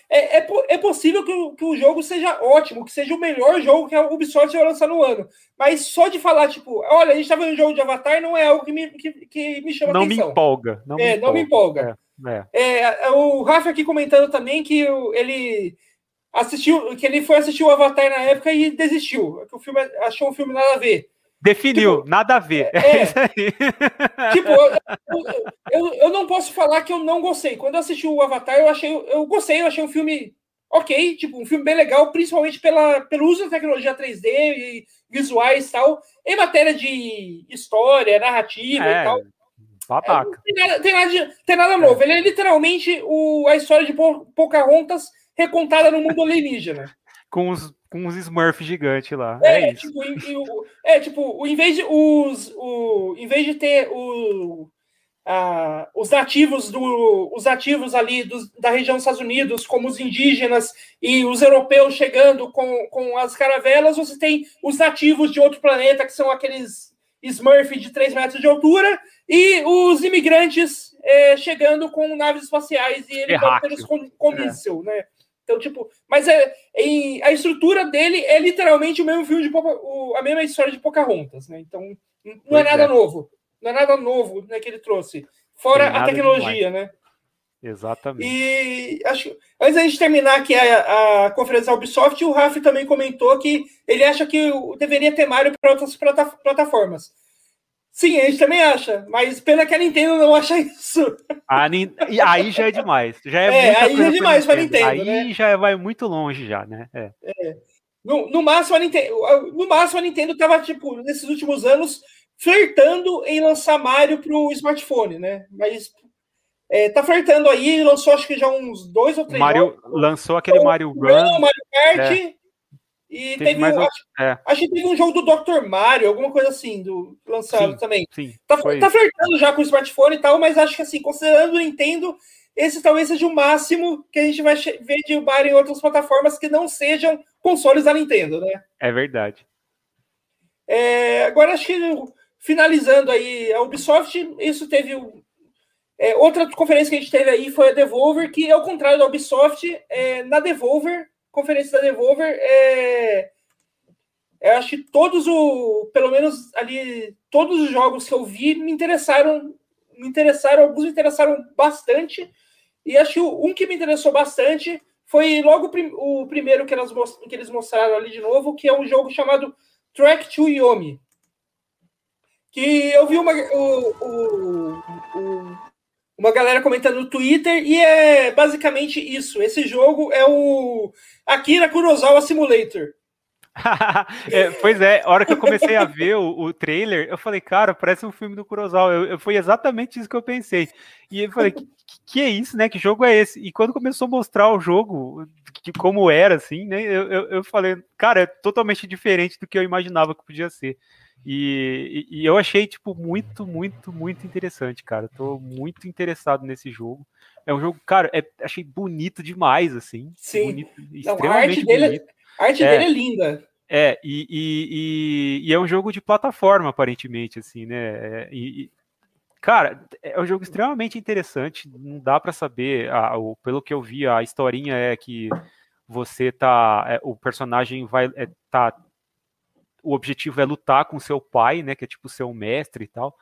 É, 0.08 0.38
é, 0.38 0.46
é, 0.68 0.78
possível 0.78 1.24
que 1.24 1.32
o, 1.32 1.56
que 1.56 1.64
o 1.64 1.76
jogo 1.76 2.04
seja 2.04 2.38
ótimo, 2.40 2.84
que 2.84 2.92
seja 2.92 3.16
o 3.16 3.18
melhor 3.18 3.60
jogo 3.60 3.88
que 3.88 3.96
a 3.96 4.06
Ubisoft 4.06 4.56
vai 4.56 4.64
lançar 4.64 4.86
no 4.86 5.02
ano. 5.02 5.26
Mas 5.58 5.86
só 5.86 6.06
de 6.06 6.20
falar, 6.20 6.46
tipo, 6.46 6.84
olha, 6.88 7.14
a 7.14 7.16
gente 7.16 7.28
tá 7.28 7.34
vendo 7.34 7.52
um 7.52 7.56
jogo 7.56 7.74
de 7.74 7.80
Avatar 7.80 8.22
não 8.22 8.36
é 8.36 8.46
algo 8.46 8.64
que 8.64 8.70
me, 8.70 8.90
que, 8.90 9.10
que 9.26 9.60
me 9.62 9.74
chama 9.74 9.92
não 9.92 10.04
atenção. 10.04 10.26
Me 10.26 10.30
empolga, 10.30 10.82
não 10.86 10.96
é, 11.00 11.02
me 11.02 11.16
empolga. 11.16 11.26
Não 11.26 11.32
me 11.34 11.40
empolga. 11.40 11.98
É. 12.24 12.46
É. 12.52 13.06
é. 13.06 13.10
o 13.10 13.42
Rafa 13.42 13.70
aqui 13.70 13.84
comentando 13.84 14.30
também 14.30 14.62
que 14.62 14.82
ele 15.14 15.76
assistiu, 16.36 16.96
que 16.96 17.06
ele 17.06 17.22
foi 17.22 17.36
assistir 17.36 17.64
o 17.64 17.70
Avatar 17.70 18.10
na 18.10 18.22
época 18.22 18.52
e 18.52 18.70
desistiu. 18.70 19.46
Que 19.48 19.56
o 19.56 19.58
filme 19.58 19.80
achou 20.02 20.30
um 20.30 20.34
filme 20.34 20.52
nada 20.52 20.74
a 20.74 20.78
ver. 20.78 21.08
Definiu, 21.40 21.98
tipo, 21.98 22.08
nada 22.08 22.36
a 22.36 22.38
ver. 22.38 22.70
É, 22.72 23.02
é 23.04 24.30
tipo, 24.32 24.48
eu, 24.48 25.24
eu, 25.70 25.94
eu, 25.94 26.10
não 26.10 26.26
posso 26.26 26.52
falar 26.52 26.82
que 26.82 26.92
eu 26.92 26.98
não 26.98 27.20
gostei. 27.20 27.56
Quando 27.56 27.74
eu 27.74 27.80
assisti 27.80 28.06
o 28.06 28.22
Avatar, 28.22 28.56
eu 28.56 28.68
achei, 28.68 28.90
eu 29.08 29.26
gostei, 29.26 29.60
eu 29.60 29.66
achei 29.66 29.82
um 29.82 29.88
filme 29.88 30.34
ok, 30.70 31.16
tipo, 31.16 31.40
um 31.40 31.46
filme 31.46 31.64
bem 31.64 31.74
legal, 31.74 32.10
principalmente 32.10 32.58
pela, 32.60 33.00
pelo 33.02 33.26
uso 33.26 33.44
da 33.44 33.50
tecnologia 33.50 33.94
3D 33.94 34.24
e 34.24 34.86
visuais 35.08 35.68
e 35.68 35.72
tal, 35.72 36.02
em 36.26 36.36
matéria 36.36 36.74
de 36.74 37.46
história, 37.48 38.18
narrativa 38.18 38.84
é, 38.84 39.02
e 39.02 39.04
tal. 39.04 39.22
Babaca. 39.88 40.42
É, 40.46 40.52
tem, 40.52 40.54
nada, 40.54 40.80
tem, 40.80 40.92
nada 40.92 41.34
tem 41.46 41.56
nada 41.56 41.78
novo. 41.78 42.02
Ele 42.02 42.12
é 42.12 42.20
literalmente 42.20 43.00
o, 43.04 43.46
a 43.46 43.56
história 43.56 43.86
de 43.86 43.94
Pocahontas 44.34 45.10
recontada 45.36 45.90
no 45.90 46.00
mundo 46.00 46.22
alienígena. 46.22 46.94
com 47.30 47.50
os, 47.50 47.72
com 47.90 48.06
os 48.06 48.16
Smurfs 48.16 48.66
gigantes 48.66 49.16
lá. 49.16 49.38
É, 49.42 49.70
é 49.70 49.74
tipo, 49.74 50.02
é, 50.84 51.00
tipo, 51.00 51.42
o, 51.42 51.46
em 51.46 51.54
vez 51.54 51.76
de 51.76 51.84
os, 51.84 52.52
o, 52.56 53.14
em 53.18 53.26
vez 53.26 53.44
de 53.44 53.54
ter 53.54 53.88
o, 53.90 54.70
a, 55.24 55.88
os 55.94 56.10
nativos 56.10 56.70
do, 56.70 57.30
os 57.34 57.44
nativos 57.44 57.94
ali 57.94 58.22
dos, 58.22 58.50
da 58.52 58.70
região 58.70 58.96
dos 58.96 59.02
Estados 59.02 59.20
Unidos, 59.20 59.66
como 59.66 59.88
os 59.88 60.00
indígenas 60.00 60.72
e 61.02 61.24
os 61.24 61.42
europeus 61.42 61.94
chegando 61.94 62.50
com, 62.50 62.86
com 62.88 63.18
as 63.18 63.36
caravelas, 63.36 63.96
você 63.96 64.18
tem 64.18 64.46
os 64.62 64.78
nativos 64.78 65.32
de 65.32 65.40
outro 65.40 65.60
planeta, 65.60 66.06
que 66.06 66.12
são 66.12 66.30
aqueles 66.30 66.94
Smurf 67.22 67.78
de 67.78 67.90
3 67.90 68.14
metros 68.14 68.40
de 68.40 68.46
altura, 68.46 69.00
e 69.28 69.62
os 69.64 70.04
imigrantes 70.04 70.96
é, 71.02 71.36
chegando 71.36 71.90
com 71.90 72.14
naves 72.14 72.44
espaciais 72.44 73.08
e 73.08 73.18
helicópteros 73.18 73.84
com, 73.84 74.08
com 74.10 74.32
é. 74.32 74.46
míssil, 74.46 74.82
né? 74.84 75.04
Então, 75.46 75.60
tipo, 75.60 75.88
mas 76.08 76.26
é, 76.26 76.52
em, 76.74 77.22
a 77.22 77.30
estrutura 77.30 77.86
dele 77.86 78.18
é 78.24 78.40
literalmente 78.40 79.00
o 79.00 79.04
mesmo 79.04 79.24
filme 79.24 79.48
de 79.48 79.50
o, 79.54 80.16
a 80.16 80.22
mesma 80.22 80.42
história 80.42 80.72
de 80.72 80.80
Pocahontas, 80.80 81.48
né? 81.48 81.60
Então, 81.60 81.96
não 82.24 82.36
pois 82.48 82.66
é 82.66 82.68
nada 82.68 82.82
é. 82.82 82.88
novo. 82.88 83.30
Não 83.62 83.70
é 83.70 83.74
nada 83.74 83.96
novo 83.96 84.44
né, 84.48 84.58
que 84.58 84.68
ele 84.68 84.80
trouxe. 84.80 85.24
Fora 85.54 85.86
a 85.86 86.04
tecnologia, 86.04 86.68
né? 86.68 86.90
Exatamente. 87.62 88.28
E 88.28 89.00
acho 89.06 89.36
antes 89.60 89.76
da 89.76 89.82
gente 89.82 89.98
terminar 89.98 90.40
aqui 90.40 90.54
a, 90.54 91.26
a 91.26 91.30
conferência 91.30 91.66
da 91.66 91.74
Ubisoft, 91.74 92.22
o 92.24 92.32
Raf 92.32 92.60
também 92.60 92.84
comentou 92.84 93.38
que 93.38 93.64
ele 93.86 94.02
acha 94.02 94.26
que 94.26 94.50
deveria 94.78 95.14
ter 95.14 95.26
Mario 95.26 95.52
para 95.60 95.70
outras 95.70 95.96
plataformas. 95.96 97.12
Sim, 97.96 98.20
a 98.20 98.26
gente 98.26 98.36
também 98.36 98.62
acha, 98.62 99.06
mas 99.08 99.40
pena 99.40 99.64
que 99.64 99.74
a 99.74 99.78
Nintendo 99.78 100.18
não 100.18 100.34
acha 100.34 100.58
isso. 100.60 101.16
A, 101.48 101.64
aí 102.26 102.50
já 102.50 102.68
é 102.68 102.70
demais. 102.70 103.18
Já 103.24 103.40
é, 103.40 103.68
é 103.68 103.84
aí 103.84 103.96
já 103.96 104.06
é 104.08 104.10
demais 104.10 104.44
para 104.44 104.60
Nintendo. 104.60 104.86
Aí 104.86 105.02
né? 105.02 105.32
já 105.32 105.56
vai 105.56 105.76
muito 105.76 106.06
longe 106.06 106.46
já, 106.46 106.66
né? 106.66 106.90
É. 106.92 107.10
É. 107.24 107.56
No, 108.04 108.28
no, 108.28 108.42
máximo 108.42 108.76
a 108.76 108.80
Nintendo, 108.80 109.16
no 109.54 109.66
máximo 109.66 109.98
a 109.98 110.02
Nintendo 110.02 110.36
tava 110.36 110.60
tipo 110.60 110.94
nesses 110.96 111.26
últimos 111.26 111.64
anos 111.64 112.02
flertando 112.36 113.24
em 113.24 113.40
lançar 113.40 113.78
Mario 113.78 114.18
para 114.18 114.36
o 114.36 114.52
smartphone, 114.52 115.18
né? 115.18 115.46
Mas 115.50 115.90
é, 116.70 116.90
tá 116.90 117.02
flertando 117.02 117.48
aí, 117.48 117.82
lançou 117.82 118.12
acho 118.12 118.26
que 118.26 118.36
já 118.36 118.46
uns 118.46 118.92
dois 118.92 119.16
ou 119.16 119.24
três. 119.24 119.40
Mario 119.40 119.74
jogos. 119.74 119.82
lançou 119.90 120.36
aquele 120.36 120.62
Mario 120.62 120.90
Run, 120.90 121.40
Mario 121.40 121.64
Kart. 121.72 122.12
É. 122.12 122.34
E 123.08 123.36
teve, 123.38 123.44
teve 123.44 123.62
um, 123.62 123.80
acho, 123.80 124.06
é. 124.18 124.38
acho, 124.44 124.60
que 124.62 124.70
teve 124.70 124.86
um 124.86 124.96
jogo 124.96 125.12
do 125.12 125.22
Dr. 125.22 125.66
Mario, 125.66 126.08
alguma 126.08 126.30
coisa 126.32 126.48
assim, 126.48 126.82
do 126.82 127.16
lançado 127.26 127.72
sim, 127.72 127.78
também. 127.78 128.06
Sim, 128.10 128.34
tá, 128.46 128.56
tá 128.56 128.90
flertando 128.90 129.38
já 129.38 129.52
com 129.52 129.60
o 129.60 129.64
smartphone 129.64 130.16
e 130.16 130.20
tal, 130.20 130.38
mas 130.38 130.58
acho 130.58 130.74
que 130.74 130.82
assim, 130.82 131.00
considerando 131.00 131.54
o 131.54 131.58
Nintendo, 131.58 132.16
esse 132.56 132.82
talvez 132.82 133.08
seja 133.08 133.26
o 133.26 133.34
máximo 133.34 134.04
que 134.10 134.18
a 134.18 134.24
gente 134.24 134.42
vai 134.42 134.56
ver 134.56 134.98
de 135.06 135.20
Mario 135.20 135.52
em 135.52 135.54
outras 135.54 135.80
plataformas 135.80 136.38
que 136.38 136.48
não 136.48 136.66
sejam 136.66 137.22
consoles 137.40 137.84
da 137.84 137.94
Nintendo, 137.94 138.40
né? 138.40 138.62
É 138.80 138.90
verdade. 138.90 139.46
É, 140.66 141.26
agora 141.26 141.52
acho 141.52 141.66
que 141.66 141.78
finalizando 142.40 143.10
aí, 143.10 143.52
a 143.52 143.60
Ubisoft, 143.60 144.34
isso 144.40 144.68
teve. 144.68 144.94
É, 145.98 146.14
outra 146.16 146.50
conferência 146.50 146.90
que 146.90 146.96
a 146.96 147.00
gente 147.00 147.10
teve 147.10 147.30
aí 147.30 147.50
foi 147.50 147.70
a 147.70 147.72
Devolver, 147.72 148.30
que 148.30 148.50
ao 148.50 148.62
contrário 148.62 148.98
da 148.98 149.06
Ubisoft, 149.06 149.64
é, 149.88 150.24
na 150.24 150.40
Devolver 150.40 151.08
conferência 151.36 151.72
da 151.72 151.80
Devolver, 151.80 152.34
é, 152.40 153.30
eu 154.40 154.52
acho 154.52 154.70
que 154.70 154.78
todos 154.78 155.26
o, 155.26 155.90
pelo 155.92 156.10
menos 156.10 156.52
ali, 156.54 157.14
todos 157.30 157.60
os 157.60 157.70
jogos 157.70 158.08
que 158.08 158.14
eu 158.14 158.24
vi 158.24 158.54
me 158.54 158.72
interessaram, 158.72 159.54
me 159.98 160.08
interessaram, 160.08 160.62
alguns 160.62 160.84
me 160.84 160.90
interessaram 160.90 161.36
bastante, 161.54 162.30
e 162.86 162.96
acho 162.96 163.12
que 163.12 163.20
um 163.20 163.52
que 163.52 163.66
me 163.66 163.74
interessou 163.74 164.12
bastante 164.12 164.82
foi 165.04 165.42
logo 165.42 165.70
o 165.94 166.26
primeiro 166.26 166.64
que, 166.64 166.72
elas, 166.72 166.90
que 167.28 167.34
eles 167.34 167.50
mostraram 167.50 167.96
ali 167.96 168.10
de 168.10 168.20
novo, 168.20 168.54
que 168.54 168.66
é 168.66 168.72
um 168.72 168.86
jogo 168.86 169.10
chamado 169.10 169.54
Track 169.92 170.34
to 170.34 170.48
Yomi. 170.48 170.98
Que 172.50 172.92
eu 172.92 173.06
vi 173.06 173.18
uma, 173.18 173.32
o, 173.32 173.90
o, 174.00 174.82
uma 176.18 176.32
galera 176.32 176.62
comentando 176.62 176.96
no 176.96 177.10
Twitter, 177.10 177.62
e 177.64 177.76
é 177.78 178.30
basicamente 178.32 179.00
isso. 179.00 179.42
Esse 179.42 179.66
jogo 179.66 180.12
é 180.12 180.24
o 180.24 180.92
Akira 181.26 181.68
Kurosawa 181.68 182.22
Simulator. 182.22 182.94
é, 184.30 184.50
pois 184.50 184.80
é, 184.80 185.02
a 185.02 185.08
hora 185.08 185.24
que 185.24 185.32
eu 185.32 185.38
comecei 185.38 185.76
a 185.76 185.84
ver 185.84 186.16
o, 186.16 186.38
o 186.38 186.52
trailer, 186.52 187.08
eu 187.08 187.16
falei, 187.16 187.40
cara, 187.40 187.74
parece 187.74 188.04
um 188.04 188.12
filme 188.12 188.36
do 188.36 188.44
Kurosawa. 188.44 188.92
Eu, 188.92 189.04
eu, 189.06 189.18
foi 189.18 189.36
exatamente 189.36 189.98
isso 189.98 190.08
que 190.08 190.16
eu 190.16 190.22
pensei. 190.22 190.68
E 191.10 191.22
eu 191.22 191.32
falei, 191.32 191.52
que, 191.52 191.66
que 192.04 192.20
é 192.20 192.28
isso, 192.28 192.56
né? 192.56 192.68
Que 192.68 192.78
jogo 192.78 193.04
é 193.04 193.14
esse? 193.14 193.40
E 193.40 193.50
quando 193.50 193.72
começou 193.72 194.06
a 194.06 194.10
mostrar 194.10 194.52
o 194.52 194.60
jogo, 194.60 195.26
que, 195.62 195.72
como 195.72 196.10
era, 196.10 196.36
assim, 196.36 196.66
né? 196.66 196.82
Eu, 196.82 197.10
eu, 197.10 197.28
eu, 197.28 197.44
falei, 197.44 197.76
cara, 197.96 198.20
é 198.20 198.26
totalmente 198.26 198.86
diferente 198.86 199.38
do 199.40 199.46
que 199.46 199.58
eu 199.58 199.62
imaginava 199.62 200.14
que 200.14 200.24
podia 200.24 200.50
ser. 200.50 200.76
E, 201.24 202.06
e, 202.10 202.20
e 202.20 202.26
eu 202.26 202.38
achei, 202.38 202.66
tipo, 202.66 202.94
muito, 202.94 203.46
muito, 203.46 203.92
muito 203.92 204.26
interessante, 204.26 204.84
cara. 204.84 205.08
Tô 205.16 205.38
muito 205.38 205.88
interessado 205.88 206.44
nesse 206.44 206.70
jogo. 206.70 207.06
É 207.44 207.54
um 207.54 207.60
jogo, 207.60 207.80
cara, 207.86 208.10
é, 208.12 208.24
achei 208.42 208.62
bonito 208.62 209.22
demais, 209.22 209.74
assim. 209.74 210.12
Sim. 210.16 210.46
Bonito, 210.46 210.72
Não, 211.04 211.30
a 211.30 211.34
arte 211.34 211.64
dele, 211.64 211.84
é 211.84 211.88
bonito. 211.88 212.06
A 212.38 212.44
arte 212.44 212.62
é, 212.62 212.70
dele 212.70 212.84
é 212.84 212.88
linda. 212.88 213.48
É, 213.68 214.00
e, 214.02 214.26
e, 214.30 215.48
e, 215.48 215.52
é 215.52 215.58
um 215.58 215.66
jogo 215.66 215.92
de 215.92 216.00
plataforma, 216.00 216.68
aparentemente, 216.68 217.38
assim, 217.38 217.66
né? 217.66 217.76
É, 217.76 218.28
e, 218.32 218.70
cara, 219.40 219.84
é 220.02 220.20
um 220.20 220.26
jogo 220.26 220.44
extremamente 220.44 220.98
interessante. 220.98 221.68
Não 221.68 221.98
dá 221.98 222.20
para 222.20 222.32
saber, 222.32 222.90
a, 222.90 223.16
o, 223.16 223.36
pelo 223.36 223.62
que 223.62 223.74
eu 223.74 223.82
vi, 223.82 224.06
a 224.06 224.22
historinha 224.22 224.74
é 224.74 224.96
que 224.96 225.28
você 225.88 226.30
tá. 226.30 226.84
É, 226.88 227.00
o 227.02 227.16
personagem 227.16 227.86
vai. 227.86 228.10
É, 228.16 228.28
tá, 228.50 228.72
o 229.86 229.94
objetivo 229.94 230.40
é 230.40 230.44
lutar 230.44 230.84
com 230.86 230.98
seu 230.98 231.20
pai, 231.20 231.62
né? 231.62 231.76
Que 231.76 231.84
é 231.84 231.88
tipo 231.88 232.08
seu 232.08 232.34
mestre 232.34 232.84
e 232.84 232.88
tal. 232.88 233.16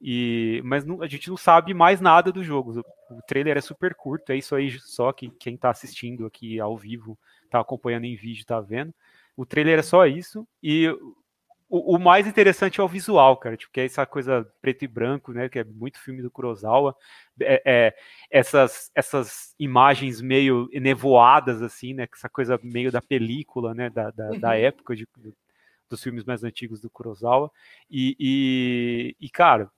E, 0.00 0.60
mas 0.64 0.84
não, 0.84 1.02
a 1.02 1.08
gente 1.08 1.28
não 1.28 1.36
sabe 1.36 1.74
mais 1.74 2.00
nada 2.00 2.30
do 2.30 2.44
jogo. 2.44 2.84
O 3.10 3.22
trailer 3.26 3.56
é 3.56 3.60
super 3.60 3.94
curto, 3.94 4.30
é 4.30 4.36
isso 4.36 4.54
aí 4.54 4.78
só 4.80 5.12
que 5.12 5.30
quem 5.30 5.54
está 5.54 5.70
assistindo 5.70 6.26
aqui 6.26 6.60
ao 6.60 6.76
vivo, 6.76 7.18
está 7.44 7.58
acompanhando 7.58 8.04
em 8.04 8.14
vídeo, 8.14 8.40
está 8.40 8.60
vendo. 8.60 8.94
O 9.36 9.44
trailer 9.44 9.78
é 9.78 9.82
só 9.82 10.06
isso. 10.06 10.46
E 10.62 10.88
o, 11.68 11.96
o, 11.96 11.98
mais 11.98 12.26
interessante 12.26 12.80
é 12.80 12.84
o 12.84 12.88
visual, 12.88 13.36
cara, 13.36 13.56
tipo, 13.56 13.72
que 13.72 13.80
é 13.80 13.84
essa 13.84 14.06
coisa 14.06 14.46
preto 14.62 14.84
e 14.84 14.88
branco, 14.88 15.32
né? 15.32 15.48
Que 15.48 15.58
é 15.58 15.64
muito 15.64 15.98
filme 15.98 16.22
do 16.22 16.30
Kurosawa. 16.30 16.94
É, 17.40 17.62
é, 17.64 17.94
essas, 18.30 18.92
essas 18.94 19.54
imagens 19.58 20.20
meio 20.20 20.68
nevoadas, 20.74 21.62
assim, 21.62 21.94
né? 21.94 22.06
Essa 22.14 22.28
coisa 22.28 22.60
meio 22.62 22.92
da 22.92 23.02
película, 23.02 23.74
né? 23.74 23.90
Da, 23.90 24.10
da, 24.10 24.28
da 24.30 24.48
uhum. 24.50 24.54
época 24.54 24.94
de, 24.94 25.08
dos 25.88 26.02
filmes 26.02 26.24
mais 26.24 26.44
antigos 26.44 26.80
do 26.80 26.90
Kurosawa. 26.90 27.50
E, 27.90 28.16
e, 28.18 29.16
e 29.20 29.30
cara, 29.30 29.70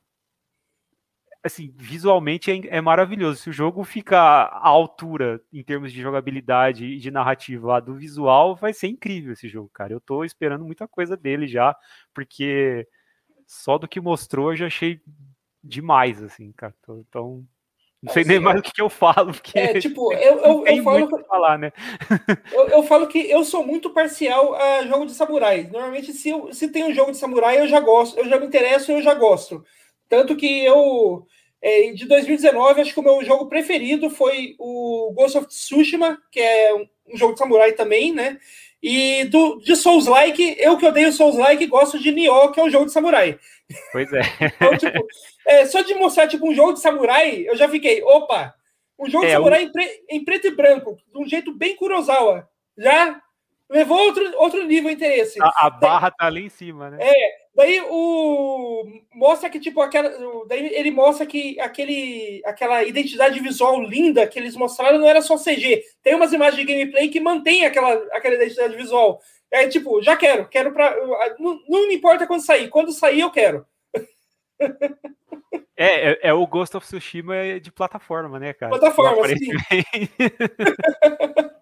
assim, 1.47 1.73
visualmente 1.77 2.51
é, 2.51 2.77
é, 2.77 2.81
maravilhoso. 2.81 3.41
Se 3.41 3.51
o 3.51 3.53
jogo 3.53 3.85
fica 3.85 4.19
à 4.19 4.69
altura 4.69 5.41
em 5.53 5.63
termos 5.63 5.93
de 5.93 6.03
jogabilidade 6.03 6.85
e 6.87 6.99
de 6.99 7.11
narrativa 7.11 7.81
do 7.81 7.95
visual, 7.95 8.57
vai 8.57 8.73
ser 8.73 8.89
incrível 8.89 9.33
esse 9.33 9.49
jogo, 9.49 9.71
cara. 9.73 9.93
Eu 9.93 10.01
tô 10.01 10.25
esperando 10.25 10.65
muita 10.65 10.87
coisa 10.89 11.17
dele 11.17 11.47
já, 11.47 11.75
porque 12.13 12.87
só 13.47 13.79
do 13.79 13.89
que 13.89 14.01
mostrou 14.01 14.53
eu 14.53 14.57
já 14.57 14.67
achei 14.67 15.01
demais, 15.63 16.23
assim, 16.23 16.53
cara. 16.53 16.75
Então, 17.09 17.47
não 18.03 18.13
sei 18.13 18.23
é, 18.23 18.27
nem 18.27 18.41
mais 18.41 18.61
o 18.61 18.63
que, 18.63 18.81
eu 18.81 18.89
falo, 18.89 19.33
porque 19.33 19.59
é, 19.59 19.75
tipo, 19.81 20.13
eu, 20.13 20.39
eu, 20.39 20.67
eu 20.67 20.83
falo 20.83 21.09
que, 21.09 21.25
falar, 21.25 21.59
né? 21.59 21.73
eu, 22.53 22.69
eu, 22.69 22.83
falo 22.83 23.07
que 23.07 23.19
eu 23.31 23.43
sou 23.45 23.67
muito 23.67 23.91
parcial 23.91 24.55
a 24.55 24.87
jogo 24.87 25.07
de 25.07 25.13
samurai. 25.13 25.69
Normalmente, 25.73 26.13
se, 26.13 26.29
eu, 26.29 26.53
se 26.53 26.69
tem 26.69 26.85
um 26.85 26.95
jogo 26.95 27.11
de 27.11 27.17
samurai, 27.17 27.59
eu 27.59 27.67
já 27.67 27.81
gosto, 27.81 28.19
eu 28.19 28.29
já 28.29 28.39
me 28.39 28.47
interesso, 28.47 28.93
eu 28.93 29.03
já 29.03 29.15
gosto. 29.15 29.65
Tanto 30.09 30.37
que 30.37 30.65
eu 30.65 31.27
é, 31.61 31.93
de 31.93 32.07
2019, 32.07 32.81
acho 32.81 32.93
que 32.95 33.01
o 33.01 33.03
meu 33.03 33.25
jogo 33.25 33.49
preferido 33.49 34.11
foi 34.11 34.55
o 34.59 35.13
Ghost 35.15 35.39
of 35.39 35.49
Tsushima, 35.49 36.19
que 36.31 36.39
é 36.39 36.75
um 36.75 37.17
jogo 37.17 37.33
de 37.33 37.39
samurai 37.39 37.73
também, 37.73 38.13
né? 38.13 38.39
E 38.83 39.25
do, 39.25 39.59
de 39.61 39.75
Souls-like, 39.75 40.57
eu 40.59 40.77
que 40.77 40.87
odeio 40.87 41.13
Souls-like, 41.13 41.67
gosto 41.67 41.99
de 41.99 42.13
Nioh, 42.13 42.53
que 42.53 42.61
é 42.61 42.65
um 42.65 42.71
jogo 42.71 42.87
de 42.87 42.93
samurai. 42.93 43.39
Pois 43.91 44.13
é. 44.13 44.21
então, 44.41 44.77
tipo, 44.77 45.07
é, 45.47 45.67
só 45.67 45.81
de 45.83 45.95
mostrar 45.95 46.29
tipo, 46.29 46.49
um 46.49 46.55
jogo 46.55 46.75
de 46.75 46.81
samurai, 46.81 47.45
eu 47.47 47.57
já 47.57 47.69
fiquei, 47.69 48.03
opa, 48.03 48.55
um 48.99 49.09
jogo 49.09 49.25
é, 49.25 49.29
de 49.29 49.33
samurai 49.35 49.63
em, 49.65 49.73
pre, 49.73 50.05
em, 50.11 50.25
preto 50.25 50.47
e 50.47 50.55
branco, 50.55 50.97
de 51.13 51.19
um 51.19 51.27
jeito 51.27 51.53
bem 51.53 51.75
Kurosawa. 51.77 52.49
Já 52.77 53.21
levou 53.69 53.99
outro, 53.99 54.23
outro 54.39 54.65
nível 54.65 54.91
de 54.91 54.97
interesse. 54.97 55.39
A, 55.43 55.67
a 55.67 55.71
barra 55.71 56.11
tá 56.11 56.27
ali 56.27 56.45
em 56.45 56.49
cima, 56.49 56.91
né? 56.91 56.99
É, 57.01 57.46
daí 57.57 57.81
o 57.89 58.85
mostra 59.15 59.49
que 59.49 59.59
tipo 59.59 59.81
aquela, 59.81 60.13
daí 60.47 60.67
ele 60.75 60.91
mostra 60.91 61.25
que 61.25 61.59
aquele 61.59 62.43
aquela 62.45 62.85
identidade 62.85 63.41
visual 63.41 63.83
linda 63.83 64.27
que 64.27 64.39
eles 64.39 64.55
mostraram 64.55 64.99
não 64.99 65.09
era 65.09 65.23
só 65.23 65.37
CG. 65.37 65.83
Tem 66.03 66.15
umas 66.15 66.33
imagens 66.33 66.57
de 66.57 66.73
gameplay 66.73 67.09
que 67.09 67.19
mantém 67.19 67.65
aquela 67.65 67.95
aquela 68.13 68.35
identidade 68.35 68.77
visual. 68.77 69.21
É 69.51 69.67
tipo, 69.67 70.03
já 70.03 70.17
quero, 70.17 70.47
quero 70.49 70.73
para 70.73 70.95
não, 71.39 71.59
não 71.67 71.89
me 71.89 71.95
importa 71.95 72.27
quando 72.27 72.45
sair, 72.45 72.69
quando 72.69 72.93
sair 72.93 73.21
eu 73.21 73.31
quero. 73.31 73.67
É, 75.79 76.13
é, 76.13 76.19
é, 76.23 76.33
o 76.33 76.47
Ghost 76.47 76.75
of 76.75 76.87
Tsushima 76.87 77.61
de 77.61 77.71
plataforma, 77.71 78.39
né, 78.39 78.55
cara? 78.55 78.79
Plataforma, 78.79 79.29
sim. 79.29 79.37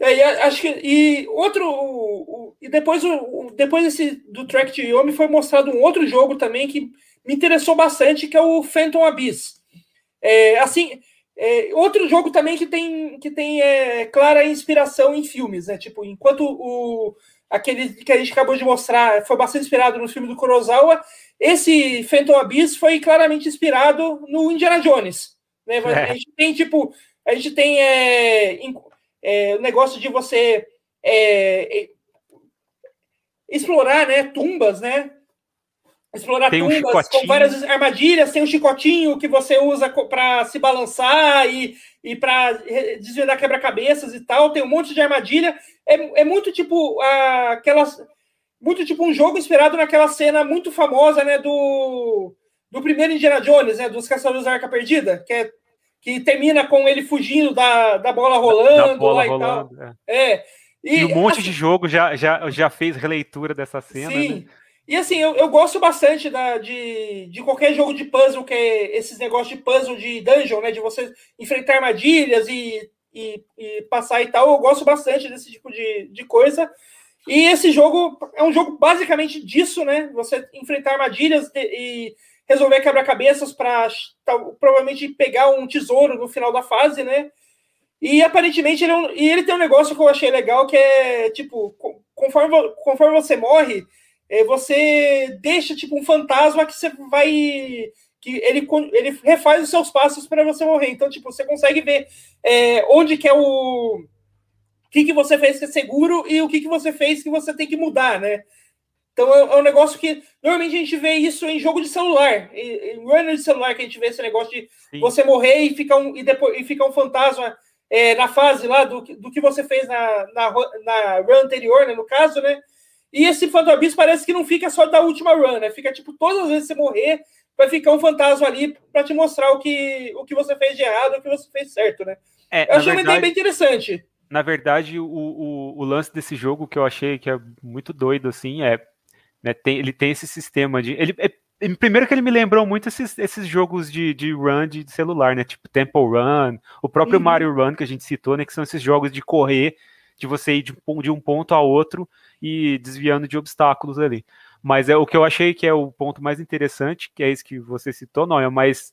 É, 0.00 0.14
e 0.14 0.22
acho 0.22 0.60
que 0.60 0.68
e 0.68 1.26
outro 1.28 1.68
o, 1.68 2.56
e 2.60 2.68
depois 2.68 3.02
o, 3.02 3.50
depois 3.54 3.84
desse 3.84 4.22
do 4.30 4.46
Track 4.46 4.72
to 4.72 4.80
Yomi 4.80 5.12
foi 5.12 5.26
mostrado 5.26 5.72
um 5.72 5.82
outro 5.82 6.06
jogo 6.06 6.36
também 6.36 6.68
que 6.68 6.90
me 7.26 7.34
interessou 7.34 7.74
bastante 7.74 8.28
que 8.28 8.36
é 8.36 8.40
o 8.40 8.62
Phantom 8.62 9.04
Abyss. 9.04 9.60
É, 10.22 10.58
assim, 10.60 11.00
é, 11.36 11.70
outro 11.74 12.08
jogo 12.08 12.30
também 12.30 12.56
que 12.56 12.66
tem 12.66 13.18
que 13.18 13.30
tem 13.30 13.60
é, 13.60 14.06
clara 14.06 14.44
inspiração 14.44 15.14
em 15.14 15.24
filmes, 15.24 15.66
né? 15.66 15.76
Tipo, 15.76 16.04
enquanto 16.04 16.44
o 16.44 17.14
aquele 17.50 17.94
que 17.94 18.12
a 18.12 18.16
gente 18.18 18.32
acabou 18.32 18.56
de 18.56 18.64
mostrar 18.64 19.24
foi 19.26 19.36
bastante 19.36 19.62
inspirado 19.62 19.98
no 19.98 20.08
filme 20.08 20.28
do 20.28 20.36
Kurosawa, 20.36 21.02
esse 21.40 22.04
Phantom 22.04 22.36
Abyss 22.36 22.76
foi 22.76 23.00
claramente 23.00 23.48
inspirado 23.48 24.20
no 24.28 24.52
Indiana 24.52 24.80
Jones, 24.80 25.36
né? 25.66 25.78
É. 25.78 26.10
A 26.10 26.14
gente 26.14 26.30
tem 26.36 26.54
tipo 26.54 26.92
a 27.26 27.34
gente 27.34 27.50
tem 27.50 27.80
é, 27.80 28.60
é, 29.22 29.56
o 29.56 29.60
negócio 29.60 30.00
de 30.00 30.08
você 30.08 30.66
é, 31.02 31.78
é, 31.80 31.88
explorar 33.48 34.06
né, 34.06 34.24
tumbas, 34.24 34.80
né? 34.80 35.10
Explorar 36.14 36.50
tem 36.50 36.60
tumbas 36.60 37.06
um 37.06 37.10
com 37.10 37.26
várias 37.26 37.62
armadilhas, 37.62 38.32
tem 38.32 38.42
um 38.42 38.46
chicotinho 38.46 39.18
que 39.18 39.28
você 39.28 39.58
usa 39.58 39.90
para 39.90 40.44
se 40.46 40.58
balançar 40.58 41.46
e, 41.46 41.76
e 42.02 42.16
para 42.16 42.52
desvendar 42.98 43.38
quebra-cabeças 43.38 44.14
e 44.14 44.20
tal. 44.20 44.50
Tem 44.50 44.62
um 44.62 44.68
monte 44.68 44.94
de 44.94 45.00
armadilha. 45.00 45.56
É, 45.86 46.20
é 46.20 46.24
muito 46.24 46.50
tipo 46.50 47.00
aquelas. 47.50 48.02
Muito 48.60 48.84
tipo 48.84 49.04
um 49.04 49.14
jogo 49.14 49.38
inspirado 49.38 49.76
naquela 49.76 50.08
cena 50.08 50.42
muito 50.42 50.72
famosa, 50.72 51.22
né? 51.22 51.38
Do, 51.38 52.34
do 52.70 52.82
primeiro 52.82 53.12
Indiana 53.12 53.40
Jones, 53.40 53.78
né? 53.78 53.88
Dos 53.88 54.08
Caçadores 54.08 54.46
da 54.46 54.52
Arca 54.52 54.68
Perdida, 54.68 55.22
que 55.26 55.32
é 55.32 55.50
que 56.00 56.20
termina 56.20 56.66
com 56.66 56.88
ele 56.88 57.02
fugindo 57.02 57.52
da, 57.52 57.96
da 57.98 58.12
bola 58.12 58.38
rolando. 58.38 58.88
Da 58.88 58.96
bola 58.96 59.24
rolando, 59.24 59.82
é. 60.06 60.34
é. 60.34 60.44
E, 60.82 61.00
e, 61.00 61.04
um 61.04 61.14
monte 61.14 61.34
assim, 61.34 61.42
de 61.42 61.52
jogo 61.52 61.88
já, 61.88 62.14
já, 62.14 62.48
já 62.50 62.70
fez 62.70 62.96
releitura 62.96 63.54
dessa 63.54 63.80
cena. 63.80 64.12
Sim. 64.12 64.28
Né? 64.28 64.44
E 64.86 64.96
assim, 64.96 65.18
eu, 65.18 65.36
eu 65.36 65.48
gosto 65.48 65.78
bastante 65.78 66.30
da, 66.30 66.56
de, 66.56 67.26
de 67.26 67.42
qualquer 67.42 67.74
jogo 67.74 67.92
de 67.92 68.04
puzzle, 68.04 68.44
que 68.44 68.54
é 68.54 68.96
esses 68.96 69.18
negócios 69.18 69.48
de 69.48 69.62
puzzle 69.62 69.96
de 69.96 70.22
dungeon, 70.22 70.62
né? 70.62 70.70
De 70.70 70.80
você 70.80 71.12
enfrentar 71.38 71.74
armadilhas 71.74 72.48
e, 72.48 72.90
e, 73.12 73.44
e 73.58 73.82
passar 73.82 74.22
e 74.22 74.28
tal. 74.28 74.48
Eu 74.50 74.58
gosto 74.58 74.86
bastante 74.86 75.28
desse 75.28 75.50
tipo 75.52 75.70
de, 75.70 76.08
de 76.08 76.24
coisa. 76.24 76.70
E 77.26 77.48
esse 77.48 77.70
jogo 77.70 78.18
é 78.34 78.42
um 78.42 78.52
jogo 78.52 78.78
basicamente 78.78 79.44
disso, 79.44 79.84
né? 79.84 80.08
Você 80.14 80.48
enfrentar 80.54 80.92
armadilhas 80.92 81.50
e 81.54 82.14
resolver 82.48 82.80
quebra-cabeças 82.80 83.52
para 83.52 83.88
provavelmente 84.58 85.08
pegar 85.08 85.50
um 85.50 85.66
tesouro 85.66 86.16
no 86.16 86.28
final 86.28 86.52
da 86.52 86.62
fase, 86.62 87.04
né? 87.04 87.30
E 88.00 88.22
aparentemente 88.22 88.84
ele, 88.84 88.92
é 88.92 89.14
e 89.14 89.28
ele 89.28 89.42
tem 89.42 89.54
um 89.54 89.58
negócio 89.58 89.94
que 89.94 90.00
eu 90.00 90.08
achei 90.08 90.30
legal 90.30 90.66
que 90.66 90.76
é 90.76 91.30
tipo, 91.30 91.74
conforme, 92.14 92.56
conforme 92.84 93.20
você 93.20 93.36
morre, 93.36 93.84
é, 94.30 94.44
você 94.44 95.36
deixa 95.40 95.74
tipo 95.74 95.98
um 95.98 96.04
fantasma 96.04 96.64
que 96.64 96.72
você 96.72 96.90
vai 97.10 97.90
que 98.20 98.36
ele, 98.42 98.66
ele 98.92 99.20
refaz 99.22 99.62
os 99.62 99.70
seus 99.70 99.90
passos 99.90 100.26
para 100.26 100.44
você 100.44 100.64
morrer. 100.64 100.90
Então, 100.90 101.08
tipo, 101.08 101.30
você 101.30 101.44
consegue 101.44 101.80
ver 101.80 102.08
é, 102.44 102.84
onde 102.90 103.16
que 103.16 103.28
é 103.28 103.32
o, 103.32 103.38
o 103.38 104.90
que, 104.90 105.04
que 105.04 105.12
você 105.12 105.38
fez 105.38 105.58
que 105.58 105.66
é 105.66 105.68
seguro 105.68 106.24
e 106.26 106.40
o 106.42 106.48
que, 106.48 106.60
que 106.60 106.68
você 106.68 106.92
fez 106.92 107.22
que 107.22 107.30
você 107.30 107.54
tem 107.54 107.66
que 107.66 107.76
mudar, 107.76 108.20
né? 108.20 108.42
Então 109.18 109.34
é, 109.34 109.40
é, 109.40 109.56
um 109.56 109.62
negócio 109.62 109.98
que 109.98 110.22
normalmente 110.40 110.76
a 110.76 110.78
gente 110.78 110.96
vê 110.96 111.14
isso 111.14 111.44
em 111.44 111.58
jogo 111.58 111.80
de 111.80 111.88
celular, 111.88 112.48
em, 112.54 113.02
runner 113.02 113.34
de 113.34 113.42
celular 113.42 113.74
que 113.74 113.82
a 113.82 113.84
gente 113.84 113.98
vê 113.98 114.06
esse 114.06 114.22
negócio 114.22 114.52
de 114.52 114.68
Sim. 114.90 115.00
você 115.00 115.24
morrer 115.24 115.58
e 115.58 115.74
ficar 115.74 115.96
um 115.96 116.16
e 116.16 116.22
depois 116.22 116.56
e 116.56 116.62
ficar 116.62 116.86
um 116.86 116.92
fantasma 116.92 117.58
é, 117.90 118.14
na 118.14 118.28
fase 118.28 118.68
lá 118.68 118.84
do, 118.84 119.00
do 119.00 119.30
que 119.32 119.40
você 119.40 119.64
fez 119.64 119.88
na, 119.88 120.26
na, 120.32 120.54
na 120.84 121.20
run 121.20 121.44
anterior, 121.44 121.84
né, 121.84 121.94
no 121.94 122.04
caso, 122.04 122.40
né? 122.40 122.60
E 123.12 123.24
esse 123.24 123.48
Phantom 123.48 123.72
Abyss 123.72 123.94
parece 123.94 124.24
que 124.24 124.32
não 124.32 124.44
fica 124.44 124.70
só 124.70 124.86
da 124.86 125.00
última 125.00 125.34
run, 125.34 125.58
né? 125.58 125.70
Fica 125.70 125.92
tipo 125.92 126.12
todas 126.12 126.44
as 126.44 126.48
vezes 126.50 126.68
que 126.68 126.74
você 126.74 126.80
morrer, 126.80 127.20
vai 127.56 127.68
ficar 127.68 127.92
um 127.92 127.98
fantasma 127.98 128.46
ali 128.46 128.76
para 128.92 129.02
te 129.02 129.12
mostrar 129.14 129.50
o 129.50 129.58
que, 129.58 130.12
o 130.14 130.24
que 130.24 130.34
você 130.34 130.54
fez 130.54 130.76
de 130.76 130.82
errado, 130.82 131.14
o 131.16 131.22
que 131.22 131.28
você 131.28 131.50
fez 131.50 131.72
certo, 131.72 132.04
né? 132.04 132.16
É, 132.52 132.70
Eu 132.70 132.76
achei 132.76 132.92
verdade... 132.92 132.96
uma 132.96 133.02
ideia 133.02 133.20
bem 133.20 133.30
interessante. 133.30 134.04
na 134.30 134.42
verdade, 134.42 135.00
o, 135.00 135.06
o, 135.06 135.78
o, 135.78 135.84
lance 135.84 136.12
desse 136.12 136.36
jogo 136.36 136.68
que 136.68 136.78
eu 136.78 136.84
achei 136.84 137.18
que 137.18 137.30
é 137.30 137.40
muito 137.62 137.92
doido, 137.92 138.28
assim, 138.28 138.62
é. 138.62 138.78
Né, 139.42 139.54
tem, 139.54 139.78
ele 139.78 139.92
tem 139.92 140.10
esse 140.10 140.26
sistema 140.26 140.82
de. 140.82 140.92
Ele, 140.92 141.14
é, 141.18 141.30
primeiro 141.74 142.06
que 142.06 142.14
ele 142.14 142.22
me 142.22 142.30
lembrou 142.30 142.66
muito 142.66 142.88
esses, 142.88 143.18
esses 143.18 143.46
jogos 143.46 143.90
de, 143.90 144.14
de 144.14 144.32
run 144.32 144.66
de 144.66 144.90
celular, 144.90 145.34
né? 145.34 145.44
Tipo 145.44 145.68
Temple 145.68 146.02
Run, 146.02 146.58
o 146.82 146.88
próprio 146.88 147.18
uhum. 147.18 147.24
Mario 147.24 147.54
Run 147.54 147.74
que 147.74 147.84
a 147.84 147.86
gente 147.86 148.04
citou, 148.04 148.36
né? 148.36 148.44
Que 148.44 148.52
são 148.52 148.64
esses 148.64 148.82
jogos 148.82 149.10
de 149.12 149.22
correr, 149.22 149.76
de 150.16 150.26
você 150.26 150.54
ir 150.54 150.62
de, 150.62 150.74
de 151.02 151.10
um 151.10 151.20
ponto 151.20 151.54
a 151.54 151.60
outro 151.60 152.08
e 152.40 152.78
desviando 152.78 153.28
de 153.28 153.38
obstáculos 153.38 153.98
ali. 153.98 154.24
Mas 154.62 154.88
é 154.88 154.96
o 154.96 155.06
que 155.06 155.16
eu 155.16 155.24
achei 155.24 155.54
que 155.54 155.66
é 155.66 155.72
o 155.72 155.90
ponto 155.92 156.22
mais 156.22 156.40
interessante, 156.40 157.10
que 157.14 157.22
é 157.22 157.30
isso 157.30 157.44
que 157.44 157.58
você 157.58 157.92
citou, 157.92 158.26
não 158.26 158.40
é 158.40 158.48
mais 158.48 158.92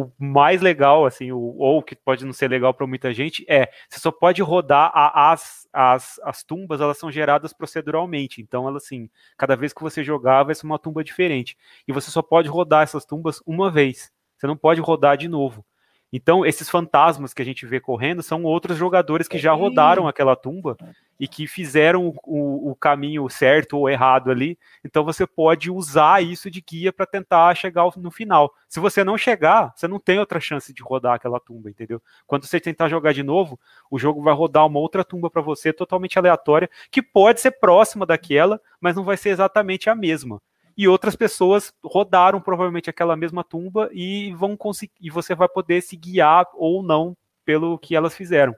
o 0.00 0.12
mais 0.18 0.60
legal, 0.60 1.04
assim, 1.04 1.32
o, 1.32 1.38
ou 1.38 1.82
que 1.82 1.94
pode 1.94 2.24
não 2.24 2.32
ser 2.32 2.48
legal 2.48 2.72
para 2.72 2.86
muita 2.86 3.12
gente, 3.12 3.44
é 3.48 3.68
você 3.88 4.00
só 4.00 4.10
pode 4.10 4.40
rodar 4.42 4.90
a, 4.94 5.32
as, 5.32 5.68
as, 5.72 6.18
as 6.24 6.42
tumbas, 6.42 6.80
elas 6.80 6.98
são 6.98 7.10
geradas 7.10 7.52
proceduralmente. 7.52 8.40
Então, 8.40 8.66
ela 8.66 8.78
assim, 8.78 9.10
cada 9.36 9.56
vez 9.56 9.72
que 9.72 9.82
você 9.82 10.02
jogar, 10.02 10.44
vai 10.44 10.54
ser 10.54 10.66
uma 10.66 10.78
tumba 10.78 11.04
diferente. 11.04 11.56
E 11.86 11.92
você 11.92 12.10
só 12.10 12.22
pode 12.22 12.48
rodar 12.48 12.82
essas 12.82 13.04
tumbas 13.04 13.42
uma 13.46 13.70
vez. 13.70 14.10
Você 14.36 14.46
não 14.46 14.56
pode 14.56 14.80
rodar 14.80 15.16
de 15.16 15.28
novo. 15.28 15.64
Então, 16.12 16.44
esses 16.44 16.68
fantasmas 16.68 17.32
que 17.32 17.40
a 17.40 17.44
gente 17.44 17.64
vê 17.64 17.80
correndo 17.80 18.22
são 18.22 18.42
outros 18.42 18.76
jogadores 18.76 19.26
que 19.26 19.38
já 19.38 19.52
rodaram 19.52 20.06
aquela 20.06 20.36
tumba 20.36 20.76
e 21.18 21.26
que 21.26 21.46
fizeram 21.46 22.14
o, 22.24 22.70
o 22.70 22.76
caminho 22.76 23.26
certo 23.30 23.78
ou 23.78 23.88
errado 23.88 24.30
ali. 24.30 24.58
Então, 24.84 25.04
você 25.04 25.26
pode 25.26 25.70
usar 25.70 26.22
isso 26.22 26.50
de 26.50 26.60
guia 26.60 26.92
para 26.92 27.06
tentar 27.06 27.54
chegar 27.54 27.88
no 27.96 28.10
final. 28.10 28.52
Se 28.68 28.78
você 28.78 29.02
não 29.02 29.16
chegar, 29.16 29.72
você 29.74 29.88
não 29.88 29.98
tem 29.98 30.18
outra 30.18 30.38
chance 30.38 30.72
de 30.74 30.82
rodar 30.82 31.14
aquela 31.14 31.40
tumba, 31.40 31.70
entendeu? 31.70 32.02
Quando 32.26 32.44
você 32.44 32.60
tentar 32.60 32.88
jogar 32.88 33.14
de 33.14 33.22
novo, 33.22 33.58
o 33.90 33.98
jogo 33.98 34.20
vai 34.20 34.34
rodar 34.34 34.66
uma 34.66 34.80
outra 34.80 35.02
tumba 35.02 35.30
para 35.30 35.40
você 35.40 35.72
totalmente 35.72 36.18
aleatória, 36.18 36.68
que 36.90 37.00
pode 37.00 37.40
ser 37.40 37.52
próxima 37.52 38.04
daquela, 38.04 38.60
mas 38.78 38.94
não 38.94 39.04
vai 39.04 39.16
ser 39.16 39.30
exatamente 39.30 39.88
a 39.88 39.94
mesma 39.94 40.42
e 40.76 40.88
outras 40.88 41.16
pessoas 41.16 41.72
rodaram 41.84 42.40
provavelmente 42.40 42.90
aquela 42.90 43.16
mesma 43.16 43.44
tumba 43.44 43.88
e 43.92 44.32
vão 44.34 44.56
conseguir 44.56 44.92
e 45.00 45.10
você 45.10 45.34
vai 45.34 45.48
poder 45.48 45.80
se 45.82 45.96
guiar 45.96 46.46
ou 46.54 46.82
não 46.82 47.16
pelo 47.44 47.78
que 47.78 47.96
elas 47.96 48.14
fizeram. 48.14 48.54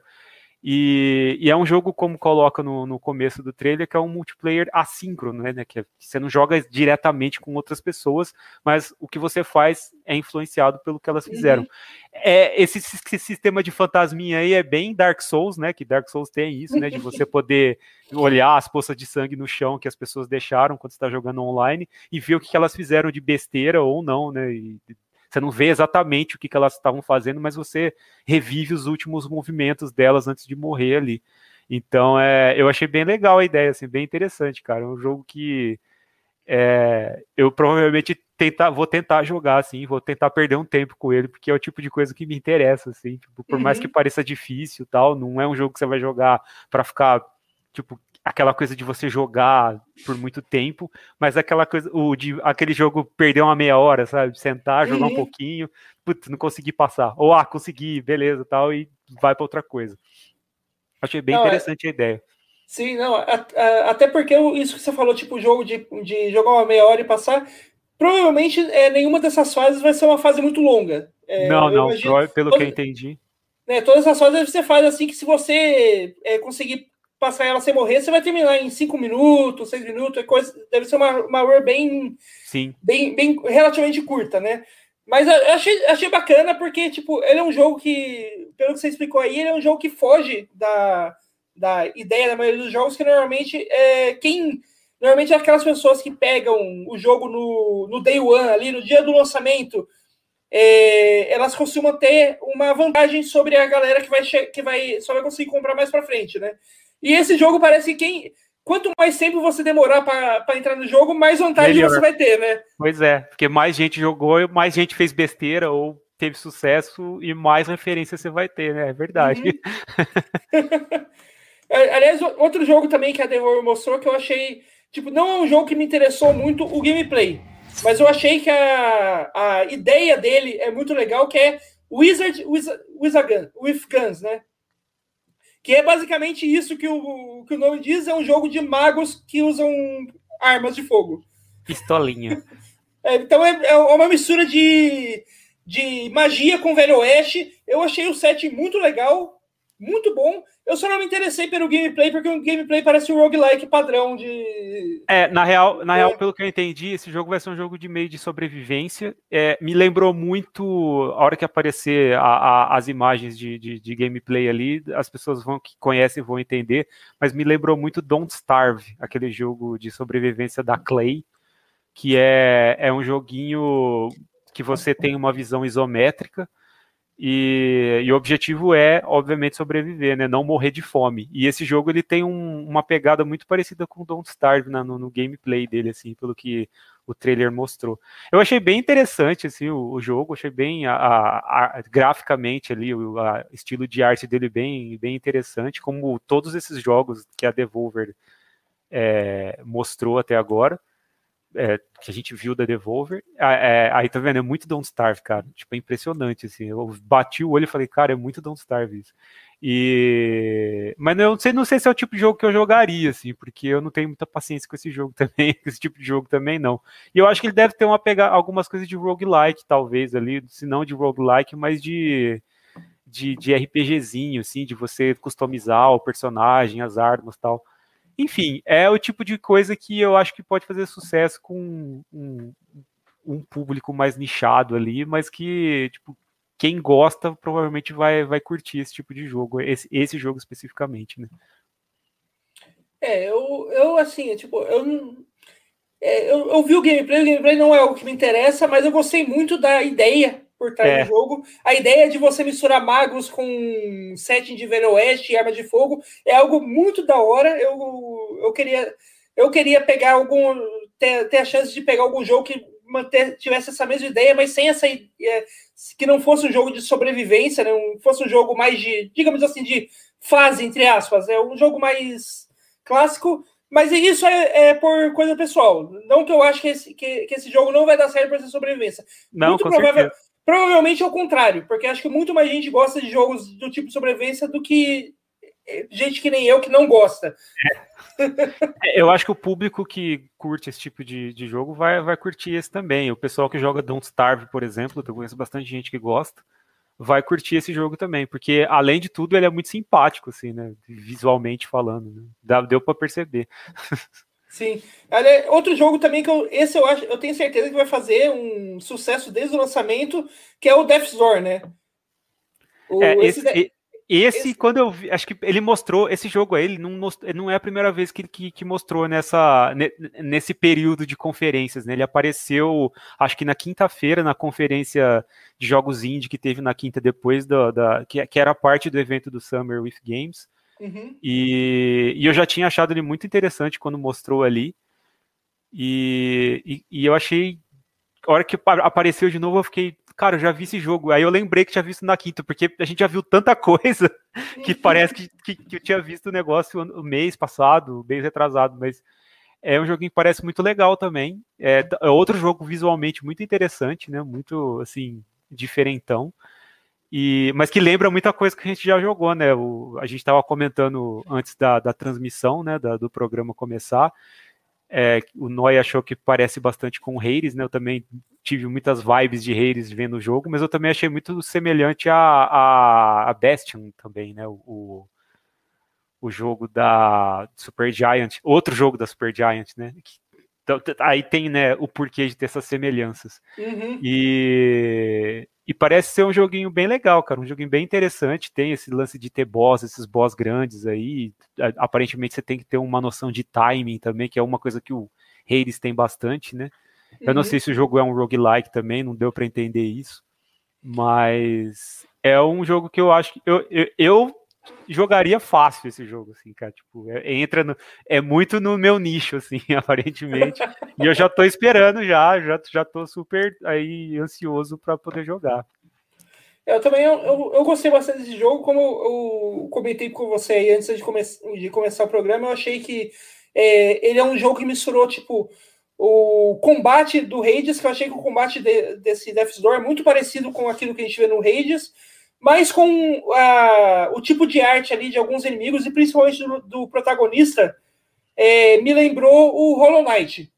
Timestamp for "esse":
12.59-12.79, 12.79-13.19, 107.13-107.37, 156.93-157.11, 181.47-181.63, 214.75-214.91, 215.69-215.79, 238.79-238.93, 239.59-239.87, 239.91-240.17, 276.67-276.93, 277.35-277.51, 290.69-290.79, 292.51-292.69, 297.57-297.73, 306.49-306.77, 313.17-313.41, 313.41-313.71, 314.07-314.37, 314.37-314.55, 316.09-316.29, 340.63-340.79, 388.71-388.91, 405.87-406.05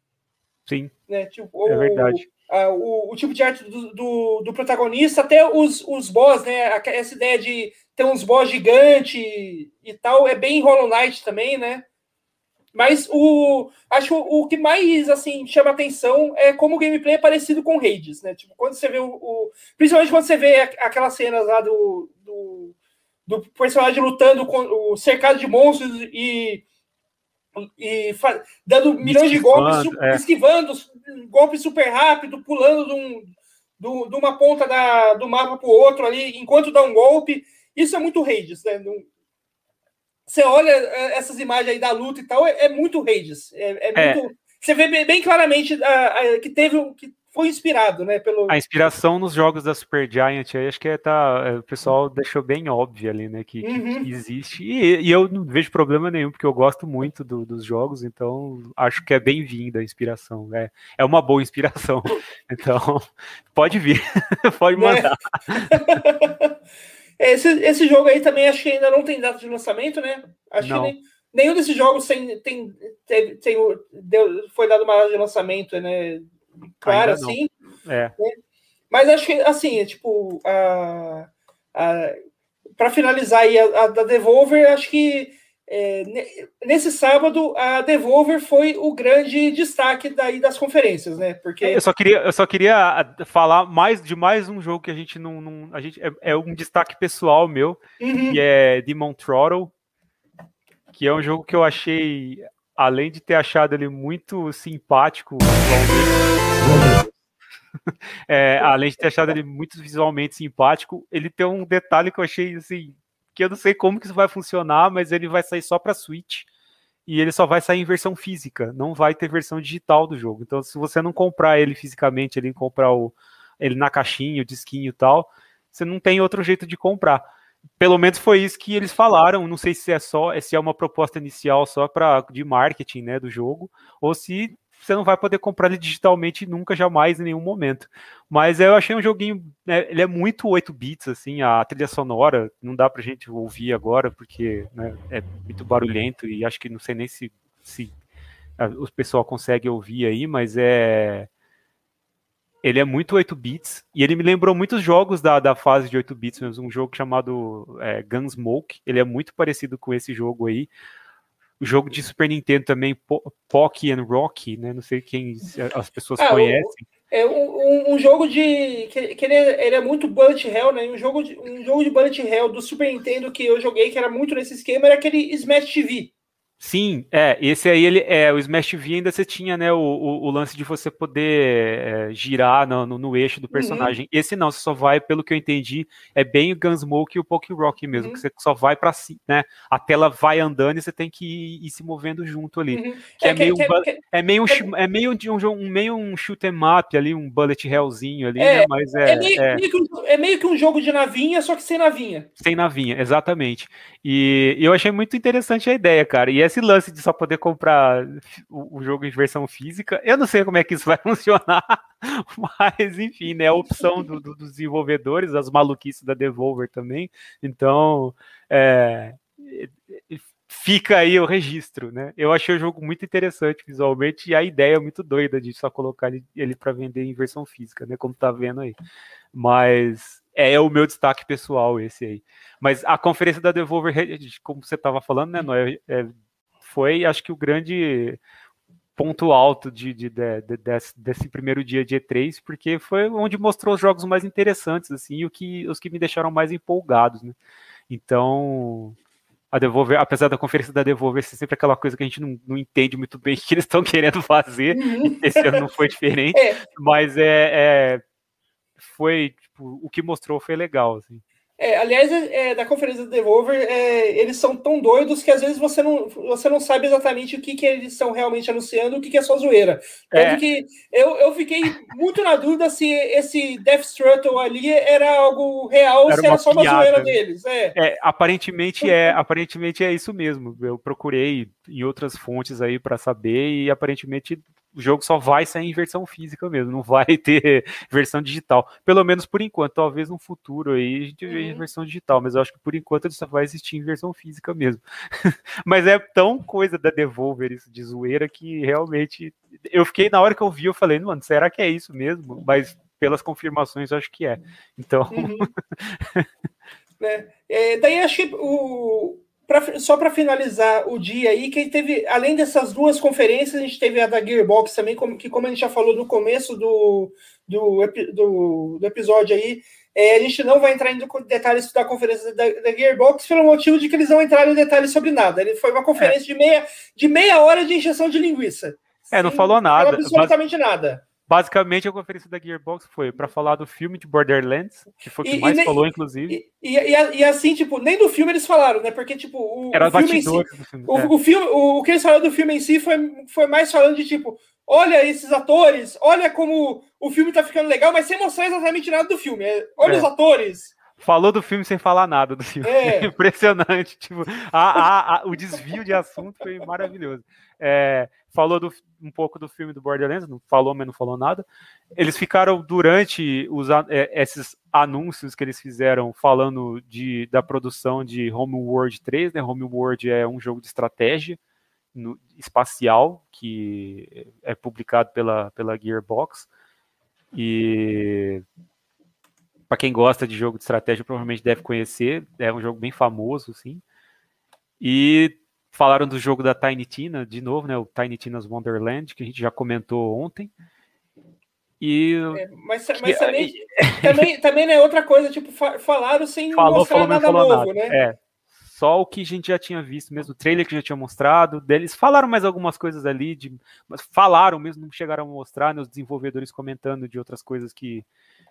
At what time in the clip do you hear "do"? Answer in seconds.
3.64-3.94, 3.94-4.42, 4.42-4.54, 21.59-22.07, 22.23-22.75, 23.25-23.41, 35.15-35.28, 57.23-57.45, 120.08-120.18, 133.20-133.30, 172.49-172.62, 183.39-183.45, 214.04-214.20, 214.20-214.36, 263.03-263.10, 316.58-317.12, 317.48-317.88, 318.14-318.78, 318.80-318.86, 333.55-333.67, 337.97-338.07, 342.23-342.32, 349.09-349.17, 351.32-351.41, 352.36-352.43, 358.60-358.72, 359.40-359.50, 359.74-359.82, 386.07-386.17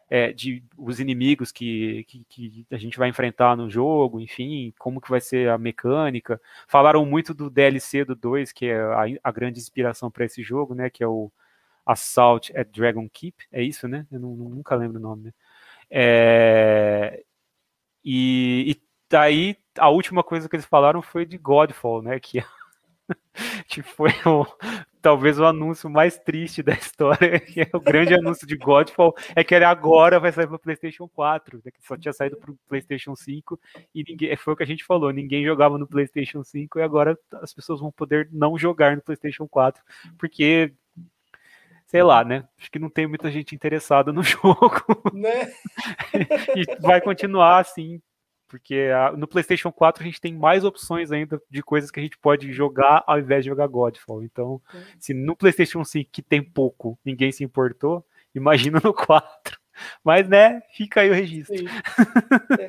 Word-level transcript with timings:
é, 0.08 0.32
de 0.32 0.62
os 0.76 1.00
inimigos 1.00 1.50
que, 1.50 2.04
que, 2.04 2.24
que, 2.28 2.66
a 2.70 2.76
gente 2.76 2.98
vai 2.98 3.08
enfrentar 3.08 3.56
no 3.56 3.68
jogo, 3.68 4.20
enfim, 4.20 4.72
como 4.78 5.00
que 5.00 5.10
vai 5.10 5.20
ser 5.20 5.48
a 5.50 5.58
mecânica. 5.58 6.40
Falaram 6.68 7.04
muito 7.04 7.34
do 7.34 7.50
DLC 7.50 8.04
do 8.04 8.14
2, 8.14 8.52
que 8.52 8.66
é 8.66 8.80
a, 8.80 9.04
a 9.22 9.32
grande 9.32 9.58
inspiração 9.58 10.10
para 10.10 10.24
esse 10.24 10.42
jogo, 10.42 10.74
né? 10.74 10.88
Que 10.90 11.02
é 11.02 11.08
o 11.08 11.30
Assault 11.84 12.56
at 12.56 12.68
Dragon 12.70 13.08
Keep, 13.08 13.44
é 13.52 13.62
isso, 13.62 13.88
né? 13.88 14.06
Eu 14.10 14.20
não, 14.20 14.30
nunca 14.34 14.74
lembro 14.74 14.98
o 14.98 15.02
nome. 15.02 15.24
Né? 15.24 15.32
É, 15.90 17.24
e, 18.04 18.72
e 18.72 18.82
daí 19.08 19.56
a 19.78 19.88
última 19.88 20.22
coisa 20.22 20.48
que 20.48 20.56
eles 20.56 20.66
falaram 20.66 21.02
foi 21.02 21.24
de 21.24 21.36
Godfall, 21.36 22.02
né? 22.02 22.20
Que, 22.20 22.44
que 23.68 23.82
foi 23.82 24.10
o, 24.24 24.46
talvez 25.06 25.38
o 25.38 25.44
anúncio 25.44 25.88
mais 25.88 26.18
triste 26.18 26.64
da 26.64 26.72
história, 26.74 27.38
que 27.38 27.60
é 27.60 27.68
o 27.72 27.78
grande 27.78 28.12
anúncio 28.12 28.44
de 28.44 28.56
Godfall, 28.56 29.14
é 29.36 29.44
que 29.44 29.54
ele 29.54 29.64
agora 29.64 30.18
vai 30.18 30.32
sair 30.32 30.48
para 30.48 30.58
PlayStation 30.58 31.06
4, 31.06 31.62
né, 31.64 31.70
que 31.70 31.86
só 31.86 31.96
tinha 31.96 32.12
saído 32.12 32.36
para 32.36 32.50
o 32.50 32.58
PlayStation 32.68 33.14
5 33.14 33.56
e 33.94 34.02
ninguém, 34.02 34.36
foi 34.36 34.54
o 34.54 34.56
que 34.56 34.64
a 34.64 34.66
gente 34.66 34.84
falou, 34.84 35.12
ninguém 35.12 35.44
jogava 35.44 35.78
no 35.78 35.86
PlayStation 35.86 36.42
5 36.42 36.80
e 36.80 36.82
agora 36.82 37.16
as 37.34 37.54
pessoas 37.54 37.78
vão 37.78 37.92
poder 37.92 38.28
não 38.32 38.58
jogar 38.58 38.96
no 38.96 39.02
PlayStation 39.02 39.46
4, 39.46 39.80
porque 40.18 40.74
sei 41.86 42.02
lá, 42.02 42.24
né? 42.24 42.48
Acho 42.58 42.68
que 42.68 42.80
não 42.80 42.90
tem 42.90 43.06
muita 43.06 43.30
gente 43.30 43.54
interessada 43.54 44.12
no 44.12 44.24
jogo. 44.26 44.82
Né? 45.12 45.52
e 46.56 46.80
vai 46.80 47.00
continuar 47.00 47.60
assim 47.60 48.02
porque 48.48 48.90
a, 48.94 49.12
no 49.12 49.26
PlayStation 49.26 49.72
4 49.72 50.02
a 50.02 50.06
gente 50.06 50.20
tem 50.20 50.34
mais 50.34 50.64
opções 50.64 51.12
ainda 51.12 51.40
de 51.50 51.62
coisas 51.62 51.90
que 51.90 52.00
a 52.00 52.02
gente 52.02 52.18
pode 52.18 52.52
jogar 52.52 53.02
ao 53.06 53.18
invés 53.18 53.44
de 53.44 53.50
jogar 53.50 53.66
Godfall. 53.66 54.22
Então, 54.22 54.60
se 54.98 55.12
no 55.12 55.36
PlayStation 55.36 55.84
5, 55.84 56.10
que 56.10 56.22
tem 56.22 56.42
pouco, 56.42 56.98
ninguém 57.04 57.32
se 57.32 57.44
importou, 57.44 58.04
imagina 58.34 58.80
no 58.82 58.94
4. 58.94 59.58
Mas, 60.02 60.28
né, 60.28 60.62
fica 60.72 61.02
aí 61.02 61.10
o 61.10 61.14
registro. 61.14 61.54
É. 61.56 62.66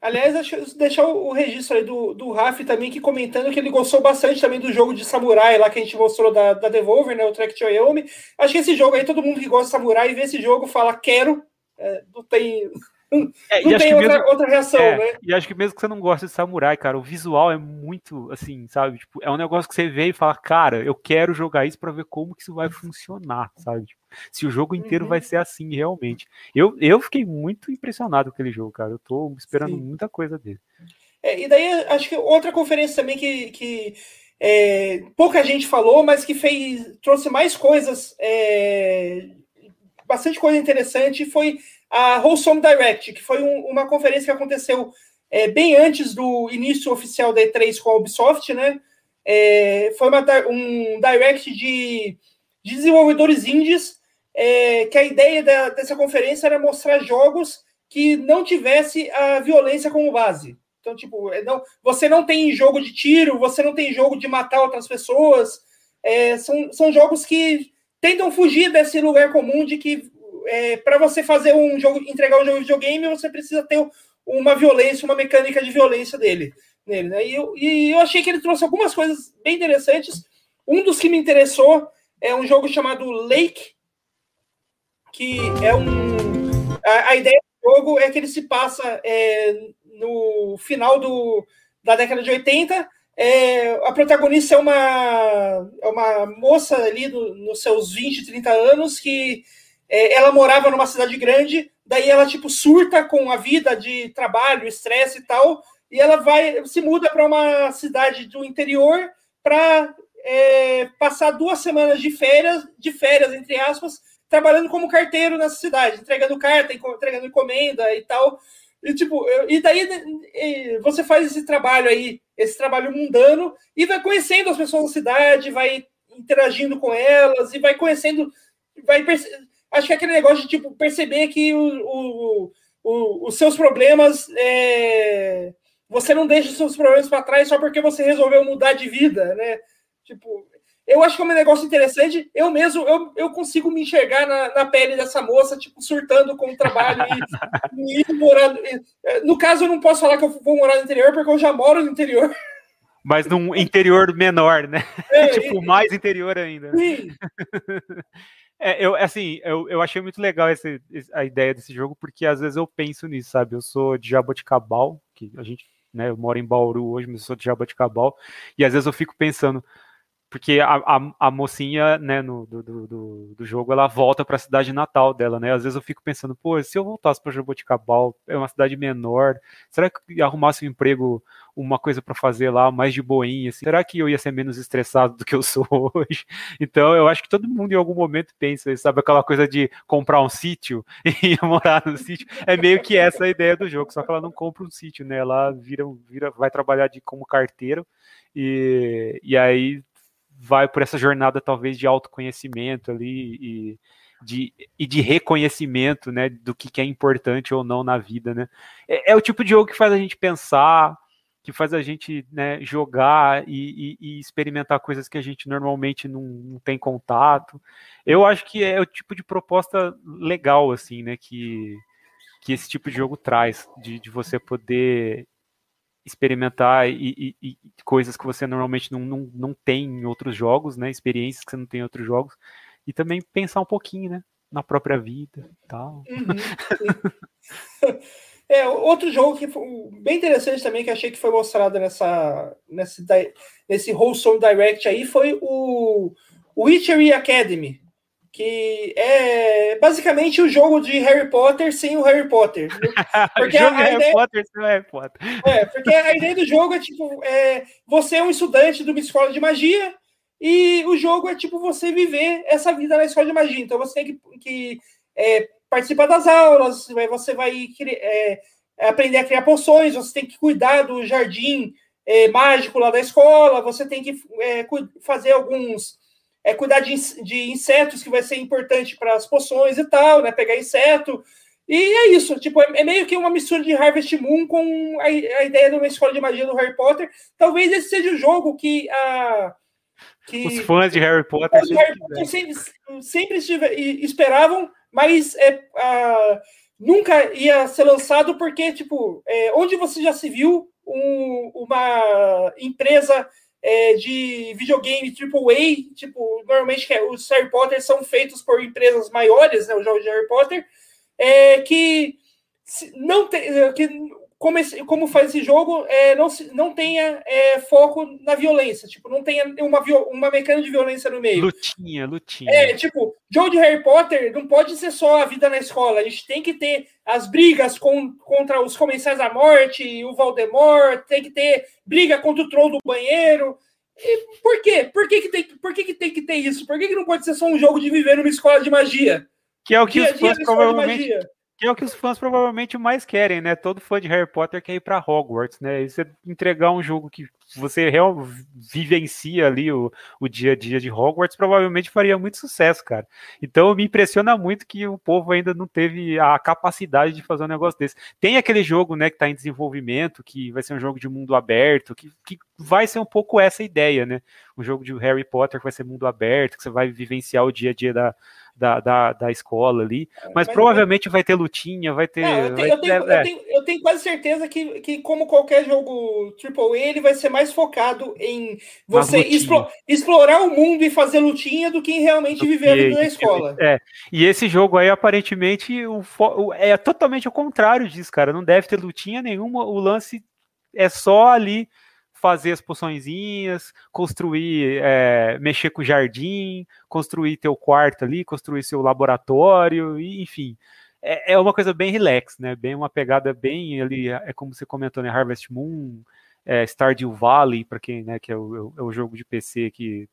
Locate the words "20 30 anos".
97.92-98.98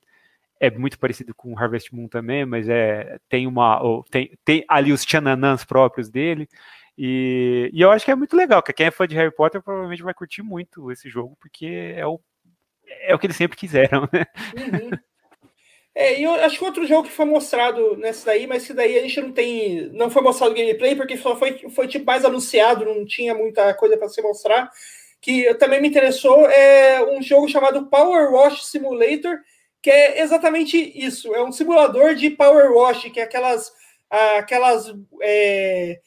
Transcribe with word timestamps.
é 0.59 0.69
muito 0.71 0.97
parecido 0.99 1.33
com 1.35 1.57
Harvest 1.57 1.93
Moon 1.93 2.07
também, 2.07 2.45
mas 2.45 2.67
é 2.67 3.19
tem 3.29 3.45
uma 3.47 3.79
tem, 4.09 4.31
tem 4.43 4.65
ali 4.67 4.91
os 4.91 5.05
tchananãs 5.05 5.63
próprios 5.63 6.09
dele. 6.09 6.47
E, 6.97 7.69
e 7.71 7.81
eu 7.81 7.91
acho 7.91 8.03
que 8.03 8.11
é 8.11 8.15
muito 8.15 8.35
legal, 8.35 8.63
que 8.63 8.73
quem 8.73 8.87
é 8.87 8.91
fã 8.91 9.07
de 9.07 9.15
Harry 9.15 9.33
Potter 9.33 9.61
provavelmente 9.61 10.01
vai 10.01 10.13
curtir 10.13 10.41
muito 10.41 10.91
esse 10.91 11.07
jogo, 11.09 11.37
porque 11.39 11.93
é 11.95 12.05
o, 12.07 12.19
é 13.01 13.13
o 13.13 13.19
que 13.19 13.27
eles 13.27 13.37
sempre 13.37 13.57
quiseram, 13.57 14.09
né? 14.11 14.25
Uhum. 14.57 14.97
É, 15.99 16.19
e 16.19 16.23
eu 16.23 16.31
acho 16.35 16.59
que 16.59 16.63
outro 16.63 16.85
jogo 16.85 17.07
que 17.07 17.13
foi 17.13 17.25
mostrado 17.25 17.97
nessa 17.97 18.27
daí, 18.27 18.45
mas 18.45 18.67
que 18.67 18.71
daí 18.71 18.99
a 18.99 19.01
gente 19.01 19.19
não 19.19 19.31
tem. 19.31 19.89
Não 19.93 20.11
foi 20.11 20.21
mostrado 20.21 20.53
gameplay, 20.53 20.95
porque 20.95 21.17
só 21.17 21.35
foi, 21.35 21.57
foi 21.71 21.87
tipo 21.87 22.05
mais 22.05 22.23
anunciado, 22.23 22.85
não 22.85 23.03
tinha 23.03 23.33
muita 23.33 23.73
coisa 23.73 23.97
para 23.97 24.07
se 24.07 24.21
mostrar. 24.21 24.69
Que 25.19 25.55
também 25.55 25.81
me 25.81 25.87
interessou 25.87 26.45
é 26.51 27.03
um 27.03 27.19
jogo 27.19 27.49
chamado 27.49 27.87
Power 27.87 28.31
Wash 28.31 28.67
Simulator, 28.67 29.39
que 29.81 29.89
é 29.89 30.21
exatamente 30.21 30.77
isso. 30.77 31.33
É 31.33 31.43
um 31.43 31.51
simulador 31.51 32.13
de 32.13 32.29
Power 32.29 32.71
Wash, 32.73 33.09
que 33.11 33.19
é 33.19 33.23
aquelas. 33.23 33.71
aquelas 34.37 34.93
é, 35.23 35.99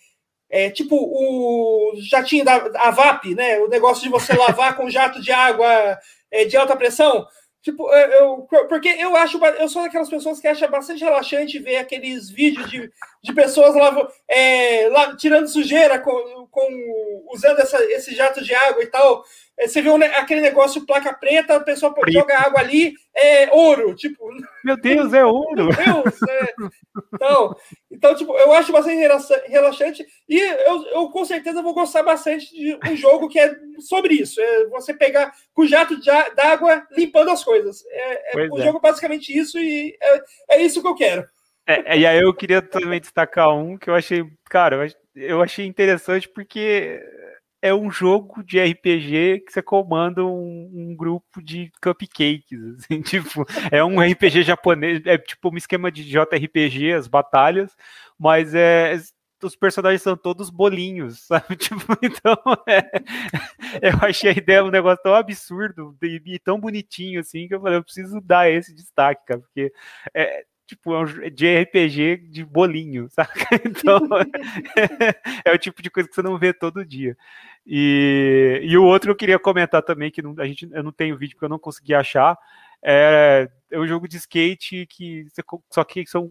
é, 0.50 0.68
tipo 0.68 0.96
o 0.96 1.92
jatinho 2.10 2.44
da 2.44 2.56
a 2.76 2.90
VAP, 2.90 3.34
né? 3.34 3.58
O 3.60 3.68
negócio 3.68 4.02
de 4.02 4.08
você 4.08 4.34
lavar 4.34 4.76
com 4.76 4.90
jato 4.90 5.20
de 5.22 5.30
água 5.30 5.98
é, 6.30 6.44
de 6.44 6.56
alta 6.56 6.76
pressão. 6.76 7.26
Tipo, 7.62 7.92
eu, 7.92 8.48
porque 8.70 8.88
eu 8.88 9.14
acho, 9.14 9.38
eu 9.58 9.68
sou 9.68 9.82
daquelas 9.82 10.08
pessoas 10.08 10.40
que 10.40 10.48
acham 10.48 10.70
bastante 10.70 11.04
relaxante 11.04 11.58
ver 11.58 11.76
aqueles 11.76 12.30
vídeos 12.30 12.70
de, 12.70 12.90
de 13.22 13.34
pessoas 13.34 13.74
lá, 13.74 14.08
é, 14.26 14.88
tirando 15.18 15.46
sujeira 15.46 15.98
com, 15.98 16.48
com 16.50 17.28
usando 17.30 17.60
essa, 17.60 17.76
esse 17.92 18.14
jato 18.14 18.42
de 18.42 18.54
água 18.54 18.82
e 18.82 18.86
tal. 18.86 19.22
É, 19.60 19.68
você 19.68 19.82
vê 19.82 19.90
um, 19.90 20.02
aquele 20.02 20.40
negócio 20.40 20.86
placa 20.86 21.12
preta, 21.12 21.56
a 21.56 21.60
pessoa 21.60 21.92
Preto. 21.92 22.12
joga 22.12 22.38
água 22.38 22.60
ali, 22.60 22.94
é 23.14 23.50
ouro, 23.52 23.94
tipo. 23.94 24.26
Meu 24.64 24.76
Deus, 24.76 25.12
é 25.12 25.22
ouro! 25.22 25.66
Meu 25.66 26.02
Deus! 26.02 26.22
É, 26.22 26.54
então, 27.12 27.56
então, 27.90 28.14
tipo, 28.14 28.34
eu 28.38 28.52
acho 28.54 28.72
bastante 28.72 28.96
relaxante 29.48 30.06
e 30.26 30.38
eu, 30.38 30.82
eu 30.86 31.10
com 31.10 31.24
certeza 31.26 31.62
vou 31.62 31.74
gostar 31.74 32.02
bastante 32.02 32.50
de 32.50 32.78
um 32.90 32.96
jogo 32.96 33.28
que 33.28 33.38
é 33.38 33.54
sobre 33.80 34.14
isso. 34.14 34.40
É 34.40 34.66
você 34.68 34.94
pegar 34.94 35.30
com 35.52 35.66
jato 35.66 35.94
d'água 36.34 36.86
limpando 36.92 37.30
as 37.30 37.44
coisas. 37.44 37.84
É, 37.90 38.38
é 38.38 38.48
o 38.48 38.58
é. 38.58 38.62
jogo 38.62 38.78
é 38.78 38.80
basicamente 38.80 39.36
isso 39.36 39.58
e 39.58 39.94
é, 40.48 40.62
isso 40.62 40.80
que 40.80 40.88
eu 40.88 40.94
quero. 40.94 41.28
E 41.68 42.06
aí 42.06 42.18
eu 42.18 42.34
queria 42.34 42.62
também 42.62 43.00
destacar 43.00 43.54
um 43.54 43.76
que 43.76 43.90
eu 43.90 43.94
achei, 43.94 44.24
cara, 44.48 44.88
eu 45.14 45.40
achei 45.40 45.66
interessante 45.66 46.28
porque 46.28 47.00
é 47.62 47.74
um 47.74 47.90
jogo 47.90 48.42
de 48.42 48.58
RPG 48.60 49.40
que 49.46 49.52
você 49.52 49.62
comanda 49.62 50.24
um, 50.24 50.70
um, 50.72 50.96
grupo 50.96 51.42
de 51.42 51.70
cupcakes, 51.82 52.60
assim, 52.78 53.02
tipo, 53.02 53.44
é 53.70 53.84
um 53.84 54.00
RPG 54.00 54.42
japonês, 54.42 55.02
é 55.04 55.18
tipo 55.18 55.52
um 55.52 55.56
esquema 55.56 55.90
de 55.90 56.04
JRPG, 56.04 56.92
as 56.92 57.06
batalhas, 57.06 57.76
mas 58.18 58.54
é 58.54 58.96
os 59.42 59.56
personagens 59.56 60.02
são 60.02 60.16
todos 60.16 60.50
bolinhos, 60.50 61.20
sabe? 61.26 61.56
Tipo, 61.56 61.96
então, 62.02 62.36
é, 62.66 62.82
eu 63.82 63.98
achei 64.02 64.30
a 64.30 64.34
ideia 64.34 64.64
um 64.64 64.70
negócio 64.70 65.02
tão 65.02 65.14
absurdo 65.14 65.96
e, 66.02 66.20
e, 66.26 66.38
tão 66.38 66.60
bonitinho, 66.60 67.20
assim, 67.20 67.48
que 67.48 67.54
eu 67.54 67.60
falei, 67.60 67.78
eu 67.78 67.84
preciso 67.84 68.20
dar 68.20 68.50
esse 68.50 68.74
destaque, 68.74 69.24
cara, 69.26 69.40
porque 69.40 69.72
é, 70.14 70.44
tipo, 70.70 70.94
é 70.94 71.00
um 71.00 71.30
de 71.30 71.62
RPG 71.62 72.28
de 72.30 72.44
bolinho, 72.44 73.08
saca? 73.12 73.60
Então, 73.64 74.00
é, 75.44 75.52
o 75.52 75.58
tipo 75.58 75.82
de 75.82 75.90
coisa 75.90 76.08
que 76.08 76.14
você 76.14 76.22
não 76.22 76.38
vê 76.38 76.52
todo 76.52 76.84
dia. 76.84 77.16
E, 77.66 78.60
e 78.62 78.76
o 78.76 78.84
outro 78.84 79.10
eu 79.10 79.16
queria 79.16 79.38
comentar 79.38 79.82
também, 79.82 80.10
que 80.10 80.22
não, 80.22 80.34
a 80.38 80.46
gente, 80.46 80.68
eu 80.72 80.82
não 80.82 80.92
tenho 80.92 81.16
vídeo 81.16 81.34
porque 81.34 81.44
eu 81.44 81.50
não 81.50 81.58
consegui 81.58 81.94
achar, 81.94 82.36
é, 82.82 83.48
é 83.70 83.78
um 83.78 83.86
jogo 83.86 84.08
de 84.08 84.16
skate 84.16 84.86
que 84.86 85.26
só 85.70 85.84
que 85.84 86.06
são 86.06 86.30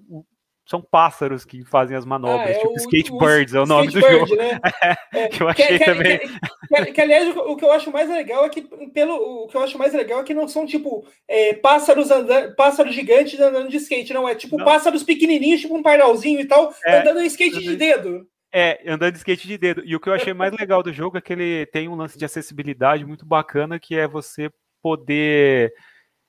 são 0.70 0.82
pássaros 0.82 1.44
que 1.44 1.66
fazem 1.66 1.98
as 1.98 2.06
manobras, 2.06 2.48
ah, 2.48 2.52
é 2.52 2.60
tipo 2.60 2.74
o, 2.74 2.76
Skatebirds, 2.76 3.56
é 3.56 3.60
o 3.60 3.66
nome 3.66 3.88
do 3.88 4.00
jogo. 4.00 4.36
Né? 4.36 4.60
É, 5.12 5.28
que 5.28 5.42
eu 5.42 5.50
achei 5.50 5.80
que, 5.80 5.86
também. 5.86 6.20
Que, 6.20 6.86
que, 6.86 6.92
que, 6.92 7.02
aliás, 7.02 7.36
o 7.36 7.56
que 7.56 7.66
eu 7.66 7.72
acho 7.72 7.92
mais 7.92 8.08
legal 8.08 8.46
é 8.46 8.50
que 8.50 8.62
pelo 8.94 9.16
o 9.16 9.48
que 9.48 9.58
eu 9.58 9.62
acho 9.62 9.78
mais 9.78 9.92
legal 9.92 10.20
é 10.20 10.24
que 10.24 10.36
não 10.36 10.48
são 10.48 10.68
tipo 10.68 11.04
é, 11.28 11.56
pássaros 11.56 12.12
andando, 12.12 12.56
pássaros 12.56 12.94
gigantes 12.94 13.40
andando 13.40 13.70
de 13.70 13.78
skate, 13.78 14.14
não 14.14 14.30
é 14.30 14.36
tipo 14.36 14.58
não. 14.58 14.66
pássaros 14.66 15.02
pequenininhos, 15.02 15.62
tipo 15.62 15.76
um 15.76 15.82
pardalzinho 15.82 16.40
e 16.40 16.46
tal, 16.46 16.72
é, 16.86 17.00
andando 17.00 17.22
em 17.22 17.26
skate 17.26 17.60
de 17.60 17.76
dedo. 17.76 18.28
É, 18.54 18.80
andando 18.88 19.14
de 19.14 19.18
skate 19.18 19.48
de 19.48 19.58
dedo. 19.58 19.82
E 19.84 19.96
o 19.96 20.00
que 20.00 20.10
eu 20.10 20.14
achei 20.14 20.34
mais 20.34 20.54
legal 20.54 20.84
do 20.84 20.94
jogo 20.94 21.18
é 21.18 21.22
que 21.22 21.34
ele 21.34 21.66
tem 21.68 21.90
um 21.90 21.96
lance 21.96 22.18
de 22.18 22.26
acessibilidade 22.26 23.04
muito 23.04 23.26
bacana, 23.26 23.80
que 23.80 23.96
é 23.96 24.08
você 24.08 24.52
poder 24.82 25.74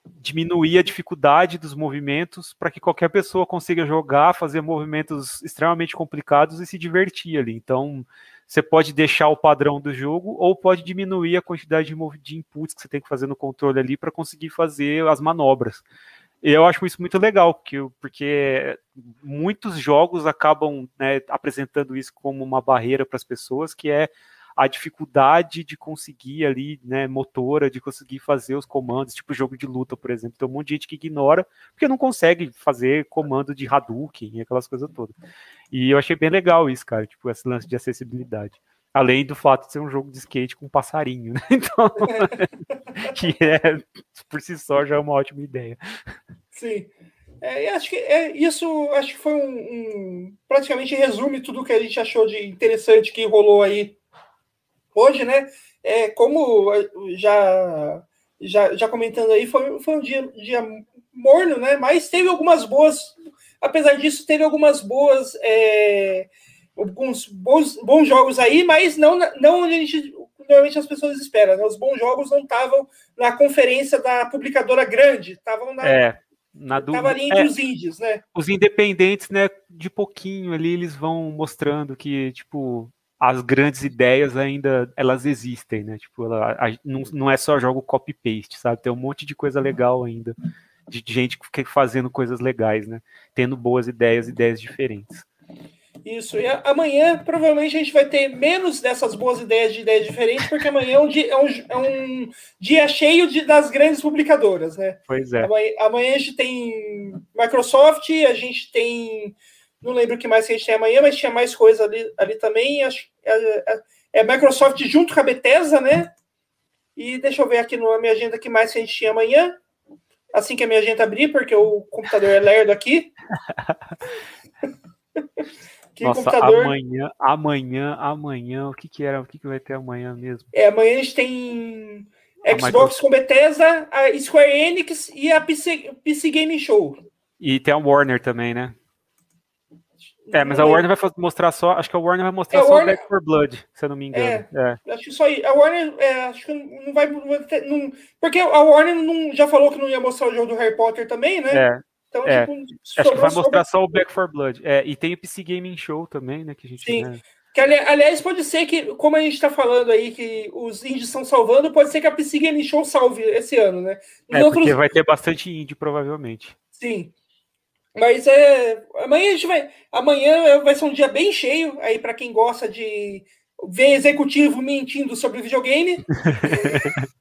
diminuir 0.06 0.78
a 0.78 0.82
dificuldade 0.82 1.58
dos 1.58 1.74
movimentos 1.74 2.54
para 2.54 2.70
que 2.70 2.80
qualquer 2.80 3.08
pessoa 3.08 3.46
consiga 3.46 3.86
jogar, 3.86 4.34
fazer 4.34 4.60
movimentos 4.60 5.42
extremamente 5.42 5.94
complicados 5.94 6.60
e 6.60 6.66
se 6.66 6.78
divertir 6.78 7.38
ali. 7.38 7.54
Então, 7.54 8.04
você 8.46 8.62
pode 8.62 8.92
deixar 8.92 9.28
o 9.28 9.36
padrão 9.36 9.80
do 9.80 9.92
jogo 9.92 10.36
ou 10.38 10.56
pode 10.56 10.82
diminuir 10.82 11.36
a 11.36 11.42
quantidade 11.42 11.94
de, 11.94 12.18
de 12.18 12.36
inputs 12.36 12.74
que 12.74 12.80
você 12.80 12.88
tem 12.88 13.00
que 13.00 13.08
fazer 13.08 13.26
no 13.26 13.36
controle 13.36 13.78
ali 13.78 13.96
para 13.96 14.10
conseguir 14.10 14.50
fazer 14.50 15.06
as 15.06 15.20
manobras. 15.20 15.82
Eu 16.42 16.64
acho 16.64 16.84
isso 16.86 17.00
muito 17.00 17.18
legal, 17.18 17.52
porque, 17.52 17.76
porque 18.00 18.78
muitos 19.22 19.78
jogos 19.78 20.26
acabam 20.26 20.88
né, 20.98 21.20
apresentando 21.28 21.96
isso 21.96 22.12
como 22.14 22.42
uma 22.42 22.62
barreira 22.62 23.04
para 23.04 23.16
as 23.16 23.24
pessoas, 23.24 23.74
que 23.74 23.90
é 23.90 24.08
a 24.56 24.66
dificuldade 24.66 25.64
de 25.64 25.76
conseguir 25.76 26.44
ali, 26.44 26.80
né, 26.84 27.06
motora, 27.06 27.70
de 27.70 27.80
conseguir 27.80 28.18
fazer 28.18 28.54
os 28.54 28.66
comandos, 28.66 29.14
tipo 29.14 29.32
jogo 29.32 29.56
de 29.56 29.66
luta, 29.66 29.96
por 29.96 30.10
exemplo. 30.10 30.36
Tem 30.38 30.48
um 30.48 30.52
monte 30.52 30.68
de 30.68 30.74
gente 30.74 30.88
que 30.88 30.96
ignora, 30.96 31.46
porque 31.72 31.88
não 31.88 31.98
consegue 31.98 32.50
fazer 32.52 33.06
comando 33.08 33.54
de 33.54 33.66
Hadouken 33.66 34.30
e 34.34 34.40
aquelas 34.40 34.66
coisas 34.66 34.88
todas. 34.94 35.14
E 35.70 35.90
eu 35.90 35.98
achei 35.98 36.16
bem 36.16 36.30
legal 36.30 36.68
isso, 36.68 36.84
cara, 36.84 37.06
tipo, 37.06 37.30
esse 37.30 37.48
lance 37.48 37.66
de 37.66 37.76
acessibilidade. 37.76 38.60
Além 38.92 39.24
do 39.24 39.36
fato 39.36 39.66
de 39.66 39.72
ser 39.72 39.78
um 39.78 39.88
jogo 39.88 40.10
de 40.10 40.18
skate 40.18 40.56
com 40.56 40.66
um 40.66 40.68
passarinho, 40.68 41.34
né? 41.34 41.40
Então, 41.50 41.90
que 43.14 43.36
é, 43.42 43.78
por 44.28 44.40
si 44.40 44.58
só, 44.58 44.84
já 44.84 44.96
é 44.96 44.98
uma 44.98 45.12
ótima 45.12 45.42
ideia. 45.42 45.78
Sim. 46.50 46.86
É, 47.40 47.70
acho 47.70 47.88
que 47.88 47.96
é, 47.96 48.36
isso 48.36 48.90
acho 48.92 49.14
que 49.14 49.18
foi 49.18 49.32
um, 49.32 49.58
um, 49.58 50.36
praticamente 50.46 50.94
resume 50.94 51.40
tudo 51.40 51.64
que 51.64 51.72
a 51.72 51.80
gente 51.80 51.98
achou 51.98 52.26
de 52.26 52.46
interessante 52.46 53.12
que 53.12 53.24
rolou 53.24 53.62
aí 53.62 53.96
hoje, 54.94 55.24
né? 55.24 55.48
É, 55.82 56.08
como 56.10 56.72
já, 57.16 58.02
já, 58.40 58.74
já 58.76 58.88
comentando 58.88 59.32
aí, 59.32 59.46
foi, 59.46 59.80
foi 59.80 59.96
um 59.96 60.00
dia, 60.00 60.26
dia 60.32 60.66
morno, 61.12 61.58
né? 61.58 61.76
Mas 61.76 62.08
teve 62.08 62.28
algumas 62.28 62.64
boas, 62.64 62.98
apesar 63.60 63.94
disso, 63.94 64.26
teve 64.26 64.44
algumas 64.44 64.80
boas, 64.80 65.34
é, 65.42 66.28
alguns 66.76 67.26
bons, 67.26 67.76
bons 67.82 68.06
jogos 68.06 68.38
aí, 68.38 68.64
mas 68.64 68.96
não, 68.96 69.18
não 69.40 69.62
onde 69.62 69.74
a 69.74 69.78
gente 69.78 70.14
normalmente 70.50 70.78
as 70.78 70.86
pessoas 70.86 71.18
esperam. 71.18 71.56
Né? 71.56 71.64
Os 71.64 71.76
bons 71.76 71.98
jogos 71.98 72.30
não 72.30 72.40
estavam 72.40 72.88
na 73.16 73.32
conferência 73.32 74.00
da 74.02 74.26
publicadora 74.26 74.84
grande, 74.84 75.32
estavam 75.32 75.74
na. 75.74 75.88
É. 75.88 76.18
Na 76.52 76.80
do... 76.80 76.90
Tava 76.90 77.10
ali 77.10 77.26
entre 77.26 77.42
é, 77.42 77.44
os 77.44 77.56
índios, 77.58 78.00
né? 78.00 78.24
Os 78.34 78.48
independentes, 78.48 79.30
né? 79.30 79.48
De 79.68 79.88
pouquinho 79.88 80.52
ali, 80.52 80.72
eles 80.72 80.96
vão 80.96 81.30
mostrando 81.30 81.94
que, 81.94 82.32
tipo, 82.32 82.90
as 83.20 83.42
grandes 83.42 83.84
ideias 83.84 84.34
ainda 84.34 84.90
elas 84.96 85.26
existem, 85.26 85.84
né? 85.84 85.98
Tipo, 85.98 86.24
ela, 86.24 86.52
a, 86.52 86.74
não, 86.82 87.02
não 87.12 87.30
é 87.30 87.36
só 87.36 87.58
jogo 87.58 87.82
copy-paste, 87.82 88.58
sabe? 88.58 88.80
Tem 88.80 88.90
um 88.90 88.96
monte 88.96 89.26
de 89.26 89.34
coisa 89.34 89.60
legal 89.60 90.04
ainda, 90.04 90.34
de, 90.88 91.02
de 91.02 91.12
gente 91.12 91.38
fazendo 91.66 92.08
coisas 92.08 92.40
legais, 92.40 92.88
né? 92.88 93.02
Tendo 93.34 93.58
boas 93.58 93.86
ideias, 93.86 94.26
ideias 94.26 94.58
diferentes. 94.58 95.22
Isso, 96.02 96.38
e 96.38 96.46
amanhã 96.64 97.18
provavelmente 97.22 97.76
a 97.76 97.80
gente 97.80 97.92
vai 97.92 98.06
ter 98.06 98.28
menos 98.28 98.80
dessas 98.80 99.14
boas 99.14 99.38
ideias 99.38 99.74
de 99.74 99.82
ideias 99.82 100.06
diferentes, 100.06 100.46
porque 100.48 100.68
amanhã 100.68 100.94
é 100.94 101.00
um 101.00 101.08
dia, 101.08 101.30
é 101.30 101.36
um, 101.36 101.46
é 101.46 101.76
um 101.76 102.30
dia 102.58 102.88
cheio 102.88 103.28
de, 103.28 103.42
das 103.42 103.70
grandes 103.70 104.00
publicadoras, 104.00 104.78
né? 104.78 104.98
Pois 105.06 105.30
é. 105.34 105.44
Amanhã, 105.44 105.72
amanhã 105.80 106.14
a 106.14 106.18
gente 106.18 106.36
tem 106.36 107.12
Microsoft, 107.36 108.08
a 108.08 108.32
gente 108.32 108.72
tem 108.72 109.36
não 109.80 109.92
lembro 109.92 110.14
o 110.14 110.18
que 110.18 110.28
mais 110.28 110.46
que 110.46 110.52
a 110.52 110.56
gente 110.56 110.66
tem 110.66 110.74
amanhã, 110.74 111.00
mas 111.00 111.16
tinha 111.16 111.32
mais 111.32 111.54
coisa 111.54 111.84
ali, 111.84 112.12
ali 112.18 112.34
também. 112.34 112.84
Acho 112.84 113.08
é, 113.24 113.72
é, 113.72 113.82
é 114.14 114.24
Microsoft 114.24 114.82
junto 114.84 115.14
com 115.14 115.20
a 115.20 115.24
Bethesda, 115.24 115.80
né? 115.80 116.12
E 116.96 117.18
deixa 117.18 117.42
eu 117.42 117.48
ver 117.48 117.58
aqui 117.58 117.76
na 117.76 117.98
minha 117.98 118.12
agenda 118.12 118.38
que 118.38 118.48
mais 118.48 118.72
que 118.72 118.78
a 118.78 118.80
gente 118.80 118.94
tinha 118.94 119.10
amanhã. 119.10 119.56
Assim 120.34 120.54
que 120.54 120.62
a 120.62 120.66
minha 120.66 120.78
agenda 120.78 121.02
abrir, 121.02 121.28
porque 121.28 121.54
o 121.54 121.82
computador 121.82 122.28
é 122.28 122.40
lerdo 122.40 122.70
aqui. 122.70 123.12
que 125.94 126.04
Nossa, 126.04 126.22
computador... 126.22 126.64
amanhã, 126.64 127.10
amanhã, 127.18 127.94
amanhã, 127.94 128.68
o 128.68 128.74
que 128.74 128.88
que 128.88 129.02
era? 129.02 129.20
O 129.20 129.26
que 129.26 129.38
que 129.38 129.46
vai 129.46 129.58
ter 129.58 129.74
amanhã 129.74 130.14
mesmo? 130.14 130.48
É, 130.52 130.66
amanhã 130.66 130.92
a 130.92 131.02
gente 131.02 131.14
tem 131.14 132.06
Xbox 132.58 133.00
com 133.00 133.10
Bethesda, 133.10 133.88
a 133.90 134.16
Square 134.18 134.50
Enix 134.50 135.08
e 135.14 135.32
a 135.32 135.40
PC, 135.40 135.92
PC 136.04 136.30
Game 136.30 136.58
Show. 136.58 136.96
E 137.40 137.58
tem 137.58 137.74
a 137.74 137.78
Warner 137.78 138.20
também, 138.20 138.54
né? 138.54 138.74
É, 140.32 140.44
mas 140.44 140.60
a 140.60 140.64
Warner 140.64 140.94
vai 140.96 141.10
mostrar 141.16 141.50
só. 141.52 141.72
Acho 141.72 141.90
que 141.90 141.96
a 141.96 141.98
Warner 141.98 142.24
vai 142.24 142.32
mostrar 142.32 142.60
é, 142.60 142.62
só 142.62 142.70
Warner... 142.70 142.96
Back 142.96 143.08
for 143.08 143.22
Blood, 143.22 143.66
se 143.72 143.84
eu 143.84 143.88
não 143.88 143.96
me 143.96 144.06
engano. 144.06 144.24
É, 144.24 144.78
é. 144.86 144.92
Acho 144.92 145.04
que 145.04 145.12
só 145.12 145.24
A 145.24 145.52
Warner, 145.52 145.94
é, 145.98 146.24
acho 146.26 146.46
que 146.46 146.54
não 146.54 146.92
vai. 146.92 147.06
Não, 147.06 147.92
porque 148.20 148.38
a 148.38 148.60
Warner 148.60 148.94
não, 148.94 149.34
já 149.34 149.48
falou 149.48 149.70
que 149.70 149.78
não 149.78 149.88
ia 149.88 150.00
mostrar 150.00 150.28
o 150.28 150.34
jogo 150.34 150.48
do 150.48 150.56
Harry 150.56 150.76
Potter 150.76 151.08
também, 151.08 151.40
né? 151.40 151.50
É. 151.52 151.80
Então, 152.08 152.26
é. 152.26 152.40
tipo, 152.40 152.52
acho 152.98 153.10
que 153.12 153.18
vai 153.18 153.30
mostrar 153.32 153.64
só 153.64 153.82
o 153.82 153.88
Back 153.88 154.12
for 154.12 154.30
Blood. 154.30 154.60
É, 154.64 154.82
e 154.84 154.96
tem 154.96 155.14
o 155.14 155.18
PC 155.18 155.42
Gaming 155.42 155.76
Show 155.76 156.06
também, 156.06 156.44
né? 156.44 156.54
Que 156.54 156.66
a 156.66 156.70
gente. 156.70 156.84
Sim. 156.84 157.04
Né? 157.04 157.20
Que, 157.52 157.60
aliás, 157.60 158.20
pode 158.20 158.44
ser 158.44 158.64
que, 158.66 158.94
como 158.94 159.16
a 159.16 159.20
gente 159.20 159.34
está 159.34 159.50
falando 159.50 159.90
aí, 159.90 160.12
que 160.12 160.48
os 160.52 160.84
indies 160.84 161.06
estão 161.06 161.24
salvando, 161.24 161.72
pode 161.72 161.90
ser 161.90 162.00
que 162.00 162.06
a 162.06 162.12
PC 162.12 162.38
Gaming 162.38 162.62
Show 162.62 162.84
salve 162.84 163.22
esse 163.22 163.56
ano, 163.56 163.80
né? 163.80 163.98
é, 164.30 164.38
outros... 164.44 164.62
porque 164.62 164.74
vai 164.74 164.88
ter 164.88 165.04
bastante 165.04 165.50
indie, 165.50 165.74
provavelmente. 165.74 166.56
Sim. 166.70 167.12
Mas 167.96 168.26
é, 168.26 168.84
amanhã 168.96 169.28
a 169.28 169.32
gente 169.32 169.46
vai. 169.46 169.70
Amanhã 169.90 170.62
vai 170.62 170.74
ser 170.74 170.84
um 170.84 170.92
dia 170.92 171.08
bem 171.08 171.32
cheio 171.32 171.78
aí 171.80 171.98
para 171.98 172.14
quem 172.14 172.32
gosta 172.32 172.68
de 172.68 173.24
ver 173.68 173.94
executivo 173.94 174.62
mentindo 174.62 175.16
sobre 175.16 175.42
videogame. 175.42 176.04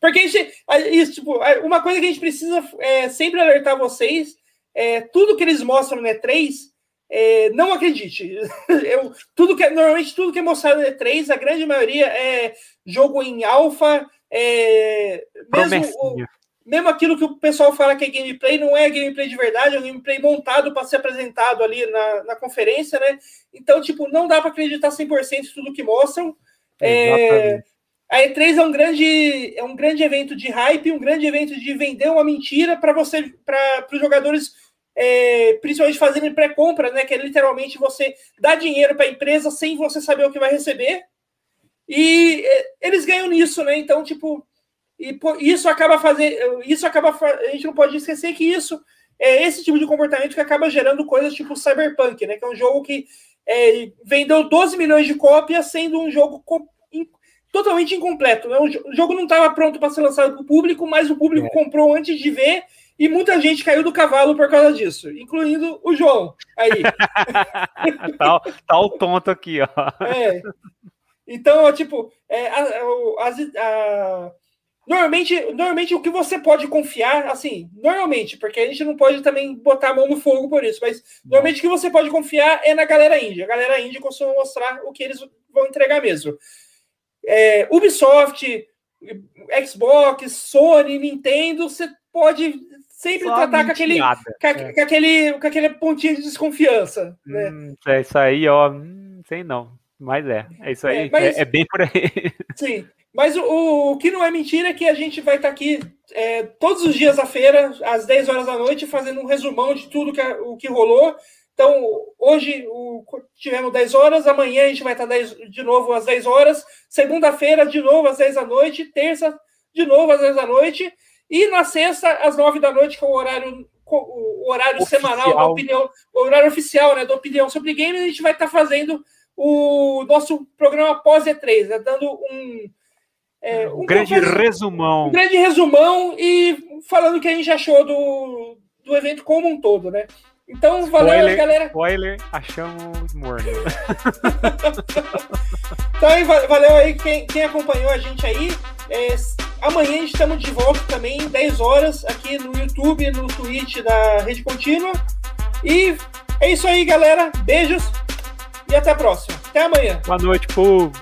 Porque 0.00 0.20
a 0.20 0.26
gente, 0.26 0.52
isso, 0.92 1.14
tipo, 1.14 1.38
uma 1.62 1.82
coisa 1.82 1.98
que 1.98 2.06
a 2.06 2.08
gente 2.08 2.20
precisa 2.20 2.62
é, 2.78 3.08
sempre 3.08 3.40
alertar 3.40 3.76
vocês 3.76 4.36
é 4.74 5.00
tudo 5.00 5.36
que 5.36 5.42
eles 5.42 5.62
mostram 5.62 6.00
no 6.00 6.08
E3, 6.08 6.52
é, 7.10 7.50
não 7.50 7.72
acredite. 7.72 8.36
Eu, 8.68 9.12
tudo 9.34 9.56
que, 9.56 9.68
normalmente 9.70 10.14
tudo 10.14 10.32
que 10.32 10.38
é 10.38 10.42
mostrado 10.42 10.80
no 10.80 10.86
E3, 10.86 11.30
a 11.30 11.36
grande 11.36 11.64
maioria 11.64 12.06
é 12.06 12.54
jogo 12.84 13.22
em 13.22 13.44
alfa, 13.44 14.06
é, 14.30 15.24
mesmo 15.52 16.16
mesmo 16.64 16.88
aquilo 16.88 17.18
que 17.18 17.24
o 17.24 17.36
pessoal 17.36 17.74
fala 17.74 17.94
que 17.94 18.04
é 18.04 18.08
gameplay, 18.08 18.58
não 18.58 18.76
é 18.76 18.88
gameplay 18.88 19.28
de 19.28 19.36
verdade, 19.36 19.76
é 19.76 19.78
um 19.78 19.82
gameplay 19.82 20.18
montado 20.18 20.72
para 20.72 20.84
ser 20.84 20.96
apresentado 20.96 21.62
ali 21.62 21.84
na, 21.86 22.24
na 22.24 22.36
conferência, 22.36 22.98
né? 22.98 23.18
Então, 23.52 23.82
tipo, 23.82 24.08
não 24.08 24.26
dá 24.26 24.40
para 24.40 24.50
acreditar 24.50 24.88
100% 24.88 25.32
em 25.32 25.54
tudo 25.54 25.72
que 25.72 25.82
mostram. 25.82 26.34
É, 26.80 27.62
a 28.10 28.18
E3 28.18 28.56
é 28.56 28.62
um 28.62 28.72
grande 28.72 29.54
é 29.56 29.62
um 29.62 29.76
grande 29.76 30.02
evento 30.02 30.34
de 30.34 30.50
hype, 30.50 30.92
um 30.92 30.98
grande 30.98 31.26
evento 31.26 31.58
de 31.58 31.74
vender 31.74 32.10
uma 32.10 32.24
mentira 32.24 32.76
para 32.76 32.92
você 32.92 33.32
para 33.44 33.86
os 33.92 34.00
jogadores 34.00 34.52
é, 34.96 35.54
principalmente 35.54 35.98
fazendo 35.98 36.34
pré-compra, 36.34 36.90
né? 36.92 37.04
Que 37.04 37.14
é 37.14 37.18
literalmente 37.18 37.78
você 37.78 38.14
dá 38.38 38.54
dinheiro 38.54 38.94
para 38.94 39.06
a 39.06 39.10
empresa 39.10 39.50
sem 39.50 39.76
você 39.76 40.00
saber 40.00 40.24
o 40.24 40.32
que 40.32 40.38
vai 40.38 40.50
receber. 40.50 41.02
E 41.88 42.42
é, 42.46 42.66
eles 42.80 43.04
ganham 43.04 43.28
nisso, 43.28 43.62
né? 43.64 43.76
Então, 43.76 44.02
tipo, 44.02 44.46
e 44.98 45.18
isso 45.40 45.68
acaba 45.68 45.98
fazendo. 45.98 46.62
Isso 46.64 46.86
acaba. 46.86 47.10
A 47.10 47.50
gente 47.50 47.66
não 47.66 47.74
pode 47.74 47.96
esquecer 47.96 48.32
que 48.34 48.44
isso 48.44 48.80
é 49.18 49.44
esse 49.44 49.64
tipo 49.64 49.78
de 49.78 49.86
comportamento 49.86 50.34
que 50.34 50.40
acaba 50.40 50.70
gerando 50.70 51.06
coisas 51.06 51.34
tipo 51.34 51.56
Cyberpunk, 51.56 52.26
né? 52.26 52.36
Que 52.36 52.44
é 52.44 52.48
um 52.48 52.54
jogo 52.54 52.82
que 52.82 53.06
é, 53.46 53.90
vendeu 54.04 54.48
12 54.48 54.76
milhões 54.76 55.06
de 55.06 55.14
cópias, 55.14 55.66
sendo 55.66 56.00
um 56.00 56.10
jogo 56.10 56.42
com, 56.44 56.66
totalmente 57.54 57.94
incompleto. 57.94 58.48
Né? 58.48 58.58
O 58.58 58.92
jogo 58.94 59.14
não 59.14 59.22
estava 59.22 59.54
pronto 59.54 59.78
para 59.78 59.90
ser 59.90 60.02
lançado 60.02 60.32
para 60.32 60.42
o 60.42 60.46
público, 60.46 60.86
mas 60.86 61.08
o 61.08 61.16
público 61.16 61.46
é. 61.46 61.50
comprou 61.50 61.94
antes 61.94 62.18
de 62.18 62.30
ver 62.30 62.64
e 62.98 63.08
muita 63.08 63.40
gente 63.40 63.64
caiu 63.64 63.84
do 63.84 63.92
cavalo 63.92 64.36
por 64.36 64.48
causa 64.48 64.72
disso, 64.72 65.08
incluindo 65.10 65.80
o 65.84 65.94
João. 65.94 66.34
Aí. 66.58 66.82
tá, 68.18 68.40
tá 68.40 68.80
o 68.80 68.90
tonto 68.90 69.30
aqui, 69.30 69.60
ó. 69.60 70.04
É. 70.04 70.42
Então, 71.26 71.72
tipo, 71.72 72.12
é, 72.28 72.48
a, 72.48 72.62
a, 72.62 73.28
a, 73.58 74.32
normalmente, 74.86 75.40
normalmente 75.52 75.94
o 75.94 76.00
que 76.00 76.10
você 76.10 76.38
pode 76.38 76.66
confiar, 76.68 77.26
assim, 77.26 77.70
normalmente, 77.74 78.36
porque 78.36 78.60
a 78.60 78.66
gente 78.66 78.84
não 78.84 78.96
pode 78.96 79.22
também 79.22 79.54
botar 79.54 79.90
a 79.90 79.94
mão 79.94 80.08
no 80.08 80.20
fogo 80.20 80.48
por 80.48 80.64
isso, 80.64 80.78
mas 80.82 81.02
normalmente 81.24 81.58
o 81.58 81.62
que 81.62 81.68
você 81.68 81.90
pode 81.90 82.10
confiar 82.10 82.60
é 82.64 82.74
na 82.74 82.84
galera 82.84 83.22
índia. 83.22 83.44
A 83.44 83.48
galera 83.48 83.80
índia 83.80 84.00
costuma 84.00 84.32
mostrar 84.32 84.82
o 84.84 84.92
que 84.92 85.02
eles 85.02 85.18
vão 85.50 85.66
entregar 85.66 86.02
mesmo. 86.02 86.36
É, 87.26 87.66
Ubisoft, 87.70 88.66
Xbox, 89.66 90.32
Sony, 90.32 90.98
Nintendo, 90.98 91.68
você 91.68 91.88
pode 92.12 92.60
sempre 92.88 93.28
Só 93.28 93.36
tratar 93.36 93.64
com 93.64 93.72
aquele, 93.72 93.98
com, 93.98 94.46
é. 94.46 94.72
com, 94.72 94.80
aquele, 94.80 95.32
com 95.34 95.46
aquele 95.46 95.68
pontinho 95.70 96.16
de 96.16 96.22
desconfiança. 96.22 97.18
Né? 97.26 97.50
Hum, 97.50 97.74
é 97.86 98.00
isso 98.00 98.18
aí, 98.18 98.48
ó. 98.48 98.70
Hum, 98.70 99.20
sei 99.26 99.44
não. 99.44 99.72
Mas 99.98 100.26
é, 100.26 100.46
é 100.60 100.72
isso 100.72 100.86
aí. 100.86 101.06
É, 101.06 101.10
mas, 101.10 101.36
é, 101.36 101.40
é 101.40 101.44
bem 101.44 101.64
por 101.68 101.82
aí. 101.82 101.90
Sim. 102.56 102.86
Mas 103.14 103.36
o, 103.36 103.92
o, 103.92 103.96
que 103.96 104.10
não 104.10 104.24
é 104.24 104.30
mentira 104.30 104.68
é 104.68 104.74
que 104.74 104.88
a 104.88 104.94
gente 104.94 105.20
vai 105.20 105.36
estar 105.36 105.48
tá 105.48 105.52
aqui 105.52 105.78
é, 106.12 106.42
todos 106.42 106.82
os 106.82 106.94
dias 106.94 107.16
da 107.16 107.24
feira, 107.24 107.72
às 107.84 108.06
10 108.06 108.28
horas 108.28 108.46
da 108.46 108.58
noite, 108.58 108.88
fazendo 108.88 109.20
um 109.20 109.26
resumão 109.26 109.72
de 109.72 109.88
tudo 109.88 110.12
que, 110.12 110.20
o 110.20 110.56
que 110.56 110.68
rolou. 110.68 111.14
Então, 111.54 111.72
hoje 112.18 112.66
o, 112.68 113.04
tivemos 113.36 113.72
10 113.72 113.94
horas, 113.94 114.26
amanhã 114.26 114.64
a 114.64 114.68
gente 114.68 114.82
vai 114.82 114.94
estar 114.94 115.06
10, 115.06 115.36
de 115.48 115.62
novo 115.62 115.92
às 115.92 116.04
10 116.04 116.26
horas, 116.26 116.64
segunda-feira 116.88 117.64
de 117.64 117.80
novo 117.80 118.08
às 118.08 118.18
10 118.18 118.34
da 118.34 118.44
noite, 118.44 118.86
terça 118.86 119.38
de 119.72 119.86
novo 119.86 120.10
às 120.10 120.20
10 120.20 120.34
da 120.34 120.46
noite, 120.46 120.92
e 121.30 121.46
na 121.48 121.62
sexta 121.62 122.12
às 122.14 122.36
9 122.36 122.58
da 122.58 122.72
noite, 122.72 122.98
que 122.98 123.04
é 123.04 123.08
o 123.08 123.12
horário, 123.12 123.68
o 123.86 124.50
horário 124.50 124.82
oficial. 124.82 125.00
semanal 125.00 125.36
da 125.36 125.46
opinião, 125.46 125.88
o 126.12 126.24
horário 126.24 126.48
oficial 126.48 126.96
né, 126.96 127.06
da 127.06 127.14
opinião 127.14 127.48
sobre 127.48 127.74
games, 127.74 128.02
a 128.02 128.06
gente 128.06 128.22
vai 128.22 128.32
estar 128.32 128.48
fazendo 128.48 129.04
o 129.36 130.04
nosso 130.04 130.46
programa 130.56 130.94
pós 130.96 131.24
E3, 131.24 131.68
né, 131.68 131.78
dando 131.78 132.06
um. 132.30 132.70
É, 133.42 133.68
um, 133.68 133.82
um 133.82 133.86
grande 133.86 134.14
resumão. 134.14 135.08
Um 135.08 135.12
grande 135.12 135.36
resumão 135.36 136.14
e 136.18 136.80
falando 136.88 137.16
o 137.16 137.20
que 137.20 137.28
a 137.28 137.34
gente 137.34 137.50
achou 137.50 137.84
do, 137.84 138.56
do 138.84 138.96
evento 138.96 139.22
como 139.22 139.48
um 139.48 139.60
todo, 139.60 139.90
né? 139.90 140.06
Então, 140.48 140.86
valeu, 140.86 141.14
spoiler, 141.14 141.36
galera. 141.36 141.64
Spoiler, 141.66 142.20
achamos 142.30 143.14
morno. 143.14 143.50
então, 145.96 146.08
aí, 146.08 146.24
valeu 146.24 146.76
aí 146.76 146.94
quem, 146.94 147.26
quem 147.26 147.42
acompanhou 147.44 147.90
a 147.90 147.98
gente 147.98 148.26
aí. 148.26 148.50
É, 148.90 149.14
amanhã 149.62 150.04
estamos 150.04 150.38
de 150.38 150.50
volta 150.50 150.80
também, 150.86 151.28
10 151.28 151.60
horas, 151.60 152.04
aqui 152.04 152.36
no 152.38 152.56
YouTube, 152.58 153.10
no 153.12 153.26
Twitch 153.26 153.82
da 153.82 154.18
Rede 154.18 154.42
Contínua. 154.42 154.92
E 155.64 155.96
é 156.40 156.52
isso 156.52 156.68
aí, 156.68 156.84
galera. 156.84 157.32
Beijos 157.44 157.90
e 158.74 158.76
até 158.76 158.90
a 158.90 158.94
próxima. 158.94 159.38
Até 159.48 159.62
amanhã. 159.62 160.00
Boa 160.04 160.18
noite, 160.18 160.48
povo. 160.48 160.92